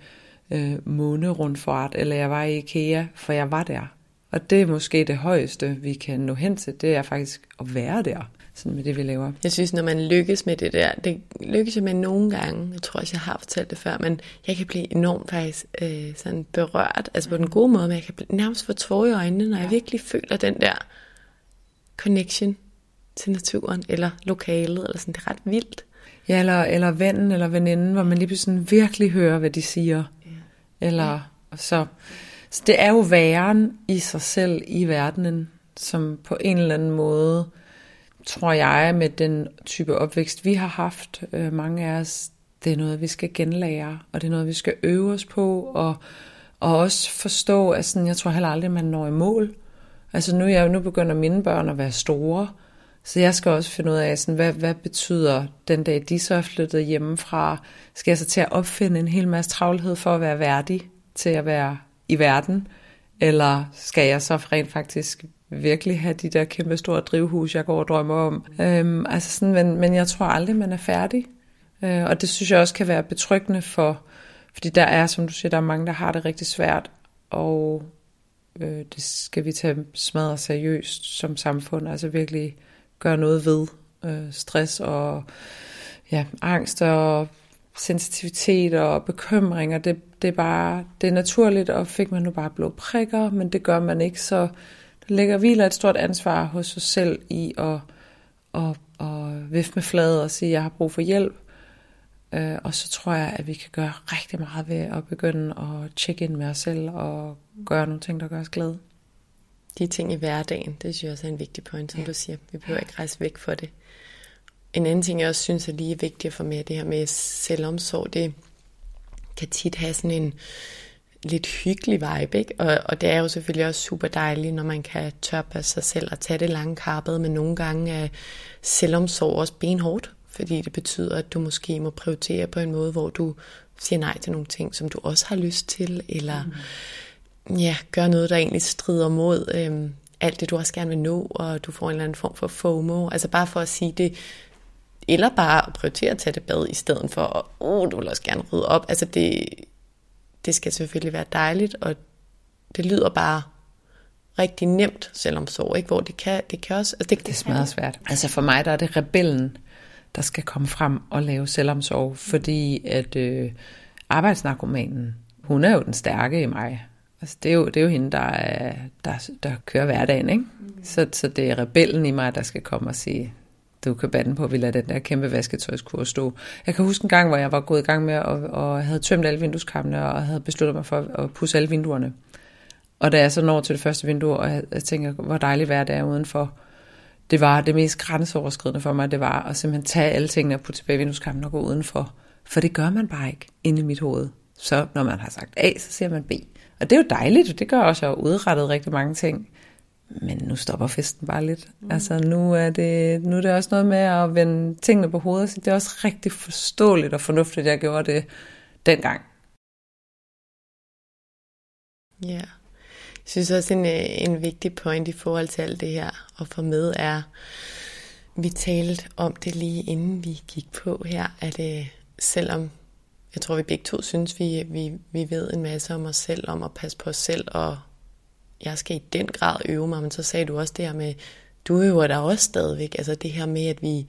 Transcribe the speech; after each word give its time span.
øh, 0.50 0.74
månerundfart, 0.84 1.94
eller 1.98 2.16
jeg 2.16 2.30
var 2.30 2.42
i 2.42 2.58
IKEA, 2.58 3.04
for 3.14 3.32
jeg 3.32 3.50
var 3.50 3.62
der. 3.62 3.86
Og 4.30 4.50
det 4.50 4.62
er 4.62 4.66
måske 4.66 5.04
det 5.04 5.16
højeste, 5.16 5.76
vi 5.80 5.94
kan 5.94 6.20
nå 6.20 6.34
hen 6.34 6.56
til, 6.56 6.80
det 6.80 6.96
er 6.96 7.02
faktisk 7.02 7.48
at 7.60 7.74
være 7.74 8.02
der 8.02 8.30
sådan 8.54 8.76
med 8.76 8.84
det, 8.84 8.96
vi 8.96 9.02
laver. 9.02 9.32
Jeg 9.42 9.52
synes, 9.52 9.72
når 9.72 9.82
man 9.82 10.08
lykkes 10.08 10.46
med 10.46 10.56
det 10.56 10.72
der, 10.72 10.92
det 11.04 11.20
lykkes 11.40 11.76
jeg 11.76 11.84
med 11.84 11.94
nogle 11.94 12.30
gange, 12.30 12.70
jeg 12.72 12.82
tror 12.82 13.00
også, 13.00 13.14
jeg 13.14 13.20
har 13.20 13.36
fortalt 13.38 13.70
det 13.70 13.78
før, 13.78 13.98
men 14.00 14.20
jeg 14.46 14.56
kan 14.56 14.66
blive 14.66 14.92
enormt 14.92 15.30
faktisk 15.30 15.66
øh, 15.82 16.16
sådan 16.16 16.46
berørt, 16.52 17.10
altså 17.14 17.30
på 17.30 17.36
den 17.36 17.50
gode 17.50 17.72
måde, 17.72 17.88
men 17.88 17.96
jeg 17.96 18.02
kan 18.02 18.14
nærmest 18.28 18.66
få 18.66 18.72
tårer 18.72 19.06
i 19.06 19.12
øjnene, 19.12 19.48
når 19.48 19.58
jeg 19.58 19.70
virkelig 19.70 20.00
føler 20.00 20.36
den 20.36 20.60
der 20.60 20.86
connection 21.96 22.56
til 23.16 23.32
naturen, 23.32 23.82
eller 23.88 24.10
lokalet, 24.24 24.84
eller 24.84 24.98
sådan, 24.98 25.14
det 25.14 25.20
er 25.26 25.30
ret 25.30 25.38
vildt. 25.44 25.84
Ja, 26.28 26.40
eller, 26.40 26.64
eller 26.64 26.90
vennen 26.90 27.32
eller 27.32 27.48
veninden, 27.48 27.92
hvor 27.92 28.02
man 28.02 28.18
lige 28.18 28.26
pludselig 28.26 28.70
virkelig 28.70 29.10
hører, 29.10 29.38
hvad 29.38 29.50
de 29.50 29.62
siger. 29.62 30.04
Ja. 30.24 30.86
Eller 30.86 31.12
ja. 31.52 31.56
så. 31.56 31.86
Så 32.50 32.62
det 32.66 32.82
er 32.82 32.88
jo 32.88 32.98
væren 32.98 33.78
i 33.88 33.98
sig 33.98 34.20
selv 34.22 34.62
i 34.66 34.84
verdenen, 34.84 35.50
som 35.76 36.18
på 36.24 36.36
en 36.40 36.58
eller 36.58 36.74
anden 36.74 36.90
måde 36.90 37.46
tror 38.26 38.52
jeg, 38.52 38.94
med 38.94 39.08
den 39.08 39.48
type 39.66 39.98
opvækst, 39.98 40.44
vi 40.44 40.54
har 40.54 40.66
haft, 40.66 41.24
øh, 41.32 41.52
mange 41.52 41.86
af 41.86 42.00
os, 42.00 42.30
det 42.64 42.72
er 42.72 42.76
noget, 42.76 43.00
vi 43.00 43.06
skal 43.06 43.30
genlære, 43.34 43.98
og 44.12 44.20
det 44.20 44.26
er 44.26 44.30
noget, 44.30 44.46
vi 44.46 44.52
skal 44.52 44.74
øve 44.82 45.12
os 45.12 45.24
på, 45.24 45.60
og, 45.74 45.96
og 46.60 46.78
også 46.78 47.10
forstå, 47.10 47.70
at 47.70 47.84
sådan, 47.84 48.08
jeg 48.08 48.16
tror 48.16 48.30
heller 48.30 48.48
aldrig, 48.48 48.70
man 48.70 48.84
når 48.84 49.06
i 49.06 49.10
mål. 49.10 49.54
Altså 50.12 50.36
nu, 50.36 50.46
jeg, 50.46 50.68
nu 50.68 50.80
begynder 50.80 51.14
mine 51.14 51.42
børn 51.42 51.68
at 51.68 51.78
være 51.78 51.92
store, 51.92 52.48
så 53.04 53.20
jeg 53.20 53.34
skal 53.34 53.52
også 53.52 53.70
finde 53.70 53.90
ud 53.90 53.96
af, 53.96 54.18
sådan, 54.18 54.34
hvad, 54.34 54.52
hvad 54.52 54.74
betyder 54.74 55.46
den 55.68 55.84
dag, 55.84 56.04
de 56.08 56.18
så 56.18 56.34
er 56.34 56.42
flyttet 56.42 56.86
hjemmefra? 56.86 57.62
Skal 57.94 58.10
jeg 58.10 58.18
så 58.18 58.24
til 58.24 58.40
at 58.40 58.52
opfinde 58.52 59.00
en 59.00 59.08
hel 59.08 59.28
masse 59.28 59.50
travlhed 59.50 59.96
for 59.96 60.14
at 60.14 60.20
være 60.20 60.38
værdig 60.38 60.90
til 61.14 61.30
at 61.30 61.44
være 61.44 61.78
i 62.08 62.18
verden? 62.18 62.68
Eller 63.20 63.64
skal 63.72 64.08
jeg 64.08 64.22
så 64.22 64.36
rent 64.36 64.72
faktisk 64.72 65.24
virkelig 65.52 66.00
have 66.00 66.14
de 66.14 66.28
der 66.28 66.44
kæmpe 66.44 66.76
store 66.76 67.00
drivhus, 67.00 67.54
jeg 67.54 67.64
går 67.64 67.78
og 67.78 67.88
drømmer 67.88 68.14
om. 68.14 68.44
Øhm, 68.60 69.06
altså 69.06 69.30
sådan, 69.38 69.54
men, 69.54 69.76
men 69.76 69.94
jeg 69.94 70.06
tror 70.06 70.26
aldrig, 70.26 70.56
man 70.56 70.72
er 70.72 70.76
færdig. 70.76 71.26
Øh, 71.84 72.04
og 72.04 72.20
det 72.20 72.28
synes 72.28 72.50
jeg 72.50 72.60
også 72.60 72.74
kan 72.74 72.88
være 72.88 73.02
betryggende 73.02 73.62
for, 73.62 74.02
fordi 74.52 74.68
der 74.68 74.82
er, 74.82 75.06
som 75.06 75.26
du 75.26 75.32
siger, 75.32 75.50
der 75.50 75.56
er 75.56 75.60
mange, 75.60 75.86
der 75.86 75.92
har 75.92 76.12
det 76.12 76.24
rigtig 76.24 76.46
svært, 76.46 76.90
og 77.30 77.82
øh, 78.60 78.84
det 78.94 79.02
skal 79.02 79.44
vi 79.44 79.52
tage 79.52 79.76
smadret 79.94 80.40
seriøst 80.40 81.18
som 81.18 81.36
samfund, 81.36 81.88
altså 81.88 82.08
virkelig 82.08 82.56
gøre 82.98 83.16
noget 83.16 83.46
ved 83.46 83.66
øh, 84.04 84.32
stress 84.32 84.80
og 84.80 85.24
ja, 86.12 86.26
angst 86.42 86.82
og 86.82 87.28
sensitivitet 87.78 88.74
og 88.74 89.04
bekymringer, 89.04 89.78
det, 89.78 90.22
det 90.22 90.28
er 90.28 90.32
bare, 90.32 90.84
det 91.00 91.08
er 91.08 91.12
naturligt, 91.12 91.70
og 91.70 91.86
fik 91.86 92.12
man 92.12 92.22
nu 92.22 92.30
bare 92.30 92.50
blå 92.50 92.68
prikker, 92.68 93.30
men 93.30 93.48
det 93.48 93.62
gør 93.62 93.80
man 93.80 94.00
ikke, 94.00 94.20
så 94.20 94.48
der 95.08 95.14
ligger 95.14 95.38
hviler 95.38 95.66
et 95.66 95.74
stort 95.74 95.96
ansvar 95.96 96.44
hos 96.44 96.76
os 96.76 96.82
selv 96.82 97.22
i 97.30 97.54
at, 97.58 97.78
at, 98.54 98.76
at 99.00 99.52
vifte 99.52 99.72
med 99.74 99.82
fladet 99.82 100.22
og 100.22 100.30
sige, 100.30 100.48
at 100.48 100.52
jeg 100.52 100.62
har 100.62 100.68
brug 100.68 100.92
for 100.92 101.00
hjælp. 101.00 101.34
Øh, 102.32 102.58
og 102.64 102.74
så 102.74 102.90
tror 102.90 103.12
jeg, 103.12 103.36
at 103.38 103.46
vi 103.46 103.54
kan 103.54 103.70
gøre 103.72 103.92
rigtig 104.06 104.40
meget 104.40 104.68
ved 104.68 104.76
at 104.76 105.06
begynde 105.08 105.54
at 105.58 105.90
tjekke 105.96 106.24
ind 106.24 106.36
med 106.36 106.46
os 106.46 106.58
selv 106.58 106.90
og 106.90 107.36
gøre 107.66 107.86
nogle 107.86 108.00
ting, 108.00 108.20
der 108.20 108.28
gør 108.28 108.40
os 108.40 108.48
glade. 108.48 108.78
De 109.78 109.86
ting 109.86 110.12
i 110.12 110.16
hverdagen, 110.16 110.76
det 110.82 110.94
synes 110.94 111.02
jeg 111.02 111.12
også 111.12 111.26
er 111.26 111.30
en 111.30 111.38
vigtig 111.38 111.64
point, 111.64 111.92
som 111.92 112.00
ja. 112.00 112.06
du 112.06 112.14
siger. 112.14 112.36
Vi 112.52 112.58
behøver 112.58 112.80
ikke 112.80 112.92
rejse 112.98 113.20
væk 113.20 113.38
for 113.38 113.54
det. 113.54 113.70
En 114.72 114.86
anden 114.86 115.02
ting, 115.02 115.20
jeg 115.20 115.28
også 115.28 115.42
synes 115.42 115.68
er 115.68 115.72
lige 115.72 116.00
vigtigt 116.00 116.24
at 116.24 116.32
få 116.32 116.42
med, 116.42 116.64
det 116.64 116.76
her 116.76 116.84
med 116.84 117.06
selvomsorg, 117.06 118.14
det 118.14 118.34
kan 119.36 119.48
tit 119.48 119.74
have 119.74 119.94
sådan 119.94 120.10
en, 120.10 120.34
lidt 121.24 121.46
hyggelig 121.46 122.00
vibe, 122.00 122.38
ikke? 122.38 122.54
Og, 122.58 122.78
og 122.84 123.00
det 123.00 123.08
er 123.08 123.18
jo 123.18 123.28
selvfølgelig 123.28 123.66
også 123.66 123.80
super 123.80 124.08
dejligt, 124.08 124.54
når 124.54 124.62
man 124.62 124.82
kan 124.82 125.12
tørpasse 125.22 125.72
sig 125.72 125.84
selv 125.84 126.08
og 126.10 126.20
tage 126.20 126.38
det 126.38 126.50
lange 126.50 126.76
karpet, 126.76 127.20
men 127.20 127.30
nogle 127.30 127.56
gange 127.56 127.92
er 127.92 128.08
selvomsorg 128.62 129.36
også 129.36 129.52
benhårdt, 129.52 130.10
fordi 130.28 130.60
det 130.60 130.72
betyder, 130.72 131.16
at 131.16 131.32
du 131.32 131.40
måske 131.40 131.80
må 131.80 131.90
prioritere 131.90 132.46
på 132.46 132.60
en 132.60 132.72
måde, 132.72 132.92
hvor 132.92 133.10
du 133.10 133.34
siger 133.78 133.98
nej 133.98 134.18
til 134.18 134.32
nogle 134.32 134.46
ting, 134.46 134.74
som 134.74 134.88
du 134.88 134.98
også 135.02 135.26
har 135.26 135.36
lyst 135.36 135.68
til, 135.68 136.02
eller 136.08 136.42
mm. 137.46 137.56
ja, 137.56 137.76
gør 137.90 138.08
noget, 138.08 138.30
der 138.30 138.36
egentlig 138.36 138.62
strider 138.62 139.08
mod 139.08 139.48
øhm, 139.54 139.94
alt 140.20 140.40
det, 140.40 140.50
du 140.50 140.56
også 140.56 140.72
gerne 140.72 140.88
vil 140.88 140.98
nå, 140.98 141.26
og 141.30 141.64
du 141.64 141.72
får 141.72 141.86
en 141.86 141.90
eller 141.90 142.04
anden 142.04 142.14
form 142.14 142.34
for 142.34 142.46
FOMO. 142.46 143.08
Altså 143.08 143.28
bare 143.28 143.46
for 143.46 143.60
at 143.60 143.68
sige 143.68 143.92
det, 143.92 144.14
eller 145.08 145.28
bare 145.36 145.66
at 145.66 145.72
prioritere 145.72 146.10
at 146.10 146.18
tage 146.18 146.34
det 146.34 146.42
bad, 146.42 146.66
i 146.68 146.74
stedet 146.74 147.10
for, 147.10 147.22
at 147.22 147.42
oh, 147.60 147.90
du 147.90 147.96
vil 147.96 148.08
også 148.08 148.22
gerne 148.22 148.42
rydde 148.52 148.66
op. 148.66 148.86
Altså 148.88 149.04
det, 149.04 149.44
det 150.44 150.54
skal 150.54 150.72
selvfølgelig 150.72 151.12
være 151.12 151.24
dejligt, 151.32 151.76
og 151.80 151.94
det 152.76 152.86
lyder 152.86 153.08
bare 153.08 153.42
rigtig 154.38 154.68
nemt, 154.68 155.10
selvom 155.12 155.46
så, 155.46 155.72
ikke? 155.76 155.86
hvor 155.86 156.00
det 156.00 156.16
kan, 156.16 156.42
det 156.50 156.60
kan 156.60 156.76
også... 156.76 156.96
Altså 157.00 157.14
det, 157.14 157.26
det 157.26 157.32
er 157.32 157.36
smadret 157.36 157.68
svært. 157.68 158.00
Altså 158.10 158.28
for 158.28 158.40
mig, 158.42 158.64
der 158.64 158.70
er 158.70 158.76
det 158.76 158.96
rebellen, 158.96 159.56
der 160.16 160.22
skal 160.22 160.42
komme 160.42 160.68
frem 160.68 161.00
og 161.10 161.22
lave 161.22 161.46
selvomsorg, 161.46 162.16
fordi 162.18 162.86
at 162.86 163.16
øh, 163.16 163.52
arbejdsnarkomanen, 164.08 165.16
hun 165.44 165.64
er 165.64 165.72
jo 165.72 165.82
den 165.82 165.92
stærke 165.92 166.42
i 166.42 166.46
mig. 166.46 166.86
Altså 167.20 167.36
det 167.42 167.48
er 167.48 167.54
jo, 167.54 167.66
det 167.66 167.76
er 167.76 167.80
jo 167.80 167.88
hende, 167.88 168.10
der, 168.10 168.72
der, 169.04 169.30
der 169.42 169.52
kører 169.66 169.84
hverdagen, 169.84 170.28
ikke? 170.28 170.44
Mm. 170.60 170.84
Så, 170.84 171.06
så 171.12 171.28
det 171.28 171.50
er 171.50 171.58
rebellen 171.58 172.06
i 172.06 172.10
mig, 172.10 172.34
der 172.34 172.42
skal 172.42 172.60
komme 172.60 172.88
og 172.88 172.96
sige, 172.96 173.34
du 173.84 173.94
kan 173.94 174.10
bande 174.10 174.34
på, 174.34 174.44
at 174.44 174.52
vi 174.52 174.56
lader 174.56 174.80
den 174.80 174.88
der 174.88 174.98
kæmpe 174.98 175.32
vasketøjskur 175.32 176.04
stå. 176.04 176.32
Jeg 176.66 176.74
kan 176.74 176.84
huske 176.84 177.04
en 177.04 177.08
gang, 177.08 177.28
hvor 177.28 177.36
jeg 177.36 177.52
var 177.52 177.60
gået 177.60 177.80
i 177.80 177.84
gang 177.84 178.04
med 178.04 178.14
at, 178.14 178.26
og 178.26 178.84
havde 178.84 178.98
tømt 178.98 179.26
alle 179.26 179.40
vindueskammene 179.40 180.04
og 180.04 180.26
havde 180.26 180.40
besluttet 180.40 180.74
mig 180.74 180.86
for 180.86 181.06
at 181.14 181.30
pusse 181.30 181.58
alle 181.58 181.68
vinduerne. 181.68 182.12
Og 182.98 183.12
da 183.12 183.18
jeg 183.18 183.32
så 183.32 183.42
når 183.42 183.60
til 183.60 183.74
det 183.74 183.82
første 183.82 184.06
vindue, 184.06 184.36
og 184.36 184.50
jeg, 184.50 184.62
jeg 184.72 184.84
tænker, 184.84 185.12
hvor 185.12 185.38
dejligt 185.38 185.68
vejr 185.68 185.84
det 185.84 185.94
er 185.94 186.02
udenfor, 186.02 186.52
det 187.30 187.40
var 187.40 187.60
det 187.60 187.74
mest 187.74 187.98
grænseoverskridende 187.98 188.80
for 188.80 188.92
mig, 188.92 189.10
det 189.10 189.20
var 189.20 189.42
at 189.42 189.56
simpelthen 189.56 189.84
tage 189.84 190.10
alle 190.10 190.28
tingene 190.28 190.54
og 190.54 190.60
putte 190.60 190.80
tilbage 190.80 190.94
i 190.94 190.98
vindueskammen 190.98 191.44
og 191.44 191.50
gå 191.50 191.60
udenfor. 191.60 192.14
For 192.44 192.60
det 192.60 192.72
gør 192.72 192.90
man 192.90 193.08
bare 193.08 193.28
ikke 193.28 193.46
inde 193.64 193.80
i 193.80 193.84
mit 193.84 194.00
hoved. 194.00 194.28
Så 194.58 194.86
når 194.94 195.02
man 195.02 195.18
har 195.18 195.30
sagt 195.30 195.54
A, 195.56 195.72
så 195.78 195.92
siger 195.92 196.08
man 196.08 196.22
B. 196.22 196.32
Og 196.80 196.90
det 196.90 196.96
er 196.96 197.00
jo 197.00 197.06
dejligt, 197.10 197.50
og 197.50 197.58
det 197.58 197.68
gør 197.68 197.80
også, 197.80 198.06
at 198.06 198.10
jeg 198.10 198.16
har 198.16 198.22
udrettet 198.22 198.68
rigtig 198.68 198.92
mange 198.92 199.14
ting 199.14 199.48
men 200.22 200.38
nu 200.38 200.56
stopper 200.56 200.86
festen 200.86 201.26
bare 201.26 201.46
lidt. 201.46 201.68
Mm. 201.80 201.90
Altså 201.90 202.18
nu 202.18 202.54
er, 202.54 202.70
det, 202.70 203.22
nu 203.22 203.36
er 203.36 203.40
det 203.40 203.52
også 203.52 203.68
noget 203.72 203.86
med 203.86 203.98
at 203.98 204.34
vende 204.34 204.74
tingene 204.74 205.10
på 205.10 205.18
hovedet, 205.18 205.50
så 205.50 205.60
det 205.60 205.68
er 205.68 205.74
også 205.74 206.00
rigtig 206.04 206.32
forståeligt 206.32 207.14
og 207.14 207.20
fornuftigt, 207.20 207.66
at 207.66 207.70
jeg 207.70 207.80
gjorde 207.80 208.12
det 208.12 208.24
dengang. 208.86 209.22
Ja, 212.22 212.44
jeg 213.22 213.30
synes 213.30 213.50
også 213.50 213.74
en, 213.74 213.86
øh, 213.86 214.22
en 214.22 214.42
vigtig 214.42 214.74
point 214.74 215.08
i 215.08 215.12
forhold 215.12 215.48
til 215.48 215.62
alt 215.62 215.80
det 215.80 215.88
her 215.88 216.10
at 216.40 216.48
få 216.48 216.62
med 216.62 216.92
er, 216.96 217.22
vi 218.36 218.48
talte 218.48 219.04
om 219.16 219.36
det 219.36 219.56
lige 219.56 219.82
inden 219.82 220.24
vi 220.24 220.42
gik 220.48 220.72
på 220.72 221.02
her, 221.06 221.26
at 221.40 221.60
øh, 221.60 221.88
selvom 222.18 222.70
jeg 223.34 223.42
tror 223.42 223.56
vi 223.56 223.62
begge 223.62 223.84
to 223.84 224.02
synes, 224.02 224.38
vi, 224.38 224.64
vi, 224.68 224.92
vi 225.12 225.30
ved 225.30 225.52
en 225.52 225.62
masse 225.62 225.94
om 225.94 226.04
os 226.04 226.16
selv, 226.16 226.50
om 226.50 226.62
at 226.62 226.74
passe 226.74 226.98
på 226.98 227.10
os 227.10 227.16
selv 227.16 227.48
og 227.50 227.78
jeg 228.62 228.78
skal 228.78 228.96
i 228.96 229.02
den 229.12 229.26
grad 229.26 229.56
øve 229.68 229.88
mig, 229.88 230.02
men 230.02 230.10
så 230.10 230.22
sagde 230.22 230.46
du 230.46 230.58
også 230.58 230.74
det 230.76 230.86
her 230.86 230.94
med, 230.94 231.14
du 231.68 231.82
øver 231.82 232.06
dig 232.06 232.18
også 232.18 232.44
stadigvæk, 232.44 232.94
altså 232.98 233.14
det 233.14 233.30
her 233.30 233.46
med, 233.46 233.66
at 233.66 233.82
vi, 233.82 234.06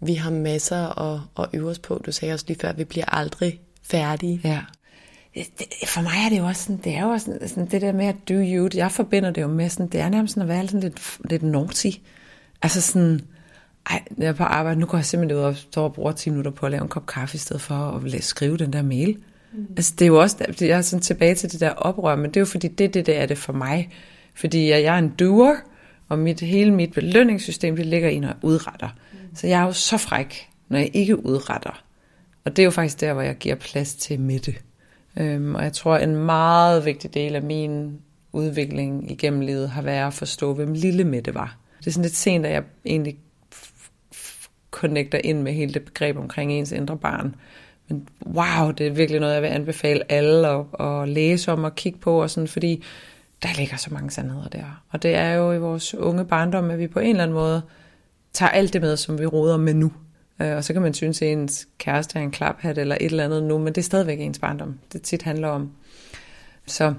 vi 0.00 0.14
har 0.14 0.30
masser 0.30 0.98
at, 0.98 1.20
at 1.38 1.46
øve 1.52 1.70
os 1.70 1.78
på. 1.78 2.02
Du 2.06 2.12
sagde 2.12 2.34
også 2.34 2.44
lige 2.48 2.58
før, 2.60 2.68
at 2.68 2.78
vi 2.78 2.84
bliver 2.84 3.14
aldrig 3.14 3.60
færdige. 3.82 4.40
Ja. 4.44 4.60
For 5.86 6.02
mig 6.02 6.12
er 6.24 6.28
det 6.28 6.38
jo 6.38 6.44
også 6.44 6.62
sådan, 6.62 6.76
det 6.76 6.94
er 6.94 7.02
jo 7.02 7.08
også 7.08 7.26
sådan, 7.26 7.48
sådan 7.48 7.66
det 7.66 7.82
der 7.82 7.92
med 7.92 8.06
at 8.06 8.16
do 8.28 8.34
you, 8.34 8.68
jeg 8.74 8.92
forbinder 8.92 9.30
det 9.30 9.42
jo 9.42 9.48
med 9.48 9.68
sådan, 9.68 9.86
det 9.86 10.00
er 10.00 10.08
nærmest 10.08 10.34
sådan 10.34 10.50
at 10.50 10.56
være 10.56 10.66
sådan 10.66 10.80
lidt, 10.80 11.18
lidt 11.30 11.42
naughty. 11.42 11.90
Altså 12.62 12.80
sådan, 12.80 13.20
ej, 13.90 14.02
jeg 14.18 14.26
er 14.26 14.32
på 14.32 14.44
arbejde, 14.44 14.80
nu 14.80 14.86
går 14.86 14.98
jeg 14.98 15.04
simpelthen 15.04 15.38
ud 15.38 15.44
og 15.44 15.56
står 15.56 15.84
og 15.84 15.92
bruger 15.92 16.12
10 16.12 16.30
minutter 16.30 16.50
på 16.50 16.66
at 16.66 16.72
lave 16.72 16.82
en 16.82 16.88
kop 16.88 17.06
kaffe, 17.06 17.34
i 17.34 17.38
stedet 17.38 17.62
for 17.62 17.74
at 17.74 18.24
skrive 18.24 18.56
den 18.56 18.72
der 18.72 18.82
mail. 18.82 19.18
Mm. 19.52 19.66
Altså 19.76 19.94
det 19.98 20.04
er 20.04 20.08
jo 20.08 20.20
også, 20.20 20.54
jeg 20.60 20.68
er 20.68 20.80
sådan 20.80 21.02
tilbage 21.02 21.34
til 21.34 21.52
det 21.52 21.60
der 21.60 21.70
oprør, 21.70 22.16
men 22.16 22.24
det 22.24 22.36
er 22.36 22.40
jo 22.40 22.46
fordi, 22.46 22.68
det, 22.68 22.94
det, 22.94 23.06
det 23.06 23.16
er 23.16 23.26
det 23.26 23.38
for 23.38 23.52
mig. 23.52 23.90
Fordi 24.34 24.70
jeg 24.70 24.82
er 24.82 24.98
en 24.98 25.08
doer, 25.08 25.56
og 26.08 26.18
mit, 26.18 26.40
hele 26.40 26.74
mit 26.74 26.92
belønningssystem, 26.92 27.76
det 27.76 27.86
ligger 27.86 28.08
i, 28.08 28.18
når 28.18 28.28
jeg 28.28 28.36
udretter. 28.42 28.88
Mm. 29.12 29.18
Så 29.34 29.46
jeg 29.46 29.60
er 29.60 29.64
jo 29.64 29.72
så 29.72 29.96
fræk, 29.96 30.48
når 30.68 30.78
jeg 30.78 30.90
ikke 30.92 31.26
udretter. 31.26 31.84
Og 32.44 32.56
det 32.56 32.62
er 32.62 32.64
jo 32.64 32.70
faktisk 32.70 33.00
der, 33.00 33.12
hvor 33.12 33.22
jeg 33.22 33.36
giver 33.36 33.54
plads 33.54 33.94
til 33.94 34.20
midte. 34.20 34.54
Øhm, 35.16 35.54
og 35.54 35.62
jeg 35.62 35.72
tror, 35.72 35.96
en 35.96 36.16
meget 36.16 36.84
vigtig 36.84 37.14
del 37.14 37.36
af 37.36 37.42
min 37.42 37.98
udvikling 38.32 39.10
igennem 39.10 39.40
livet 39.40 39.70
har 39.70 39.82
været 39.82 40.06
at 40.06 40.14
forstå, 40.14 40.54
hvem 40.54 40.72
lille 40.72 41.04
Mette 41.04 41.34
var. 41.34 41.56
Det 41.78 41.86
er 41.86 41.90
sådan 41.90 42.02
lidt 42.02 42.16
sent, 42.16 42.46
at 42.46 42.52
jeg 42.52 42.62
egentlig 42.84 43.18
connecter 44.70 45.18
ind 45.24 45.42
med 45.42 45.52
hele 45.52 45.74
det 45.74 45.84
begreb 45.84 46.16
omkring 46.16 46.52
ens 46.52 46.72
indre 46.72 46.96
barn. 46.96 47.34
Men 47.90 48.08
wow, 48.26 48.70
det 48.70 48.86
er 48.86 48.90
virkelig 48.90 49.20
noget, 49.20 49.34
jeg 49.34 49.42
vil 49.42 49.48
anbefale 49.48 50.12
alle 50.12 50.48
at, 50.48 50.64
at 50.80 51.08
læse 51.08 51.52
om 51.52 51.64
og 51.64 51.74
kigge 51.74 51.98
på, 51.98 52.22
og 52.22 52.30
sådan, 52.30 52.48
fordi 52.48 52.84
der 53.42 53.48
ligger 53.58 53.76
så 53.76 53.94
mange 53.94 54.10
sandheder 54.10 54.48
der. 54.48 54.82
Og 54.90 55.02
det 55.02 55.14
er 55.14 55.32
jo 55.32 55.52
i 55.52 55.58
vores 55.58 55.94
unge 55.94 56.24
barndom, 56.24 56.70
at 56.70 56.78
vi 56.78 56.86
på 56.86 56.98
en 56.98 57.10
eller 57.10 57.22
anden 57.22 57.34
måde 57.34 57.62
tager 58.32 58.50
alt 58.50 58.72
det 58.72 58.80
med, 58.80 58.96
som 58.96 59.18
vi 59.18 59.26
roder 59.26 59.56
med 59.56 59.74
nu. 59.74 59.92
Øh, 60.42 60.56
og 60.56 60.64
så 60.64 60.72
kan 60.72 60.82
man 60.82 60.94
synes, 60.94 61.22
at 61.22 61.28
ens 61.28 61.68
kæreste 61.78 62.18
er 62.18 62.22
en 62.22 62.30
klaphat 62.30 62.78
eller 62.78 62.96
et 63.00 63.10
eller 63.10 63.24
andet 63.24 63.42
nu, 63.42 63.58
men 63.58 63.66
det 63.66 63.78
er 63.78 63.82
stadigvæk 63.82 64.20
ens 64.20 64.38
barndom, 64.38 64.78
det 64.92 65.02
tit 65.02 65.22
handler 65.22 65.48
om. 65.48 65.72
Så 66.66 66.94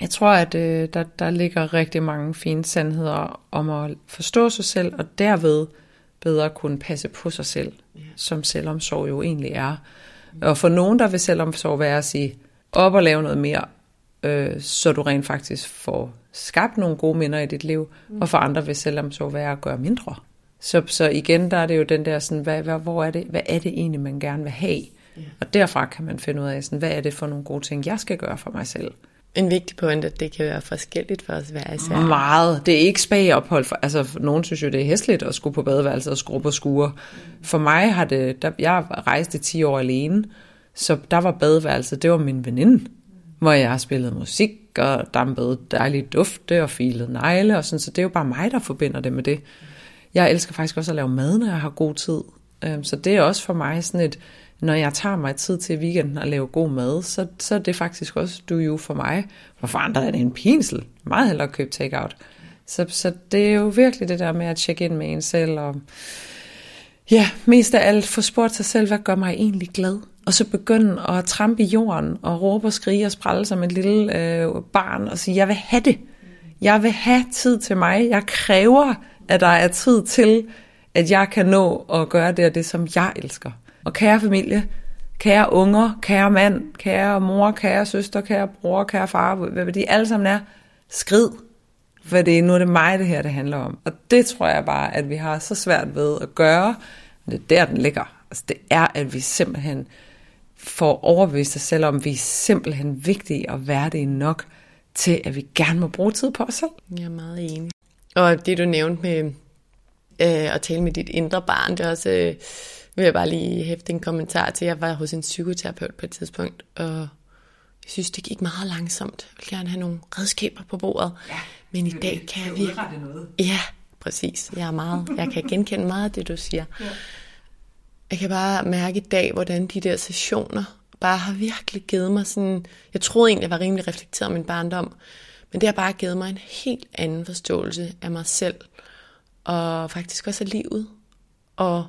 jeg 0.00 0.10
tror, 0.10 0.28
at 0.28 0.54
øh, 0.54 0.88
der, 0.94 1.04
der 1.18 1.30
ligger 1.30 1.74
rigtig 1.74 2.02
mange 2.02 2.34
fine 2.34 2.64
sandheder 2.64 3.40
om 3.50 3.70
at 3.70 3.96
forstå 4.06 4.50
sig 4.50 4.64
selv, 4.64 4.94
og 4.98 5.18
derved 5.18 5.66
bedre 6.20 6.50
kunne 6.50 6.78
passe 6.78 7.08
på 7.08 7.30
sig 7.30 7.46
selv, 7.46 7.72
som 8.16 8.44
selvomsorg 8.44 9.08
jo 9.08 9.22
egentlig 9.22 9.50
er. 9.50 9.76
Og 10.42 10.58
for 10.58 10.68
nogen, 10.68 10.98
der 10.98 11.08
vil 11.08 11.20
selvomsorg 11.20 11.78
være 11.78 11.98
at 11.98 12.04
sige, 12.04 12.34
op 12.72 12.94
og 12.94 13.02
lave 13.02 13.22
noget 13.22 13.38
mere, 13.38 13.64
øh, 14.22 14.60
så 14.60 14.92
du 14.92 15.02
rent 15.02 15.26
faktisk 15.26 15.68
får 15.68 16.14
skabt 16.32 16.76
nogle 16.76 16.96
gode 16.96 17.18
minder 17.18 17.38
i 17.38 17.46
dit 17.46 17.64
liv, 17.64 17.88
og 18.20 18.28
for 18.28 18.38
andre 18.38 18.66
vil 18.66 18.76
selvomsorg 18.76 19.32
være 19.32 19.52
at 19.52 19.60
gøre 19.60 19.78
mindre. 19.78 20.14
Så, 20.60 20.82
så 20.86 21.08
igen, 21.08 21.50
der 21.50 21.56
er 21.56 21.66
det 21.66 21.78
jo 21.78 21.82
den 21.82 22.04
der, 22.04 22.18
sådan, 22.18 22.42
hvad, 22.42 22.62
hvad, 22.62 22.78
hvor 22.78 23.04
er 23.04 23.10
det, 23.10 23.24
hvad 23.24 23.40
er 23.46 23.58
det 23.58 23.72
egentlig, 23.72 24.00
man 24.00 24.20
gerne 24.20 24.42
vil 24.42 24.52
have? 24.52 24.82
Yeah. 25.18 25.28
Og 25.40 25.54
derfra 25.54 25.86
kan 25.86 26.04
man 26.04 26.18
finde 26.18 26.42
ud 26.42 26.46
af, 26.46 26.64
sådan, 26.64 26.78
hvad 26.78 26.90
er 26.90 27.00
det 27.00 27.14
for 27.14 27.26
nogle 27.26 27.44
gode 27.44 27.64
ting, 27.64 27.86
jeg 27.86 28.00
skal 28.00 28.16
gøre 28.16 28.38
for 28.38 28.50
mig 28.50 28.66
selv. 28.66 28.92
En 29.34 29.50
vigtig 29.50 29.76
pointe, 29.76 30.08
at 30.08 30.20
det 30.20 30.32
kan 30.32 30.46
være 30.46 30.60
forskelligt 30.60 31.22
for 31.22 31.32
os 31.32 31.48
hver 31.48 31.74
især. 31.74 32.00
Meget. 32.00 32.66
Det 32.66 32.74
er 32.74 32.78
ikke 32.78 33.02
spagophold. 33.02 33.64
For, 33.64 33.78
altså, 33.82 34.18
nogen 34.20 34.44
synes 34.44 34.62
jo, 34.62 34.68
det 34.68 34.80
er 34.80 34.84
hæsligt 34.84 35.22
at 35.22 35.34
skulle 35.34 35.54
på 35.54 35.62
badeværelset 35.62 36.10
og 36.10 36.18
skrue 36.18 36.40
på 36.40 36.50
skure. 36.50 36.92
For 37.42 37.58
mig 37.58 37.94
har 37.94 38.04
det... 38.04 38.42
Der, 38.42 38.50
jeg 38.58 38.84
rejste 39.06 39.38
10 39.38 39.62
år 39.62 39.78
alene, 39.78 40.24
så 40.74 40.98
der 41.10 41.18
var 41.18 41.36
badeværelset, 41.40 42.02
det 42.02 42.10
var 42.10 42.16
min 42.16 42.44
veninde, 42.44 42.84
hvor 43.38 43.52
jeg 43.52 43.80
spillede 43.80 44.14
musik 44.14 44.50
og 44.78 45.04
dampede 45.14 45.58
dejlige 45.70 46.06
dufte 46.12 46.62
og 46.62 46.70
filede 46.70 47.12
negle 47.12 47.58
og 47.58 47.64
sådan, 47.64 47.80
så 47.80 47.90
det 47.90 47.98
er 47.98 48.02
jo 48.02 48.08
bare 48.08 48.24
mig, 48.24 48.50
der 48.50 48.58
forbinder 48.58 49.00
det 49.00 49.12
med 49.12 49.22
det. 49.22 49.40
Jeg 50.14 50.30
elsker 50.30 50.52
faktisk 50.52 50.76
også 50.76 50.92
at 50.92 50.96
lave 50.96 51.08
mad, 51.08 51.38
når 51.38 51.46
jeg 51.46 51.60
har 51.60 51.70
god 51.70 51.94
tid. 51.94 52.20
Øhm, 52.64 52.84
så 52.84 52.96
det 52.96 53.16
er 53.16 53.22
også 53.22 53.42
for 53.42 53.52
mig 53.52 53.84
sådan 53.84 54.06
et, 54.06 54.18
når 54.62 54.74
jeg 54.74 54.94
tager 54.94 55.16
mig 55.16 55.36
tid 55.36 55.58
til 55.58 55.78
weekenden 55.78 56.18
at 56.18 56.28
lave 56.28 56.46
god 56.46 56.70
mad, 56.70 57.02
så, 57.02 57.26
så 57.38 57.54
er 57.54 57.58
det 57.58 57.76
faktisk 57.76 58.16
også 58.16 58.42
du 58.48 58.56
jo 58.56 58.76
for 58.76 58.94
mig. 58.94 59.24
For 59.56 59.66
for 59.66 59.78
andre 59.78 60.06
er 60.06 60.10
det 60.10 60.20
en 60.20 60.30
pinsel. 60.30 60.84
Meget 61.04 61.28
hellere 61.28 61.48
købe 61.48 61.70
takeout. 61.70 62.16
Så, 62.66 62.86
så 62.88 63.12
det 63.32 63.48
er 63.48 63.52
jo 63.52 63.66
virkelig 63.68 64.08
det 64.08 64.18
der 64.18 64.32
med 64.32 64.46
at 64.46 64.56
tjekke 64.56 64.84
ind 64.84 64.94
med 64.94 65.12
en 65.12 65.22
selv, 65.22 65.58
og 65.58 65.76
ja, 67.10 67.30
mest 67.46 67.74
af 67.74 67.88
alt 67.88 68.06
få 68.06 68.20
spurgt 68.20 68.54
sig 68.54 68.64
selv, 68.64 68.88
hvad 68.88 68.98
gør 68.98 69.14
mig 69.14 69.34
egentlig 69.34 69.68
glad? 69.68 69.98
Og 70.26 70.34
så 70.34 70.44
begynde 70.44 71.02
at 71.08 71.24
trampe 71.24 71.62
i 71.62 71.66
jorden, 71.66 72.16
og 72.22 72.42
råbe 72.42 72.66
og 72.66 72.72
skrige 72.72 73.06
og 73.06 73.12
sprælle 73.12 73.44
som 73.44 73.62
et 73.62 73.72
lille 73.72 74.18
øh, 74.18 74.48
barn, 74.72 75.08
og 75.08 75.18
sige, 75.18 75.36
jeg 75.36 75.48
vil 75.48 75.56
have 75.56 75.82
det. 75.82 75.98
Jeg 76.60 76.82
vil 76.82 76.90
have 76.90 77.24
tid 77.32 77.58
til 77.58 77.76
mig. 77.76 78.08
Jeg 78.10 78.22
kræver, 78.26 78.94
at 79.28 79.40
der 79.40 79.46
er 79.46 79.68
tid 79.68 80.02
til, 80.02 80.46
at 80.94 81.10
jeg 81.10 81.28
kan 81.32 81.46
nå 81.46 81.86
at 81.94 82.08
gøre 82.08 82.32
det 82.32 82.46
og 82.46 82.54
det, 82.54 82.66
som 82.66 82.88
jeg 82.94 83.12
elsker. 83.16 83.50
Og 83.84 83.92
kære 83.92 84.20
familie, 84.20 84.68
kære 85.18 85.52
unger, 85.52 85.98
kære 86.02 86.30
mand, 86.30 86.74
kære 86.78 87.20
mor, 87.20 87.50
kære 87.50 87.86
søster, 87.86 88.20
kære 88.20 88.48
bror, 88.48 88.84
kære 88.84 89.08
far, 89.08 89.34
hvad 89.34 89.72
de 89.72 89.90
alle 89.90 90.08
sammen 90.08 90.26
er, 90.26 90.40
skrid. 90.88 91.28
For 92.04 92.22
det, 92.22 92.44
nu 92.44 92.54
er 92.54 92.58
det 92.58 92.68
mig, 92.68 92.98
det 92.98 93.06
her 93.06 93.22
det 93.22 93.32
handler 93.32 93.56
om. 93.56 93.78
Og 93.84 93.92
det 94.10 94.26
tror 94.26 94.48
jeg 94.48 94.64
bare, 94.64 94.96
at 94.96 95.08
vi 95.08 95.16
har 95.16 95.38
så 95.38 95.54
svært 95.54 95.94
ved 95.94 96.18
at 96.20 96.34
gøre. 96.34 96.76
Men 97.26 97.32
det 97.48 97.58
er 97.58 97.64
der, 97.64 97.72
den 97.72 97.82
ligger. 97.82 98.24
Altså, 98.30 98.44
det 98.48 98.56
er, 98.70 98.86
at 98.94 99.14
vi 99.14 99.20
simpelthen 99.20 99.86
får 100.56 101.04
overbevist 101.04 101.56
os 101.56 101.62
selv 101.62 101.84
om, 101.84 102.04
vi 102.04 102.10
er 102.10 102.16
simpelthen 102.16 103.06
vigtige 103.06 103.50
og 103.50 103.68
værdige 103.68 104.06
nok 104.06 104.46
til, 104.94 105.20
at 105.24 105.36
vi 105.36 105.46
gerne 105.54 105.80
må 105.80 105.88
bruge 105.88 106.12
tid 106.12 106.30
på 106.30 106.42
os 106.42 106.54
selv. 106.54 106.70
Jeg 106.98 107.04
er 107.04 107.08
meget 107.08 107.56
enig. 107.56 107.70
Og 108.16 108.46
det, 108.46 108.58
du 108.58 108.64
nævnte 108.64 109.02
med 109.02 109.24
øh, 110.20 110.54
at 110.54 110.62
tale 110.62 110.82
med 110.82 110.92
dit 110.92 111.08
indre 111.08 111.42
barn, 111.42 111.70
det 111.70 111.86
er 111.86 111.90
også... 111.90 112.10
Øh, 112.10 112.34
vil 112.96 113.04
jeg 113.04 113.12
bare 113.12 113.28
lige 113.28 113.64
hæfte 113.64 113.92
en 113.92 114.00
kommentar 114.00 114.50
til. 114.50 114.66
Jeg 114.66 114.80
var 114.80 114.92
hos 114.92 115.12
en 115.12 115.20
psykoterapeut 115.20 115.94
på 115.94 116.06
et 116.06 116.10
tidspunkt, 116.10 116.62
og 116.76 117.08
jeg 117.84 117.90
synes, 117.90 118.10
det 118.10 118.24
gik 118.24 118.40
meget 118.40 118.66
langsomt. 118.66 119.28
Jeg 119.30 119.36
vil 119.38 119.58
gerne 119.58 119.68
have 119.68 119.80
nogle 119.80 120.00
redskaber 120.18 120.62
på 120.68 120.76
bordet. 120.76 121.12
Ja, 121.28 121.40
men 121.70 121.86
i 121.86 121.90
dag 121.90 122.24
kan 122.28 122.46
jeg 122.46 122.56
virkelig... 122.56 122.98
noget. 123.00 123.28
Ja, 123.38 123.60
præcis. 124.00 124.50
Jeg, 124.56 124.66
er 124.66 124.70
meget, 124.70 125.08
jeg 125.16 125.30
kan 125.32 125.42
genkende 125.42 125.86
meget 125.86 126.04
af 126.04 126.12
det, 126.12 126.28
du 126.28 126.36
siger. 126.36 126.64
Ja. 126.80 126.84
Jeg 128.10 128.18
kan 128.18 128.28
bare 128.28 128.64
mærke 128.64 128.96
i 128.96 129.00
dag, 129.00 129.32
hvordan 129.32 129.66
de 129.66 129.80
der 129.80 129.96
sessioner 129.96 130.64
bare 131.00 131.18
har 131.18 131.32
virkelig 131.32 131.82
givet 131.82 132.12
mig 132.12 132.26
sådan... 132.26 132.66
Jeg 132.94 133.00
troede 133.00 133.30
egentlig, 133.30 133.42
jeg 133.42 133.50
var 133.50 133.60
rimelig 133.60 133.88
reflekteret 133.88 134.26
om 134.26 134.32
min 134.32 134.44
barndom, 134.44 134.96
men 135.52 135.60
det 135.60 135.66
har 135.66 135.72
bare 135.72 135.92
givet 135.92 136.16
mig 136.16 136.30
en 136.30 136.38
helt 136.38 136.86
anden 136.94 137.26
forståelse 137.26 137.94
af 138.02 138.10
mig 138.10 138.26
selv, 138.26 138.56
og 139.44 139.90
faktisk 139.90 140.26
også 140.26 140.44
af 140.44 140.50
livet. 140.50 140.86
Og 141.56 141.86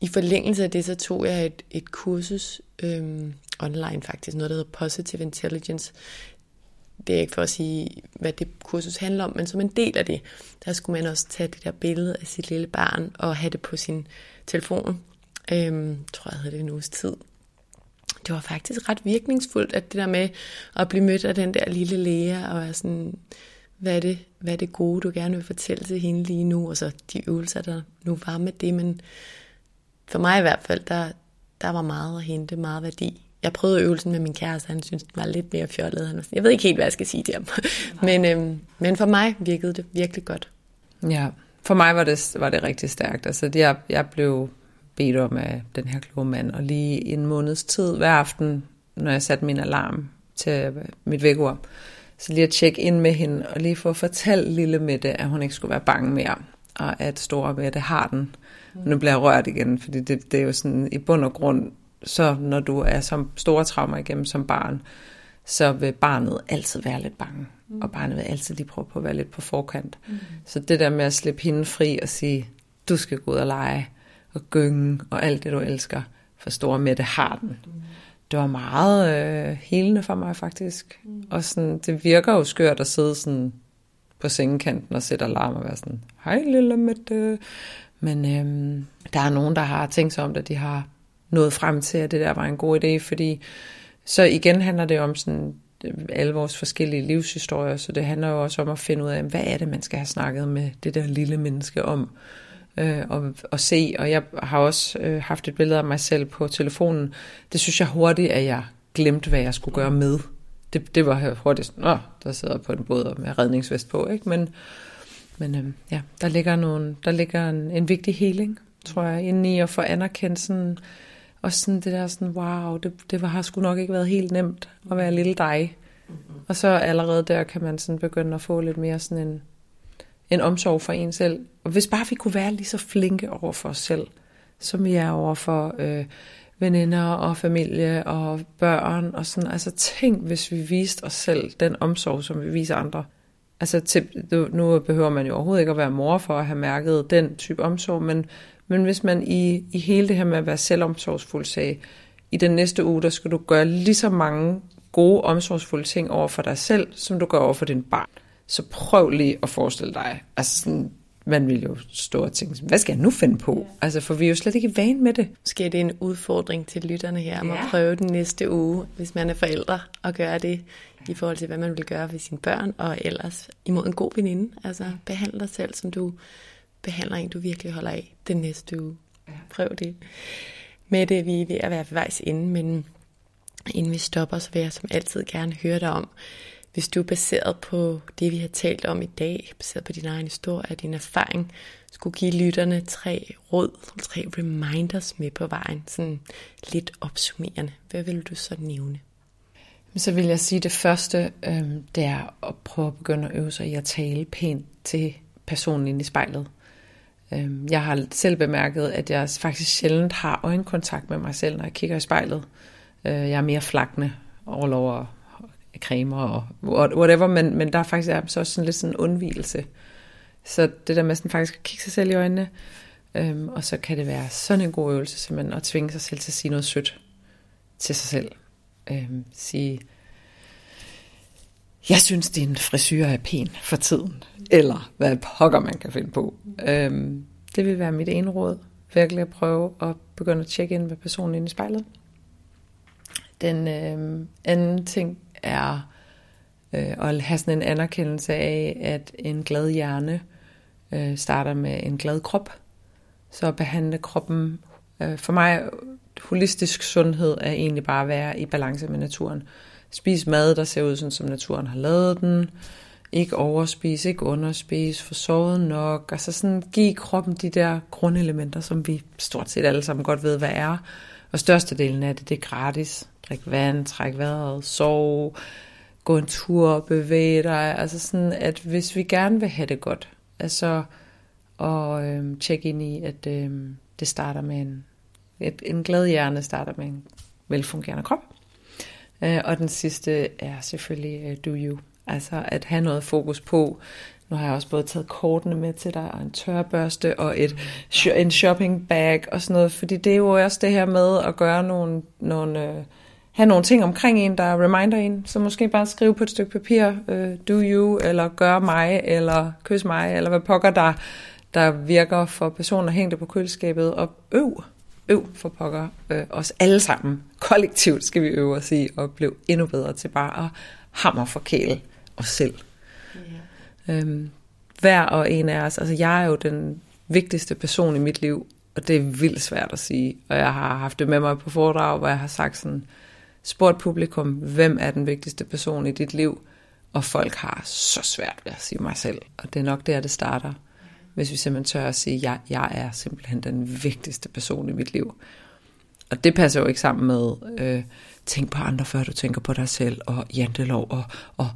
i 0.00 0.08
forlængelse 0.08 0.64
af 0.64 0.70
det, 0.70 0.84
så 0.84 0.94
tog 0.94 1.26
jeg 1.26 1.46
et, 1.46 1.62
et 1.70 1.90
kursus 1.90 2.60
øhm, 2.82 3.34
online 3.58 4.02
faktisk, 4.02 4.36
noget 4.36 4.50
der 4.50 4.56
hedder 4.56 4.70
Positive 4.72 5.22
Intelligence. 5.22 5.92
Det 7.06 7.14
er 7.14 7.20
ikke 7.20 7.34
for 7.34 7.42
at 7.42 7.50
sige, 7.50 7.88
hvad 8.12 8.32
det 8.32 8.48
kursus 8.64 8.96
handler 8.96 9.24
om, 9.24 9.32
men 9.36 9.46
som 9.46 9.60
en 9.60 9.68
del 9.68 9.98
af 9.98 10.06
det, 10.06 10.20
der 10.64 10.72
skulle 10.72 11.02
man 11.02 11.10
også 11.10 11.26
tage 11.28 11.48
det 11.48 11.64
der 11.64 11.70
billede 11.70 12.16
af 12.20 12.26
sit 12.26 12.50
lille 12.50 12.66
barn 12.66 13.10
og 13.18 13.36
have 13.36 13.50
det 13.50 13.60
på 13.60 13.76
sin 13.76 14.06
telefon. 14.46 15.00
Øhm, 15.52 16.04
tror 16.12 16.30
jeg 16.30 16.40
havde 16.40 16.54
det 16.54 16.60
en 16.60 16.70
uges 16.70 16.88
tid. 16.88 17.16
Det 18.26 18.34
var 18.34 18.40
faktisk 18.40 18.88
ret 18.88 19.00
virkningsfuldt, 19.04 19.72
at 19.72 19.92
det 19.92 19.98
der 19.98 20.06
med 20.06 20.28
at 20.76 20.88
blive 20.88 21.04
mødt 21.04 21.24
af 21.24 21.34
den 21.34 21.54
der 21.54 21.70
lille 21.70 21.96
læge 21.96 22.48
og 22.48 22.60
være 22.60 22.74
sådan, 22.74 23.18
hvad 23.78 23.96
er 23.96 24.00
det, 24.00 24.18
hvad 24.38 24.52
er 24.52 24.56
det 24.56 24.72
gode, 24.72 25.00
du 25.00 25.10
gerne 25.14 25.36
vil 25.36 25.44
fortælle 25.44 25.84
til 25.84 26.00
hende 26.00 26.22
lige 26.22 26.44
nu, 26.44 26.68
og 26.68 26.76
så 26.76 26.90
de 27.12 27.28
øvelser, 27.28 27.62
der 27.62 27.82
nu 28.04 28.18
var 28.26 28.38
med 28.38 28.52
det, 28.52 28.74
men 28.74 29.00
for 30.10 30.18
mig 30.18 30.38
i 30.38 30.42
hvert 30.42 30.62
fald, 30.62 30.80
der, 30.80 31.08
der 31.60 31.70
var 31.70 31.82
meget 31.82 32.16
at 32.16 32.24
hente, 32.24 32.56
meget 32.56 32.82
værdi. 32.82 33.26
Jeg 33.42 33.52
prøvede 33.52 33.82
øvelsen 33.82 34.12
med 34.12 34.20
min 34.20 34.34
kæreste, 34.34 34.68
han 34.68 34.82
synes 34.82 35.02
den 35.02 35.12
var 35.16 35.26
lidt 35.26 35.52
mere 35.52 35.66
fjollet. 35.68 36.06
han. 36.06 36.24
Jeg 36.32 36.42
ved 36.42 36.50
ikke 36.50 36.62
helt, 36.62 36.76
hvad 36.76 36.84
jeg 36.84 36.92
skal 36.92 37.06
sige 37.06 37.22
til 37.22 37.34
ham. 37.34 37.46
men, 38.06 38.24
øhm, 38.24 38.60
men 38.78 38.96
for 38.96 39.06
mig 39.06 39.34
virkede 39.38 39.72
det 39.72 39.84
virkelig 39.92 40.24
godt. 40.24 40.48
Ja, 41.10 41.28
for 41.62 41.74
mig 41.74 41.96
var 41.96 42.04
det, 42.04 42.36
var 42.38 42.50
det 42.50 42.62
rigtig 42.62 42.90
stærkt. 42.90 43.26
Altså, 43.26 43.50
jeg, 43.54 43.76
jeg 43.88 44.06
blev 44.10 44.50
bedt 44.96 45.16
om 45.16 45.36
af 45.36 45.62
den 45.74 45.88
her 45.88 46.00
kloge 46.00 46.26
mand, 46.26 46.50
og 46.50 46.62
lige 46.62 47.06
en 47.06 47.26
måneds 47.26 47.64
tid 47.64 47.96
hver 47.96 48.12
aften, 48.12 48.64
når 48.96 49.10
jeg 49.10 49.22
satte 49.22 49.44
min 49.44 49.58
alarm 49.58 50.08
til 50.36 50.72
mit 51.04 51.22
vækord, 51.22 51.58
så 52.18 52.32
lige 52.32 52.44
at 52.44 52.50
tjekke 52.50 52.80
ind 52.80 53.00
med 53.00 53.12
hende, 53.12 53.46
og 53.54 53.60
lige 53.60 53.76
få 53.76 53.92
fortalt 53.92 54.52
lille 54.52 54.78
Mette, 54.78 55.20
at 55.20 55.28
hun 55.28 55.42
ikke 55.42 55.54
skulle 55.54 55.70
være 55.70 55.80
bange 55.80 56.10
mere, 56.10 56.34
og 56.74 57.00
at 57.00 57.18
store 57.18 57.54
Mette 57.54 57.80
har 57.80 58.06
den. 58.06 58.34
Nu 58.74 58.98
bliver 58.98 59.12
jeg 59.12 59.20
rørt 59.20 59.46
igen, 59.46 59.78
fordi 59.78 60.00
det, 60.00 60.32
det 60.32 60.40
er 60.40 60.44
jo 60.44 60.52
sådan 60.52 60.88
i 60.92 60.98
bund 60.98 61.24
og 61.24 61.32
grund, 61.32 61.72
så 62.02 62.36
når 62.40 62.60
du 62.60 62.78
er 62.78 63.00
som 63.00 63.30
store 63.36 63.64
traumer 63.64 63.96
igennem 63.96 64.24
som 64.24 64.46
barn, 64.46 64.82
så 65.44 65.72
vil 65.72 65.92
barnet 65.92 66.40
altid 66.48 66.82
være 66.82 67.02
lidt 67.02 67.18
bange. 67.18 67.46
Mm. 67.68 67.80
Og 67.80 67.92
barnet 67.92 68.16
vil 68.16 68.22
altid 68.22 68.54
lige 68.54 68.66
prøve 68.66 68.86
på 68.92 68.98
at 68.98 69.04
være 69.04 69.14
lidt 69.14 69.30
på 69.30 69.40
forkant. 69.40 69.98
Mm. 70.08 70.18
Så 70.44 70.60
det 70.60 70.80
der 70.80 70.90
med 70.90 71.04
at 71.04 71.12
slippe 71.12 71.42
hende 71.42 71.64
fri 71.64 71.98
og 72.02 72.08
sige, 72.08 72.48
du 72.88 72.96
skal 72.96 73.18
gå 73.18 73.32
ud 73.32 73.36
og 73.36 73.46
lege 73.46 73.88
og 74.34 74.40
gynge 74.50 75.00
og 75.10 75.24
alt 75.24 75.44
det, 75.44 75.52
du 75.52 75.58
elsker, 75.58 76.02
for 76.38 76.50
store 76.50 76.78
med 76.78 76.96
det 76.96 77.04
har 77.04 77.38
den. 77.40 77.48
Mm. 77.48 77.72
Det 78.30 78.38
var 78.38 78.46
meget 78.46 79.16
øh, 79.50 79.58
helende 79.62 80.02
for 80.02 80.14
mig 80.14 80.36
faktisk. 80.36 81.00
Mm. 81.04 81.24
Og 81.30 81.44
sådan, 81.44 81.78
det 81.78 82.04
virker 82.04 82.32
jo 82.32 82.44
skørt 82.44 82.80
at 82.80 82.86
sidde 82.86 83.14
sådan 83.14 83.52
på 84.18 84.28
sengekanten 84.28 84.96
og 84.96 85.02
sætte 85.02 85.24
alarm 85.24 85.54
og 85.56 85.64
være 85.64 85.76
sådan, 85.76 86.02
hej 86.24 86.42
lille 86.42 86.76
Mette, 86.76 87.38
men 88.00 88.36
øhm, 88.36 88.86
der 89.12 89.20
er 89.20 89.30
nogen, 89.30 89.56
der 89.56 89.62
har 89.62 89.86
tænkt 89.86 90.12
sig 90.12 90.24
om 90.24 90.34
det, 90.34 90.48
de 90.48 90.54
har 90.54 90.86
nået 91.30 91.52
frem 91.52 91.80
til, 91.80 91.98
at 91.98 92.10
det 92.10 92.20
der 92.20 92.32
var 92.32 92.44
en 92.44 92.56
god 92.56 92.84
idé, 92.84 92.98
fordi 92.98 93.40
så 94.04 94.22
igen 94.22 94.62
handler 94.62 94.84
det 94.84 95.00
om 95.00 95.14
sådan 95.14 95.54
øh, 95.84 95.94
alle 96.08 96.32
vores 96.32 96.58
forskellige 96.58 97.06
livshistorier, 97.06 97.76
så 97.76 97.92
det 97.92 98.04
handler 98.04 98.28
jo 98.28 98.42
også 98.42 98.62
om 98.62 98.68
at 98.68 98.78
finde 98.78 99.04
ud 99.04 99.10
af, 99.10 99.22
hvad 99.22 99.42
er 99.44 99.58
det, 99.58 99.68
man 99.68 99.82
skal 99.82 99.98
have 99.98 100.06
snakket 100.06 100.48
med 100.48 100.70
det 100.84 100.94
der 100.94 101.06
lille 101.06 101.36
menneske 101.36 101.84
om, 101.84 102.10
øh, 102.76 103.02
og, 103.08 103.34
og 103.50 103.60
se, 103.60 103.94
og 103.98 104.10
jeg 104.10 104.22
har 104.42 104.58
også 104.58 104.98
øh, 104.98 105.22
haft 105.22 105.48
et 105.48 105.54
billede 105.54 105.78
af 105.78 105.84
mig 105.84 106.00
selv 106.00 106.24
på 106.24 106.48
telefonen, 106.48 107.14
det 107.52 107.60
synes 107.60 107.80
jeg 107.80 107.88
hurtigt, 107.88 108.32
at 108.32 108.44
jeg 108.44 108.64
glemte, 108.94 109.30
hvad 109.30 109.40
jeg 109.40 109.54
skulle 109.54 109.74
gøre 109.74 109.90
med. 109.90 110.18
Det, 110.72 110.94
det 110.94 111.06
var 111.06 111.34
hurtigt, 111.42 111.78
nå, 111.78 111.98
der 112.24 112.32
sidder 112.32 112.58
på 112.58 112.72
en 112.72 112.84
båd 112.84 113.18
med 113.18 113.38
redningsvest 113.38 113.88
på, 113.88 114.06
ikke? 114.06 114.28
Men, 114.28 114.48
men 115.40 115.54
øhm, 115.54 115.74
ja, 115.90 116.00
der 116.20 116.28
ligger, 116.28 116.56
nogle, 116.56 116.96
der 117.04 117.10
ligger 117.10 117.50
en, 117.50 117.70
en 117.70 117.88
vigtig 117.88 118.14
healing, 118.14 118.58
tror 118.84 119.02
jeg, 119.02 119.22
inde 119.22 119.54
i 119.54 119.58
at 119.58 119.68
få 119.68 119.80
anerkendt 119.80 120.38
sådan, 120.38 120.78
og 121.42 121.52
sådan 121.52 121.80
det 121.80 121.92
der 121.92 122.06
sådan, 122.06 122.28
wow, 122.28 122.76
det, 122.76 122.92
det 123.10 123.22
var, 123.22 123.28
har 123.28 123.42
sgu 123.42 123.60
nok 123.60 123.78
ikke 123.78 123.92
været 123.92 124.08
helt 124.08 124.32
nemt 124.32 124.68
at 124.90 124.96
være 124.96 125.14
lille 125.14 125.34
dig. 125.34 125.76
Mm-hmm. 126.08 126.40
Og 126.48 126.56
så 126.56 126.68
allerede 126.68 127.22
der 127.22 127.44
kan 127.44 127.62
man 127.62 127.78
sådan 127.78 127.98
begynde 127.98 128.34
at 128.34 128.40
få 128.40 128.60
lidt 128.60 128.76
mere 128.76 128.98
sådan 128.98 129.28
en, 129.28 129.42
en 130.30 130.40
omsorg 130.40 130.82
for 130.82 130.92
en 130.92 131.12
selv. 131.12 131.46
Og 131.64 131.70
hvis 131.70 131.86
bare 131.86 132.06
vi 132.10 132.14
kunne 132.14 132.34
være 132.34 132.52
lige 132.52 132.66
så 132.66 132.78
flinke 132.78 133.32
over 133.32 133.52
for 133.52 133.68
os 133.68 133.78
selv, 133.78 134.06
som 134.58 134.84
vi 134.84 134.94
er 134.94 135.10
over 135.10 135.34
for 135.34 135.74
øh, 135.78 136.04
veninder 136.58 137.04
og 137.04 137.36
familie 137.36 138.06
og 138.06 138.40
børn 138.58 139.10
og 139.14 139.26
sådan. 139.26 139.50
Altså 139.50 139.70
tænk, 139.70 140.26
hvis 140.26 140.52
vi 140.52 140.62
viste 140.62 141.04
os 141.04 141.12
selv 141.12 141.50
den 141.60 141.76
omsorg, 141.80 142.24
som 142.24 142.42
vi 142.42 142.50
viser 142.50 142.76
andre. 142.76 143.04
Altså 143.60 143.80
til, 143.80 144.08
nu 144.52 144.78
behøver 144.78 145.08
man 145.08 145.26
jo 145.26 145.34
overhovedet 145.34 145.60
ikke 145.60 145.70
at 145.70 145.76
være 145.76 145.90
mor 145.90 146.18
for 146.18 146.38
at 146.38 146.46
have 146.46 146.58
mærket 146.58 147.10
den 147.10 147.36
type 147.36 147.62
omsorg, 147.62 148.02
men, 148.02 148.26
men 148.68 148.84
hvis 148.84 149.04
man 149.04 149.22
i, 149.22 149.64
i 149.72 149.78
hele 149.78 150.08
det 150.08 150.16
her 150.16 150.24
med 150.24 150.38
at 150.38 150.46
være 150.46 150.56
selvomsorgsfuld 150.56 151.44
sagde, 151.44 151.76
i 152.32 152.36
den 152.36 152.50
næste 152.50 152.84
uge, 152.84 153.02
der 153.02 153.08
skal 153.08 153.30
du 153.30 153.40
gøre 153.46 153.64
lige 153.64 153.94
så 153.94 154.10
mange 154.10 154.60
gode, 154.92 155.20
omsorgsfulde 155.20 155.84
ting 155.84 156.10
over 156.10 156.28
for 156.28 156.42
dig 156.42 156.58
selv, 156.58 156.88
som 156.92 157.18
du 157.18 157.26
gør 157.26 157.38
over 157.38 157.52
for 157.52 157.64
din 157.64 157.82
barn. 157.82 158.08
Så 158.46 158.62
prøv 158.70 159.08
lige 159.08 159.38
at 159.42 159.48
forestille 159.48 159.94
dig, 159.94 160.22
altså 160.36 160.60
sådan, 160.60 160.92
man 161.26 161.46
vil 161.46 161.62
jo 161.62 161.76
stå 161.92 162.24
og 162.24 162.32
tænke, 162.32 162.62
hvad 162.62 162.78
skal 162.78 162.92
jeg 162.92 163.02
nu 163.02 163.10
finde 163.10 163.38
på? 163.38 163.66
Ja. 163.68 163.76
Altså, 163.80 164.00
for 164.00 164.14
vi 164.14 164.24
er 164.24 164.28
jo 164.28 164.34
slet 164.34 164.54
ikke 164.54 164.76
vane 164.76 165.00
med 165.00 165.14
det. 165.14 165.28
Måske 165.40 165.64
er 165.64 165.68
det 165.68 165.80
en 165.80 165.92
udfordring 166.00 166.66
til 166.66 166.84
lytterne 166.84 167.20
her, 167.20 167.40
om 167.40 167.48
ja. 167.48 167.62
at 167.62 167.70
prøve 167.70 167.94
den 167.94 168.06
næste 168.06 168.50
uge, 168.50 168.86
hvis 168.96 169.14
man 169.14 169.30
er 169.30 169.34
forældre, 169.34 169.80
at 170.04 170.14
gøre 170.14 170.38
det 170.38 170.60
i 171.08 171.14
forhold 171.14 171.36
til, 171.36 171.46
hvad 171.46 171.58
man 171.58 171.76
vil 171.76 171.84
gøre 171.84 172.12
ved 172.12 172.18
sine 172.18 172.38
børn, 172.38 172.74
og 172.78 172.98
ellers 173.00 173.50
imod 173.64 173.86
en 173.86 173.92
god 173.92 174.10
veninde. 174.14 174.54
Altså, 174.64 174.84
behandle 175.06 175.40
dig 175.40 175.48
selv, 175.48 175.74
som 175.74 175.90
du 175.90 176.12
behandler 176.82 177.16
en, 177.16 177.28
du 177.28 177.38
virkelig 177.38 177.72
holder 177.72 177.90
af 177.90 178.14
den 178.28 178.36
næste 178.36 178.82
uge. 178.82 178.96
Ja. 179.28 179.32
Prøv 179.50 179.68
det. 179.78 179.94
Med 180.88 181.06
det, 181.06 181.26
vi 181.26 181.40
er 181.40 181.46
ved 181.46 181.56
at 181.60 181.70
være 181.70 181.78
ved 181.78 181.92
vejs 181.94 182.20
inde, 182.24 182.46
men 182.46 182.86
inden 183.74 183.92
vi 183.92 183.98
stopper, 183.98 184.38
så 184.38 184.50
vil 184.52 184.62
jeg 184.62 184.72
som 184.72 184.88
altid 184.92 185.24
gerne 185.24 185.52
høre 185.62 185.78
dig 185.78 185.90
om, 185.90 186.08
hvis 186.72 186.88
du 186.88 187.02
baseret 187.02 187.56
på 187.56 188.00
det, 188.18 188.32
vi 188.32 188.38
har 188.38 188.48
talt 188.48 188.84
om 188.84 189.02
i 189.02 189.06
dag, 189.06 189.52
baseret 189.58 189.84
på 189.84 189.92
din 189.92 190.06
egen 190.06 190.26
historie 190.26 190.66
og 190.70 190.82
din 190.82 190.94
erfaring, 190.94 191.52
skulle 191.92 192.14
give 192.14 192.32
lytterne 192.32 192.80
tre 192.80 193.34
råd, 193.52 193.70
tre 194.02 194.24
reminders 194.38 195.18
med 195.18 195.30
på 195.30 195.46
vejen, 195.46 195.84
sådan 195.86 196.20
lidt 196.72 196.90
opsummerende, 197.00 197.72
hvad 197.90 198.02
vil 198.02 198.22
du 198.22 198.34
så 198.34 198.54
nævne? 198.58 199.00
Så 199.96 200.12
vil 200.12 200.24
jeg 200.24 200.40
sige, 200.40 200.56
at 200.56 200.62
det 200.62 200.72
første, 200.72 201.32
øh, 201.42 201.62
det 201.94 202.04
er 202.04 202.34
at 202.48 202.54
prøve 202.64 202.88
at 202.88 202.96
begynde 202.96 203.28
at 203.28 203.36
øve 203.36 203.50
sig 203.50 203.66
i 203.66 203.74
at 203.74 203.84
tale 203.84 204.24
pænt 204.24 204.66
til 204.84 205.14
personen 205.46 205.88
inde 205.88 206.00
i 206.00 206.04
spejlet. 206.04 206.46
Øh, 207.32 207.50
jeg 207.70 207.84
har 207.84 208.06
selv 208.10 208.36
bemærket, 208.36 208.88
at 208.88 209.10
jeg 209.10 209.28
faktisk 209.30 209.70
sjældent 209.70 210.12
har 210.12 210.40
øjenkontakt 210.42 211.10
med 211.10 211.18
mig 211.18 211.34
selv, 211.34 211.56
når 211.56 211.64
jeg 211.64 211.72
kigger 211.72 211.96
i 211.96 212.00
spejlet. 212.00 212.44
Øh, 213.04 213.12
jeg 213.12 213.30
er 213.30 213.40
mere 213.40 213.60
flakne 213.60 214.16
all 214.48 214.72
over 214.72 215.06
cremer 215.78 216.22
og 216.22 216.44
whatever, 216.96 217.26
men, 217.26 217.56
men 217.56 217.72
der 217.72 217.78
er 217.78 217.82
faktisk 217.82 218.10
er 218.10 218.20
så 218.26 218.40
også 218.40 218.52
sådan 218.52 218.64
lidt 218.64 218.76
sådan 218.76 218.94
en 218.94 218.96
undvielse. 218.96 219.64
Så 220.44 220.70
det 220.86 220.96
der 220.96 221.02
med 221.02 221.14
sådan 221.14 221.30
faktisk 221.30 221.54
at 221.54 221.62
kigge 221.62 221.82
sig 221.82 221.92
selv 221.92 222.10
i 222.10 222.14
øjnene, 222.14 222.48
øhm, 223.14 223.48
og 223.48 223.64
så 223.64 223.76
kan 223.76 223.98
det 223.98 224.06
være 224.06 224.28
sådan 224.28 224.64
en 224.64 224.72
god 224.72 224.94
øvelse, 224.94 225.18
simpelthen 225.18 225.52
at 225.52 225.62
tvinge 225.62 225.90
sig 225.90 226.00
selv 226.00 226.20
til 226.20 226.30
at 226.30 226.34
sige 226.34 226.50
noget 226.50 226.64
sødt 226.64 227.00
til 227.78 227.94
sig 227.94 228.08
selv. 228.08 228.32
Øhm, 228.90 229.24
sige, 229.32 229.80
jeg 231.88 232.00
synes, 232.00 232.30
din 232.30 232.56
frisyr 232.56 233.04
er 233.04 233.16
pæn 233.16 233.48
for 233.62 233.76
tiden. 233.76 234.22
Eller 234.50 234.90
hvad 234.96 235.16
pokker 235.38 235.60
man 235.60 235.78
kan 235.78 235.92
finde 235.92 236.10
på. 236.10 236.34
Øhm, 236.66 237.24
det 237.56 237.66
vil 237.66 237.78
være 237.78 237.92
mit 237.92 238.08
ene 238.08 238.30
råd. 238.30 238.58
Virkelig 238.94 239.22
at 239.22 239.28
prøve 239.28 239.74
at 239.80 239.96
begynde 240.16 240.40
at 240.40 240.46
tjekke 240.46 240.74
ind 240.74 240.86
med 240.86 240.96
personen 240.96 241.34
inde 241.34 241.46
i 241.46 241.50
spejlet. 241.50 241.84
Den 243.40 243.68
øhm, 243.68 244.28
anden 244.44 244.86
ting 244.86 245.18
er 245.42 245.90
øh, 246.72 247.08
at 247.08 247.22
have 247.22 247.38
sådan 247.38 247.58
en 247.58 247.62
anerkendelse 247.62 248.34
af, 248.34 248.80
at 248.82 249.12
en 249.18 249.42
glad 249.42 249.70
hjerne 249.70 250.20
øh, 250.92 251.16
starter 251.16 251.54
med 251.54 251.80
en 251.82 251.98
glad 251.98 252.20
krop. 252.20 252.50
Så 253.30 253.46
at 253.46 253.56
behandle 253.56 253.98
kroppen, 253.98 254.58
øh, 255.02 255.18
for 255.18 255.32
mig 255.32 255.62
holistisk 256.20 256.82
sundhed 256.82 257.36
er 257.40 257.52
egentlig 257.52 257.84
bare 257.84 258.02
at 258.02 258.08
være 258.08 258.40
i 258.40 258.46
balance 258.46 258.86
med 258.86 258.98
naturen. 258.98 259.42
Spis 259.90 260.26
mad, 260.26 260.54
der 260.54 260.64
ser 260.64 260.82
ud 260.82 260.96
sådan, 260.96 261.10
som 261.10 261.28
naturen 261.28 261.66
har 261.66 261.78
lavet 261.78 262.20
den. 262.20 262.50
Ikke 263.12 263.36
overspise, 263.36 264.08
ikke 264.08 264.22
underspise, 264.22 265.02
få 265.04 265.14
sovet 265.14 265.60
nok. 265.60 266.08
Altså 266.12 266.32
sådan 266.32 266.62
give 266.72 266.94
kroppen 266.94 267.34
de 267.34 267.50
der 267.50 267.80
grundelementer, 267.90 268.60
som 268.60 268.86
vi 268.86 269.02
stort 269.18 269.50
set 269.50 269.64
alle 269.64 269.82
sammen 269.82 270.04
godt 270.04 270.22
ved, 270.22 270.38
hvad 270.38 270.50
er. 270.52 270.76
Og 271.32 271.38
størstedelen 271.38 272.02
af 272.02 272.16
det, 272.16 272.28
det 272.28 272.34
er 272.36 272.40
gratis. 272.40 273.08
Drik 273.28 273.40
vand, 273.46 273.86
træk 273.86 274.18
vejret, 274.18 274.64
sove, 274.64 275.32
gå 276.04 276.18
en 276.18 276.26
tur, 276.26 276.80
bevæge 276.80 277.42
dig. 277.42 277.78
Altså 277.78 277.98
sådan, 277.98 278.32
at 278.32 278.58
hvis 278.60 278.96
vi 278.96 279.02
gerne 279.02 279.40
vil 279.40 279.48
have 279.48 279.66
det 279.66 279.80
godt, 279.80 280.08
altså 280.38 280.84
og 281.58 282.04
øhm, 282.04 282.38
tjekke 282.38 282.68
ind 282.68 282.82
i, 282.82 283.02
at 283.02 283.26
øhm, 283.26 283.76
det 284.00 284.08
starter 284.08 284.40
med 284.40 284.60
en, 284.60 284.84
et, 285.40 285.62
en 285.66 285.82
glad 285.82 286.06
hjerne 286.06 286.42
starter 286.42 286.72
med 286.76 286.86
en 286.86 287.06
velfungerende 287.48 288.02
krop. 288.02 288.24
Øh, 289.22 289.40
og 289.44 289.58
den 289.58 289.68
sidste 289.68 290.42
er 290.42 290.60
selvfølgelig 290.60 291.30
øh, 291.30 291.36
do 291.44 291.50
you. 291.50 291.78
Altså 292.06 292.44
at 292.48 292.64
have 292.64 292.80
noget 292.80 293.04
fokus 293.04 293.40
på, 293.40 293.78
nu 294.30 294.36
har 294.36 294.44
jeg 294.44 294.54
også 294.54 294.68
både 294.68 294.82
taget 294.82 295.08
kortene 295.08 295.54
med 295.54 295.72
til 295.72 295.94
dig, 295.94 296.10
og 296.14 296.22
en 296.22 296.30
tørbørste, 296.30 297.18
og 297.18 297.40
et, 297.40 297.56
en 298.16 298.30
shopping 298.30 298.88
bag 298.88 299.24
og 299.32 299.42
sådan 299.42 299.54
noget, 299.54 299.72
fordi 299.72 299.96
det 299.96 300.12
er 300.12 300.16
jo 300.16 300.28
også 300.28 300.58
det 300.62 300.70
her 300.70 300.84
med 300.84 301.18
at 301.18 301.36
gøre 301.36 301.62
nogle, 301.62 302.02
nogle 302.20 302.68
øh, 302.68 302.74
have 303.32 303.46
nogle 303.46 303.64
ting 303.64 303.84
omkring 303.84 304.18
en, 304.18 304.38
der 304.38 304.62
reminder 304.62 304.98
en, 304.98 305.22
så 305.26 305.38
måske 305.38 305.68
bare 305.68 305.86
skrive 305.86 306.14
på 306.14 306.24
et 306.24 306.30
stykke 306.30 306.50
papir, 306.50 306.92
øh, 307.08 307.30
do 307.48 307.60
you, 307.64 307.98
eller 307.98 308.28
gør 308.28 308.58
mig, 308.58 309.00
eller 309.04 309.52
kys 309.64 309.84
mig, 309.84 310.16
eller 310.16 310.30
hvad 310.30 310.40
pokker 310.40 310.70
der, 310.70 310.92
der 311.54 311.70
virker 311.70 312.26
for 312.26 312.48
personer, 312.48 312.92
hængte 312.92 313.10
det 313.10 313.18
på 313.18 313.26
køleskabet, 313.26 313.94
og 313.94 314.10
øv, 314.32 314.62
øv 315.08 315.26
for 315.34 315.48
pokker, 315.48 315.88
øh, 316.10 316.22
os 316.30 316.52
alle 316.60 316.80
sammen, 316.80 317.22
kollektivt 317.40 318.04
skal 318.04 318.22
vi 318.22 318.28
øve 318.28 318.56
os 318.56 318.72
i, 318.72 318.88
at 318.98 319.10
blive 319.10 319.32
endnu 319.48 319.66
bedre 319.66 319.92
til 319.92 320.08
bare 320.08 320.44
at 320.44 320.50
hammer 320.90 321.24
forkæle 321.24 321.80
os 322.16 322.28
selv. 322.28 322.54
Øhm, 323.90 324.30
hver 324.80 325.02
og 325.02 325.30
en 325.30 325.48
af 325.48 325.60
os, 325.60 325.78
altså 325.78 325.94
jeg 325.94 326.22
er 326.22 326.26
jo 326.26 326.34
den 326.34 326.80
vigtigste 327.08 327.54
person 327.54 327.96
i 327.96 327.98
mit 327.98 328.20
liv, 328.20 328.46
og 328.74 328.88
det 328.88 328.96
er 328.96 329.00
vildt 329.00 329.42
svært 329.42 329.68
at 329.72 329.78
sige, 329.78 330.16
og 330.28 330.36
jeg 330.36 330.54
har 330.54 330.78
haft 330.78 330.98
det 330.98 331.08
med 331.08 331.20
mig 331.20 331.38
på 331.38 331.50
foredrag, 331.50 331.98
hvor 331.98 332.08
jeg 332.08 332.18
har 332.18 332.26
sagt 332.26 332.56
sådan, 332.56 332.84
spurgt 333.42 333.78
publikum, 333.78 334.28
hvem 334.28 334.78
er 334.80 334.90
den 334.90 335.06
vigtigste 335.06 335.44
person 335.44 335.86
i 335.86 335.92
dit 335.92 336.14
liv, 336.14 336.42
og 336.92 337.04
folk 337.04 337.34
har 337.34 337.62
så 337.64 338.00
svært 338.02 338.36
ved 338.44 338.52
at 338.52 338.62
sige 338.62 338.82
mig 338.82 338.96
selv. 338.96 339.18
Og 339.38 339.54
det 339.54 339.60
er 339.60 339.64
nok 339.64 339.86
der, 339.86 340.00
det 340.00 340.10
starter. 340.10 340.52
Hvis 341.14 341.30
vi 341.30 341.36
simpelthen 341.36 341.64
tør 341.64 341.88
at 341.88 341.94
sige, 341.94 342.16
at 342.16 342.22
jeg, 342.22 342.38
jeg 342.50 342.68
er 342.74 342.90
simpelthen 342.90 343.40
den 343.40 343.84
vigtigste 343.84 344.28
person 344.28 344.68
i 344.68 344.72
mit 344.72 344.92
liv. 344.92 345.14
Og 346.10 346.24
det 346.24 346.34
passer 346.34 346.60
jo 346.60 346.66
ikke 346.66 346.80
sammen 346.80 347.06
med, 347.06 347.32
øh, 347.58 347.82
tænk 348.26 348.50
på 348.50 348.62
andre, 348.62 348.84
før 348.84 349.04
du 349.04 349.12
tænker 349.12 349.40
på 349.40 349.52
dig 349.52 349.68
selv, 349.68 350.00
og 350.06 350.24
jantelov, 350.36 350.86
og, 350.90 351.02
og 351.36 351.48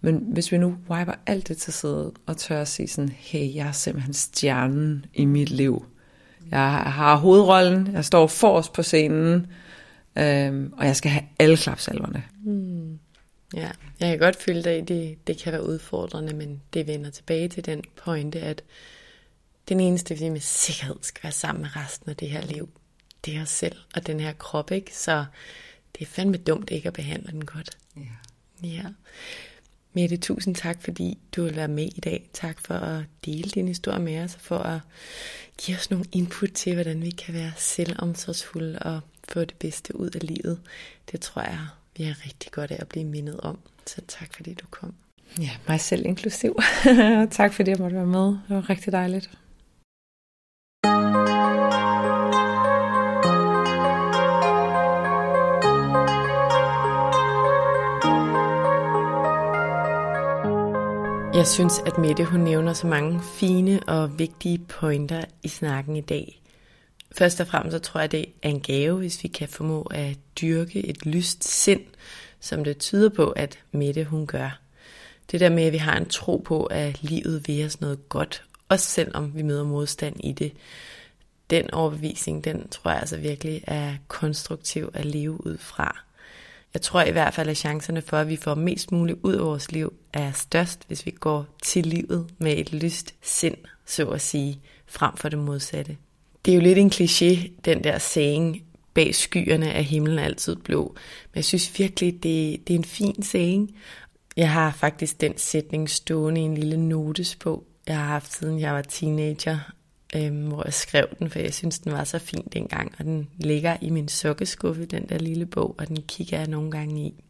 men 0.00 0.24
hvis 0.32 0.52
vi 0.52 0.58
nu 0.58 0.76
wiper 0.90 1.12
alt 1.26 1.48
det 1.48 1.56
til 1.56 1.72
side, 1.72 2.12
og 2.26 2.36
tør 2.36 2.60
at 2.60 2.68
sige 2.68 2.88
sådan, 2.88 3.08
hey, 3.08 3.54
jeg 3.54 3.68
er 3.68 3.72
simpelthen 3.72 4.14
stjernen 4.14 5.06
i 5.14 5.24
mit 5.24 5.50
liv. 5.50 5.86
Jeg 6.50 6.68
har 6.78 7.16
hovedrollen, 7.16 7.92
jeg 7.92 8.04
står 8.04 8.26
forrest 8.26 8.72
på 8.72 8.82
scenen, 8.82 9.46
Øhm, 10.18 10.72
og 10.76 10.86
jeg 10.86 10.96
skal 10.96 11.10
have 11.10 11.24
alle 11.38 11.56
klapsalverne. 11.56 12.24
Mm. 12.44 12.98
Ja, 13.54 13.70
jeg 14.00 14.08
kan 14.08 14.18
godt 14.18 14.36
føle 14.36 14.64
dig, 14.64 14.88
det, 14.88 15.26
det 15.26 15.38
kan 15.38 15.52
være 15.52 15.66
udfordrende, 15.66 16.34
men 16.34 16.62
det 16.74 16.86
vender 16.86 17.10
tilbage 17.10 17.48
til 17.48 17.64
den 17.64 17.84
pointe, 18.04 18.40
at 18.40 18.62
den 19.68 19.80
eneste, 19.80 20.18
vi 20.18 20.28
med 20.28 20.40
sikkerhed 20.40 20.96
skal 21.02 21.22
være 21.22 21.32
sammen 21.32 21.62
med 21.62 21.76
resten 21.76 22.10
af 22.10 22.16
det 22.16 22.30
her 22.30 22.46
liv, 22.46 22.68
det 23.24 23.36
er 23.36 23.42
os 23.42 23.48
selv 23.48 23.76
og 23.94 24.06
den 24.06 24.20
her 24.20 24.32
krop, 24.32 24.70
ikke? 24.70 24.96
Så 24.96 25.24
det 25.94 26.02
er 26.02 26.06
fandme 26.06 26.36
dumt 26.36 26.70
ikke 26.70 26.86
at 26.86 26.92
behandle 26.92 27.32
den 27.32 27.44
godt. 27.44 27.78
Ja. 27.96 28.68
ja. 28.68 28.84
Mette, 29.92 30.16
tusind 30.16 30.54
tak, 30.54 30.82
fordi 30.82 31.18
du 31.36 31.42
vil 31.42 31.56
være 31.56 31.68
med 31.68 31.84
i 31.96 32.00
dag. 32.00 32.30
Tak 32.32 32.60
for 32.66 32.74
at 32.74 33.04
dele 33.24 33.50
din 33.50 33.68
historie 33.68 33.98
med 33.98 34.24
os, 34.24 34.34
og 34.34 34.40
for 34.40 34.58
at 34.58 34.80
give 35.58 35.76
os 35.76 35.90
nogle 35.90 36.06
input 36.12 36.50
til, 36.54 36.74
hvordan 36.74 37.02
vi 37.02 37.10
kan 37.10 37.34
være 37.34 37.52
selvomsorgsfulde 37.56 38.78
og 38.78 39.00
få 39.28 39.40
det 39.40 39.54
bedste 39.58 39.96
ud 39.96 40.10
af 40.10 40.28
livet. 40.28 40.60
Det 41.12 41.20
tror 41.20 41.42
jeg, 41.42 41.58
vi 41.96 42.04
er 42.04 42.26
rigtig 42.26 42.52
godt 42.52 42.70
af 42.70 42.76
at 42.80 42.88
blive 42.88 43.04
mindet 43.04 43.40
om. 43.40 43.58
Så 43.86 44.00
tak 44.08 44.34
fordi 44.34 44.54
du 44.54 44.66
kom. 44.70 44.94
Ja, 45.40 45.50
mig 45.68 45.80
selv 45.80 46.06
inklusiv. 46.06 46.58
tak 47.30 47.52
fordi 47.52 47.70
jeg 47.70 47.78
måtte 47.78 47.96
være 47.96 48.06
med. 48.06 48.26
Det 48.26 48.40
var 48.48 48.70
rigtig 48.70 48.92
dejligt. 48.92 49.30
Jeg 61.40 61.48
synes, 61.48 61.78
at 61.86 61.98
Mette 61.98 62.24
hun 62.24 62.40
nævner 62.40 62.72
så 62.72 62.86
mange 62.86 63.20
fine 63.22 63.80
og 63.86 64.18
vigtige 64.18 64.58
pointer 64.58 65.24
i 65.42 65.48
snakken 65.48 65.96
i 65.96 66.00
dag. 66.00 66.42
Først 67.12 67.40
og 67.40 67.46
fremmest 67.46 67.72
så 67.72 67.78
tror 67.78 68.00
jeg, 68.00 68.12
det 68.12 68.26
er 68.42 68.48
en 68.48 68.60
gave, 68.60 68.98
hvis 68.98 69.22
vi 69.22 69.28
kan 69.28 69.48
formå 69.48 69.82
at 69.82 70.16
dyrke 70.40 70.86
et 70.86 71.06
lyst 71.06 71.44
sind, 71.44 71.80
som 72.40 72.64
det 72.64 72.78
tyder 72.78 73.08
på, 73.08 73.30
at 73.30 73.58
Mette 73.72 74.04
hun 74.04 74.26
gør. 74.26 74.60
Det 75.30 75.40
der 75.40 75.48
med, 75.48 75.62
at 75.62 75.72
vi 75.72 75.78
har 75.78 75.96
en 75.96 76.08
tro 76.08 76.36
på, 76.36 76.64
at 76.64 77.02
livet 77.02 77.48
vil 77.48 77.66
os 77.66 77.80
noget 77.80 78.08
godt, 78.08 78.44
også 78.68 78.86
selvom 78.86 79.34
vi 79.34 79.42
møder 79.42 79.64
modstand 79.64 80.16
i 80.24 80.32
det. 80.32 80.52
Den 81.50 81.74
overbevisning, 81.74 82.44
den 82.44 82.68
tror 82.68 82.90
jeg 82.90 83.00
altså 83.00 83.16
virkelig 83.16 83.64
er 83.66 83.94
konstruktiv 84.08 84.90
at 84.94 85.04
leve 85.04 85.46
ud 85.46 85.58
fra. 85.58 86.00
Jeg 86.74 86.82
tror 86.82 87.02
i 87.02 87.10
hvert 87.10 87.34
fald, 87.34 87.48
at 87.48 87.56
chancerne 87.56 88.02
for, 88.02 88.16
at 88.16 88.28
vi 88.28 88.36
får 88.36 88.54
mest 88.54 88.92
muligt 88.92 89.18
ud 89.22 89.34
af 89.34 89.44
vores 89.44 89.72
liv, 89.72 89.94
er 90.12 90.32
størst, 90.32 90.84
hvis 90.86 91.06
vi 91.06 91.10
går 91.10 91.46
til 91.62 91.86
livet 91.86 92.30
med 92.38 92.58
et 92.58 92.72
lyst 92.72 93.14
sind, 93.22 93.56
så 93.86 94.08
at 94.08 94.20
sige, 94.20 94.60
frem 94.86 95.16
for 95.16 95.28
det 95.28 95.38
modsatte. 95.38 95.96
Det 96.44 96.50
er 96.50 96.54
jo 96.54 96.62
lidt 96.62 96.78
en 96.78 96.90
kliché, 96.94 97.50
den 97.64 97.84
der 97.84 97.98
saying, 97.98 98.62
bag 98.94 99.14
skyerne 99.14 99.70
er 99.70 99.82
himlen 99.82 100.18
altid 100.18 100.56
blå. 100.56 100.94
Men 101.32 101.36
jeg 101.36 101.44
synes 101.44 101.78
virkelig, 101.78 102.12
det, 102.12 102.68
det 102.68 102.74
er 102.74 102.78
en 102.78 102.84
fin 102.84 103.22
saying. 103.22 103.76
Jeg 104.36 104.52
har 104.52 104.72
faktisk 104.72 105.20
den 105.20 105.38
sætning 105.38 105.90
stående 105.90 106.40
i 106.40 106.44
en 106.44 106.54
lille 106.54 106.76
notesbog, 106.76 107.64
jeg 107.86 107.98
har 107.98 108.06
haft 108.06 108.32
siden 108.32 108.60
jeg 108.60 108.74
var 108.74 108.82
teenager, 108.82 109.58
øhm, 110.16 110.46
hvor 110.46 110.62
jeg 110.64 110.74
skrev 110.74 111.06
den, 111.18 111.30
for 111.30 111.38
jeg 111.38 111.54
synes, 111.54 111.78
den 111.78 111.92
var 111.92 112.04
så 112.04 112.18
fin 112.18 112.48
dengang, 112.52 112.94
og 112.98 113.04
den 113.04 113.28
ligger 113.38 113.76
i 113.80 113.90
min 113.90 114.08
sokkeskuffe, 114.08 114.84
den 114.84 115.08
der 115.08 115.18
lille 115.18 115.46
bog, 115.46 115.74
og 115.78 115.88
den 115.88 116.02
kigger 116.02 116.38
jeg 116.38 116.46
nogle 116.46 116.70
gange 116.70 117.06
i. 117.06 117.24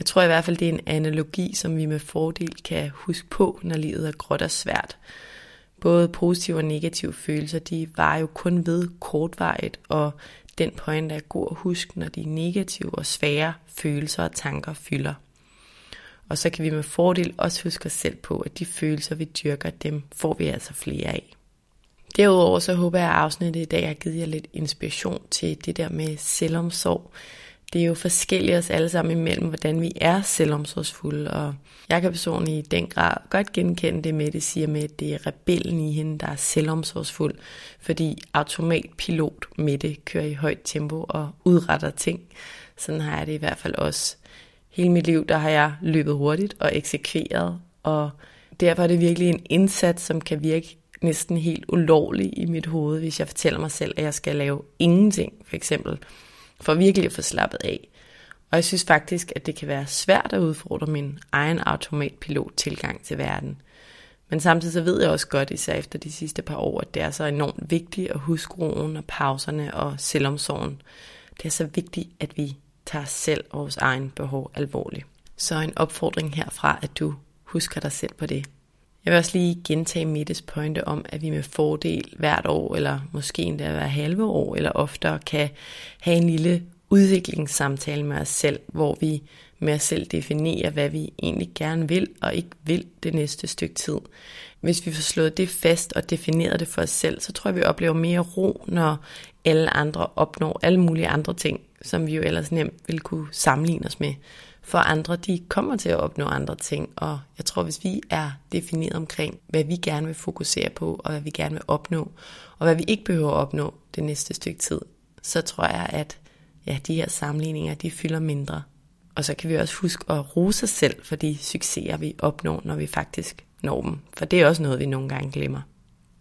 Jeg 0.00 0.06
tror 0.06 0.22
i 0.22 0.26
hvert 0.26 0.44
fald, 0.44 0.56
det 0.56 0.68
er 0.68 0.72
en 0.72 0.80
analogi, 0.86 1.54
som 1.54 1.76
vi 1.76 1.86
med 1.86 1.98
fordel 1.98 2.54
kan 2.64 2.90
huske 2.94 3.28
på, 3.28 3.60
når 3.62 3.76
livet 3.76 4.08
er 4.08 4.12
gråt 4.12 4.42
og 4.42 4.50
svært. 4.50 4.96
Både 5.80 6.08
positive 6.08 6.56
og 6.56 6.64
negative 6.64 7.12
følelser, 7.12 7.58
de 7.58 7.88
var 7.96 8.16
jo 8.16 8.26
kun 8.26 8.66
ved 8.66 8.88
kortvarigt, 9.00 9.80
og 9.88 10.12
den 10.58 10.70
point 10.70 11.12
er 11.12 11.20
god 11.20 11.48
at 11.50 11.56
huske, 11.56 11.98
når 11.98 12.08
de 12.08 12.24
negative 12.24 12.94
og 12.94 13.06
svære 13.06 13.54
følelser 13.66 14.24
og 14.24 14.32
tanker 14.32 14.72
fylder. 14.72 15.14
Og 16.28 16.38
så 16.38 16.50
kan 16.50 16.64
vi 16.64 16.70
med 16.70 16.82
fordel 16.82 17.34
også 17.36 17.62
huske 17.64 17.86
os 17.86 17.92
selv 17.92 18.16
på, 18.16 18.38
at 18.38 18.58
de 18.58 18.66
følelser, 18.66 19.14
vi 19.14 19.24
dyrker, 19.24 19.70
dem 19.70 20.02
får 20.12 20.34
vi 20.38 20.46
altså 20.46 20.74
flere 20.74 21.06
af. 21.06 21.36
Derudover 22.16 22.58
så 22.58 22.74
håber 22.74 22.98
jeg, 22.98 23.08
at 23.08 23.14
afsnittet 23.14 23.60
i 23.60 23.64
dag 23.64 23.86
har 23.86 23.94
givet 23.94 24.18
jer 24.18 24.26
lidt 24.26 24.46
inspiration 24.52 25.22
til 25.30 25.64
det 25.64 25.76
der 25.76 25.88
med 25.88 26.16
selvomsorg. 26.16 27.12
Det 27.72 27.82
er 27.82 27.86
jo 27.86 27.94
forskelligt 27.94 28.56
os 28.56 28.70
alle 28.70 28.88
sammen 28.88 29.18
imellem, 29.18 29.48
hvordan 29.48 29.80
vi 29.80 29.92
er 30.00 30.22
selvomsorgsfulde, 30.22 31.30
og 31.30 31.54
jeg 31.88 32.02
kan 32.02 32.10
personligt 32.10 32.66
i 32.66 32.68
den 32.68 32.86
grad 32.86 33.16
godt 33.30 33.52
genkende 33.52 34.02
det 34.02 34.14
med, 34.14 34.30
det 34.30 34.42
siger 34.42 34.66
med, 34.66 34.82
at 34.82 35.00
det 35.00 35.14
er 35.14 35.26
rebellen 35.26 35.80
i 35.80 35.92
hende, 35.92 36.18
der 36.18 36.26
er 36.26 36.36
selvomsorgsfuld, 36.36 37.34
fordi 37.80 38.18
automatpilot 38.34 39.46
med 39.58 39.78
det 39.78 40.04
kører 40.04 40.24
i 40.24 40.34
højt 40.34 40.60
tempo 40.64 41.06
og 41.08 41.30
udretter 41.44 41.90
ting. 41.90 42.20
Sådan 42.76 43.00
har 43.00 43.18
jeg 43.18 43.26
det 43.26 43.32
i 43.32 43.36
hvert 43.36 43.58
fald 43.58 43.74
også. 43.74 44.16
Hele 44.70 44.88
mit 44.88 45.06
liv, 45.06 45.26
der 45.26 45.36
har 45.36 45.50
jeg 45.50 45.72
løbet 45.82 46.14
hurtigt 46.14 46.56
og 46.60 46.76
eksekveret, 46.76 47.60
og 47.82 48.10
derfor 48.60 48.82
er 48.82 48.86
det 48.86 49.00
virkelig 49.00 49.28
en 49.28 49.46
indsats, 49.50 50.02
som 50.02 50.20
kan 50.20 50.42
virke 50.42 50.76
næsten 51.02 51.36
helt 51.36 51.64
ulovlig 51.68 52.38
i 52.38 52.46
mit 52.46 52.66
hoved, 52.66 53.00
hvis 53.00 53.18
jeg 53.18 53.28
fortæller 53.28 53.60
mig 53.60 53.70
selv, 53.70 53.94
at 53.96 54.04
jeg 54.04 54.14
skal 54.14 54.36
lave 54.36 54.62
ingenting, 54.78 55.32
for 55.46 55.56
eksempel, 55.56 55.98
for 56.60 56.74
virkelig 56.74 57.06
at 57.06 57.12
få 57.12 57.22
slappet 57.22 57.58
af. 57.64 57.88
Og 58.50 58.56
jeg 58.56 58.64
synes 58.64 58.84
faktisk, 58.84 59.32
at 59.36 59.46
det 59.46 59.56
kan 59.56 59.68
være 59.68 59.86
svært 59.86 60.30
at 60.32 60.38
udfordre 60.38 60.86
min 60.86 61.18
egen 61.32 61.58
automatpilot 61.58 62.52
tilgang 62.56 63.04
til 63.04 63.18
verden. 63.18 63.62
Men 64.28 64.40
samtidig 64.40 64.72
så 64.72 64.80
ved 64.80 65.00
jeg 65.00 65.10
også 65.10 65.28
godt, 65.28 65.50
især 65.50 65.74
efter 65.74 65.98
de 65.98 66.12
sidste 66.12 66.42
par 66.42 66.56
år, 66.56 66.80
at 66.80 66.94
det 66.94 67.02
er 67.02 67.10
så 67.10 67.24
enormt 67.24 67.70
vigtigt 67.70 68.10
at 68.10 68.20
huske 68.20 68.54
roen 68.54 68.96
og 68.96 69.04
pauserne 69.08 69.74
og 69.74 69.94
selvomsorgen. 69.98 70.82
Det 71.36 71.46
er 71.46 71.50
så 71.50 71.64
vigtigt, 71.64 72.08
at 72.20 72.36
vi 72.36 72.56
tager 72.86 73.04
selv 73.04 73.44
vores 73.52 73.76
egen 73.76 74.10
behov 74.10 74.50
alvorligt. 74.54 75.06
Så 75.36 75.54
en 75.60 75.78
opfordring 75.78 76.34
herfra, 76.34 76.78
at 76.82 76.98
du 76.98 77.14
husker 77.42 77.80
dig 77.80 77.92
selv 77.92 78.14
på 78.14 78.26
det. 78.26 78.46
Jeg 79.04 79.10
vil 79.12 79.18
også 79.18 79.38
lige 79.38 79.62
gentage 79.68 80.06
Mittes 80.06 80.42
pointe 80.42 80.88
om, 80.88 81.04
at 81.08 81.22
vi 81.22 81.30
med 81.30 81.42
fordel 81.42 82.14
hvert 82.18 82.46
år, 82.46 82.76
eller 82.76 83.00
måske 83.12 83.42
endda 83.42 83.70
hver 83.70 83.86
halve 83.86 84.24
år, 84.24 84.56
eller 84.56 84.70
oftere 84.70 85.18
kan 85.18 85.48
have 86.00 86.16
en 86.16 86.30
lille 86.30 86.62
udviklingssamtale 86.90 88.02
med 88.02 88.16
os 88.16 88.28
selv, 88.28 88.60
hvor 88.66 88.96
vi 89.00 89.22
med 89.58 89.74
os 89.74 89.82
selv 89.82 90.06
definerer, 90.06 90.70
hvad 90.70 90.88
vi 90.88 91.12
egentlig 91.22 91.50
gerne 91.54 91.88
vil 91.88 92.08
og 92.22 92.34
ikke 92.34 92.50
vil 92.64 92.86
det 93.02 93.14
næste 93.14 93.46
stykke 93.46 93.74
tid. 93.74 93.98
Hvis 94.60 94.86
vi 94.86 94.92
får 94.92 95.02
slået 95.02 95.36
det 95.36 95.48
fast 95.48 95.92
og 95.92 96.10
defineret 96.10 96.60
det 96.60 96.68
for 96.68 96.82
os 96.82 96.90
selv, 96.90 97.20
så 97.20 97.32
tror 97.32 97.48
jeg, 97.48 97.56
vi 97.56 97.62
oplever 97.62 97.94
mere 97.94 98.20
ro, 98.20 98.64
når 98.68 98.96
alle 99.44 99.70
andre 99.70 100.06
opnår 100.16 100.60
alle 100.62 100.80
mulige 100.80 101.08
andre 101.08 101.34
ting, 101.34 101.60
som 101.82 102.06
vi 102.06 102.14
jo 102.14 102.22
ellers 102.22 102.52
nemt 102.52 102.74
vil 102.86 103.00
kunne 103.00 103.26
sammenligne 103.32 103.86
os 103.86 104.00
med. 104.00 104.14
For 104.62 104.78
andre, 104.78 105.16
de 105.16 105.42
kommer 105.48 105.76
til 105.76 105.88
at 105.88 105.96
opnå 105.96 106.24
andre 106.24 106.56
ting, 106.56 106.92
og 106.96 107.20
jeg 107.38 107.44
tror, 107.44 107.62
hvis 107.62 107.84
vi 107.84 108.02
er 108.10 108.30
defineret 108.52 108.92
omkring, 108.92 109.38
hvad 109.48 109.64
vi 109.64 109.76
gerne 109.76 110.06
vil 110.06 110.14
fokusere 110.14 110.70
på, 110.70 111.00
og 111.04 111.10
hvad 111.10 111.20
vi 111.20 111.30
gerne 111.30 111.54
vil 111.54 111.62
opnå, 111.68 112.12
og 112.58 112.66
hvad 112.66 112.74
vi 112.74 112.84
ikke 112.88 113.04
behøver 113.04 113.30
at 113.30 113.36
opnå 113.36 113.74
det 113.94 114.04
næste 114.04 114.34
stykke 114.34 114.58
tid, 114.58 114.80
så 115.22 115.40
tror 115.42 115.64
jeg, 115.64 115.86
at 115.92 116.18
ja, 116.66 116.78
de 116.86 116.94
her 116.94 117.08
sammenligninger, 117.08 117.74
de 117.74 117.90
fylder 117.90 118.20
mindre. 118.20 118.62
Og 119.14 119.24
så 119.24 119.34
kan 119.34 119.50
vi 119.50 119.56
også 119.56 119.74
huske 119.74 120.04
at 120.08 120.36
rose 120.36 120.64
os 120.64 120.70
selv 120.70 121.04
for 121.04 121.16
de 121.16 121.38
succeser, 121.38 121.96
vi 121.96 122.14
opnår, 122.18 122.60
når 122.64 122.76
vi 122.76 122.86
faktisk 122.86 123.44
når 123.62 123.82
dem. 123.82 123.98
For 124.16 124.24
det 124.24 124.40
er 124.40 124.46
også 124.46 124.62
noget, 124.62 124.78
vi 124.78 124.86
nogle 124.86 125.08
gange 125.08 125.32
glemmer. 125.32 125.60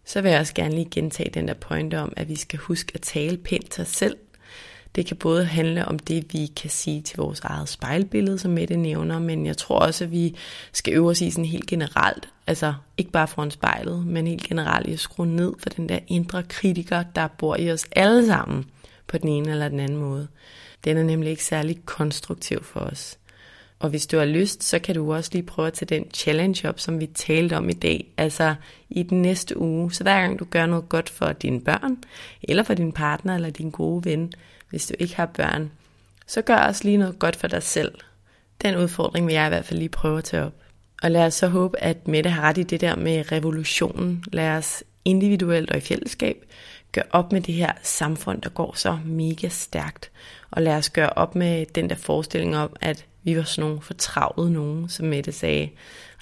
Så 0.05 0.21
vil 0.21 0.31
jeg 0.31 0.39
også 0.39 0.53
gerne 0.53 0.75
lige 0.75 0.89
gentage 0.91 1.29
den 1.29 1.47
der 1.47 1.53
pointe 1.53 1.99
om, 1.99 2.13
at 2.17 2.29
vi 2.29 2.35
skal 2.35 2.59
huske 2.59 2.91
at 2.95 3.01
tale 3.01 3.37
pænt 3.37 3.71
til 3.71 3.81
os 3.81 3.87
selv, 3.87 4.17
det 4.95 5.05
kan 5.05 5.17
både 5.17 5.45
handle 5.45 5.85
om 5.85 5.99
det, 5.99 6.33
vi 6.33 6.45
kan 6.45 6.69
sige 6.69 7.01
til 7.01 7.17
vores 7.17 7.39
eget 7.39 7.69
spejlbillede, 7.69 8.39
som 8.39 8.51
Mette 8.51 8.77
nævner, 8.77 9.19
men 9.19 9.45
jeg 9.45 9.57
tror 9.57 9.79
også, 9.79 10.03
at 10.03 10.11
vi 10.11 10.35
skal 10.71 10.93
øve 10.93 11.09
os 11.09 11.21
i 11.21 11.31
sådan 11.31 11.45
helt 11.45 11.67
generelt, 11.67 12.29
altså 12.47 12.73
ikke 12.97 13.11
bare 13.11 13.27
foran 13.27 13.51
spejlet, 13.51 14.07
men 14.07 14.27
helt 14.27 14.43
generelt 14.43 14.87
i 14.87 14.93
at 14.93 14.99
skrue 14.99 15.27
ned 15.27 15.53
for 15.59 15.69
den 15.69 15.89
der 15.89 15.99
indre 16.07 16.43
kritiker, 16.43 17.03
der 17.15 17.27
bor 17.27 17.55
i 17.55 17.71
os 17.71 17.85
alle 17.91 18.27
sammen 18.27 18.65
på 19.07 19.17
den 19.17 19.29
ene 19.29 19.51
eller 19.51 19.69
den 19.69 19.79
anden 19.79 19.97
måde. 19.97 20.27
Den 20.83 20.97
er 20.97 21.03
nemlig 21.03 21.29
ikke 21.31 21.45
særlig 21.45 21.85
konstruktiv 21.85 22.63
for 22.63 22.79
os. 22.79 23.19
Og 23.79 23.89
hvis 23.89 24.07
du 24.07 24.17
har 24.17 24.25
lyst, 24.25 24.63
så 24.63 24.79
kan 24.79 24.95
du 24.95 25.13
også 25.13 25.29
lige 25.33 25.43
prøve 25.43 25.67
at 25.67 25.73
tage 25.73 25.99
den 25.99 26.05
challenge 26.13 26.69
op, 26.69 26.79
som 26.79 26.99
vi 26.99 27.05
talte 27.05 27.57
om 27.57 27.69
i 27.69 27.73
dag. 27.73 28.13
Altså 28.17 28.55
i 28.89 29.03
den 29.03 29.21
næste 29.21 29.57
uge. 29.57 29.93
Så 29.93 30.03
hver 30.03 30.21
gang 30.21 30.39
du 30.39 30.45
gør 30.45 30.65
noget 30.65 30.89
godt 30.89 31.09
for 31.09 31.31
dine 31.31 31.61
børn, 31.61 31.97
eller 32.43 32.63
for 32.63 32.73
din 32.73 32.91
partner, 32.91 33.35
eller 33.35 33.49
din 33.49 33.69
gode 33.69 34.05
ven, 34.05 34.33
hvis 34.69 34.87
du 34.87 34.93
ikke 34.99 35.15
har 35.15 35.25
børn, 35.25 35.71
så 36.27 36.41
gør 36.41 36.57
også 36.57 36.83
lige 36.83 36.97
noget 36.97 37.19
godt 37.19 37.35
for 37.35 37.47
dig 37.47 37.63
selv. 37.63 37.91
Den 38.61 38.75
udfordring 38.75 39.27
vil 39.27 39.33
jeg 39.33 39.45
i 39.45 39.49
hvert 39.49 39.65
fald 39.65 39.79
lige 39.79 39.89
prøve 39.89 40.17
at 40.17 40.23
tage 40.23 40.43
op. 40.43 40.53
Og 41.03 41.11
lad 41.11 41.25
os 41.25 41.33
så 41.33 41.47
håbe, 41.47 41.83
at 41.83 42.07
Mette 42.07 42.29
har 42.29 42.41
ret 42.41 42.57
i 42.57 42.63
det 42.63 42.81
der 42.81 42.95
med 42.95 43.31
revolutionen. 43.31 44.23
Lad 44.33 44.49
os 44.49 44.83
individuelt 45.05 45.71
og 45.71 45.77
i 45.77 45.81
fællesskab 45.81 46.45
gøre 46.91 47.05
op 47.09 47.31
med 47.31 47.41
det 47.41 47.53
her 47.53 47.73
samfund, 47.83 48.41
der 48.41 48.49
går 48.49 48.73
så 48.75 48.99
mega 49.05 49.47
stærkt. 49.47 50.11
Og 50.51 50.61
lad 50.61 50.77
os 50.77 50.89
gøre 50.89 51.09
op 51.09 51.35
med 51.35 51.65
den 51.65 51.89
der 51.89 51.95
forestilling 51.95 52.57
om, 52.57 52.75
at 52.81 53.05
vi 53.23 53.37
var 53.37 53.43
sådan 53.43 53.69
nogle 53.69 53.81
fortravlede 53.81 54.51
nogen, 54.51 54.89
som 54.89 55.05
Mette 55.05 55.31
sagde. 55.31 55.69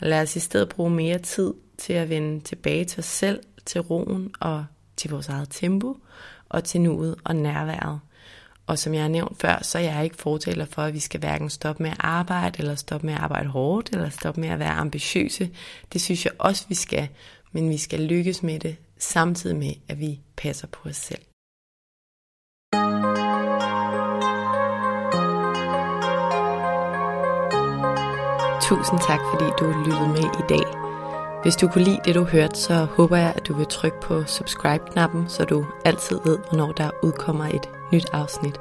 Og 0.02 0.08
lad 0.08 0.22
os 0.22 0.36
i 0.36 0.40
stedet 0.40 0.70
bruge 0.70 0.90
mere 0.90 1.18
tid 1.18 1.54
til 1.78 1.94
at 1.94 2.10
vende 2.10 2.40
tilbage 2.40 2.86
til 2.86 3.00
os 3.00 3.06
selv, 3.06 3.40
til 3.66 3.82
roen 3.82 4.32
og 4.40 4.66
til 4.98 5.10
vores 5.10 5.30
eget 5.30 5.48
tempo, 5.52 5.98
og 6.50 6.64
til 6.64 6.82
nuet 6.82 7.16
og 7.24 7.36
nærværet. 7.36 8.00
Og 8.68 8.80
som 8.80 8.94
jeg 8.94 9.02
har 9.02 9.10
nævnt 9.10 9.42
før, 9.42 9.60
så 9.62 9.78
er 9.78 9.82
jeg 9.82 10.04
ikke 10.04 10.16
fortaler 10.16 10.66
for, 10.66 10.82
at 10.82 10.94
vi 10.94 11.00
skal 11.00 11.20
hverken 11.20 11.50
stoppe 11.50 11.84
med 11.84 11.92
at 11.92 11.98
arbejde, 12.00 12.60
eller 12.60 12.76
stoppe 12.76 13.06
med 13.06 13.14
at 13.14 13.20
arbejde 13.20 13.50
hårdt, 13.50 13.90
eller 13.90 14.10
stoppe 14.10 14.42
med 14.42 14.50
at 14.50 14.60
være 14.60 14.72
ambitiøse. 14.72 15.50
Det 15.94 16.02
synes 16.02 16.26
jeg 16.26 16.34
også, 16.40 16.66
vi 16.70 16.76
skal. 16.76 17.08
Men 17.52 17.70
vi 17.70 17.78
skal 17.78 18.00
lykkes 18.00 18.44
med 18.44 18.60
det, 18.60 18.76
samtidig 18.98 19.56
med, 19.56 19.74
at 19.88 20.00
vi 20.00 20.20
passer 20.38 20.68
på 20.68 20.90
os 20.90 20.96
selv. 20.96 21.22
Tusind 28.62 29.00
tak, 29.00 29.20
fordi 29.32 29.46
du 29.60 29.66
lyttede 29.86 30.10
med 30.10 30.24
i 30.40 30.46
dag. 30.50 30.66
Hvis 31.44 31.56
du 31.56 31.68
kunne 31.68 31.84
lide 31.84 32.00
det, 32.06 32.16
du 32.16 32.24
hørte, 32.24 32.60
så 32.60 32.74
håber 32.86 33.18
jeg, 33.18 33.34
at 33.36 33.48
du 33.48 33.54
vil 33.54 33.66
trykke 33.66 34.00
på 34.02 34.24
subscribe-knappen, 34.26 35.30
så 35.30 35.46
du 35.46 35.66
altid 35.86 36.20
ved, 36.26 36.38
hvornår 36.50 36.72
der 36.72 36.90
udkommer 37.04 37.46
et 37.46 37.77
nyt 37.92 38.10
afsnit. 38.14 38.60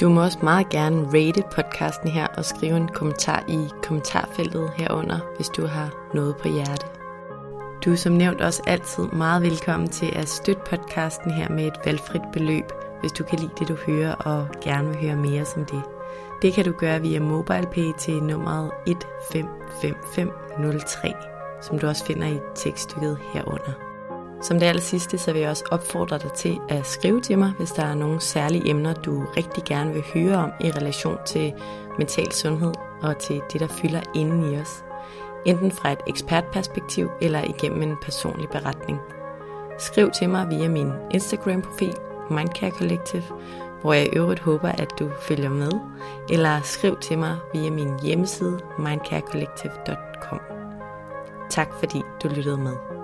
Du 0.00 0.08
må 0.08 0.22
også 0.22 0.38
meget 0.42 0.68
gerne 0.68 1.06
rate 1.06 1.42
podcasten 1.54 2.08
her 2.08 2.26
og 2.26 2.44
skrive 2.44 2.76
en 2.76 2.88
kommentar 2.88 3.44
i 3.48 3.68
kommentarfeltet 3.82 4.70
herunder, 4.76 5.18
hvis 5.36 5.48
du 5.48 5.66
har 5.66 5.90
noget 6.14 6.36
på 6.36 6.48
hjerte. 6.48 6.86
Du 7.84 7.92
er 7.92 7.96
som 7.96 8.12
nævnt 8.12 8.40
også 8.40 8.62
altid 8.66 9.04
meget 9.04 9.42
velkommen 9.42 9.88
til 9.88 10.12
at 10.16 10.28
støtte 10.28 10.62
podcasten 10.66 11.30
her 11.30 11.48
med 11.48 11.66
et 11.66 11.80
valgfrit 11.84 12.22
beløb, 12.32 12.64
hvis 13.00 13.12
du 13.12 13.24
kan 13.24 13.38
lide 13.38 13.50
det, 13.58 13.68
du 13.68 13.74
hører 13.74 14.14
og 14.14 14.48
gerne 14.60 14.88
vil 14.88 14.96
høre 14.96 15.16
mere 15.16 15.44
som 15.44 15.64
det. 15.64 15.82
Det 16.42 16.52
kan 16.52 16.64
du 16.64 16.72
gøre 16.72 17.00
via 17.00 17.20
MobilePay 17.20 17.92
til 17.98 18.22
nummeret 18.22 18.70
155503, 18.86 21.12
som 21.62 21.78
du 21.78 21.86
også 21.86 22.04
finder 22.04 22.26
i 22.26 22.38
tekststykket 22.54 23.18
herunder. 23.32 23.93
Som 24.44 24.58
det 24.58 24.66
aller 24.66 24.82
sidste, 24.82 25.18
så 25.18 25.32
vil 25.32 25.40
jeg 25.40 25.50
også 25.50 25.64
opfordre 25.70 26.18
dig 26.18 26.32
til 26.32 26.58
at 26.68 26.86
skrive 26.86 27.20
til 27.20 27.38
mig, 27.38 27.52
hvis 27.58 27.72
der 27.72 27.82
er 27.82 27.94
nogle 27.94 28.20
særlige 28.20 28.70
emner, 28.70 28.94
du 28.94 29.24
rigtig 29.36 29.64
gerne 29.64 29.92
vil 29.92 30.02
høre 30.14 30.36
om 30.36 30.52
i 30.60 30.70
relation 30.70 31.18
til 31.26 31.52
mental 31.98 32.32
sundhed 32.32 32.72
og 33.02 33.18
til 33.18 33.40
det, 33.52 33.60
der 33.60 33.66
fylder 33.66 34.00
inden 34.14 34.52
i 34.52 34.58
os. 34.58 34.84
Enten 35.46 35.70
fra 35.70 35.92
et 35.92 36.00
ekspertperspektiv 36.06 37.10
eller 37.20 37.44
igennem 37.44 37.82
en 37.82 37.96
personlig 38.02 38.48
beretning. 38.48 38.98
Skriv 39.78 40.10
til 40.10 40.28
mig 40.30 40.50
via 40.50 40.68
min 40.68 40.92
Instagram-profil, 41.10 41.94
Mindcare 42.30 42.70
Collective, 42.70 43.24
hvor 43.80 43.92
jeg 43.92 44.06
i 44.06 44.16
øvrigt 44.16 44.40
håber, 44.40 44.68
at 44.68 44.92
du 44.98 45.10
følger 45.20 45.50
med, 45.50 45.72
eller 46.30 46.60
skriv 46.62 46.96
til 47.00 47.18
mig 47.18 47.36
via 47.54 47.70
min 47.70 48.00
hjemmeside 48.02 48.60
mindcarecollective.com. 48.78 50.40
Tak 51.50 51.68
fordi 51.80 52.02
du 52.22 52.28
lyttede 52.28 52.56
med. 52.56 53.03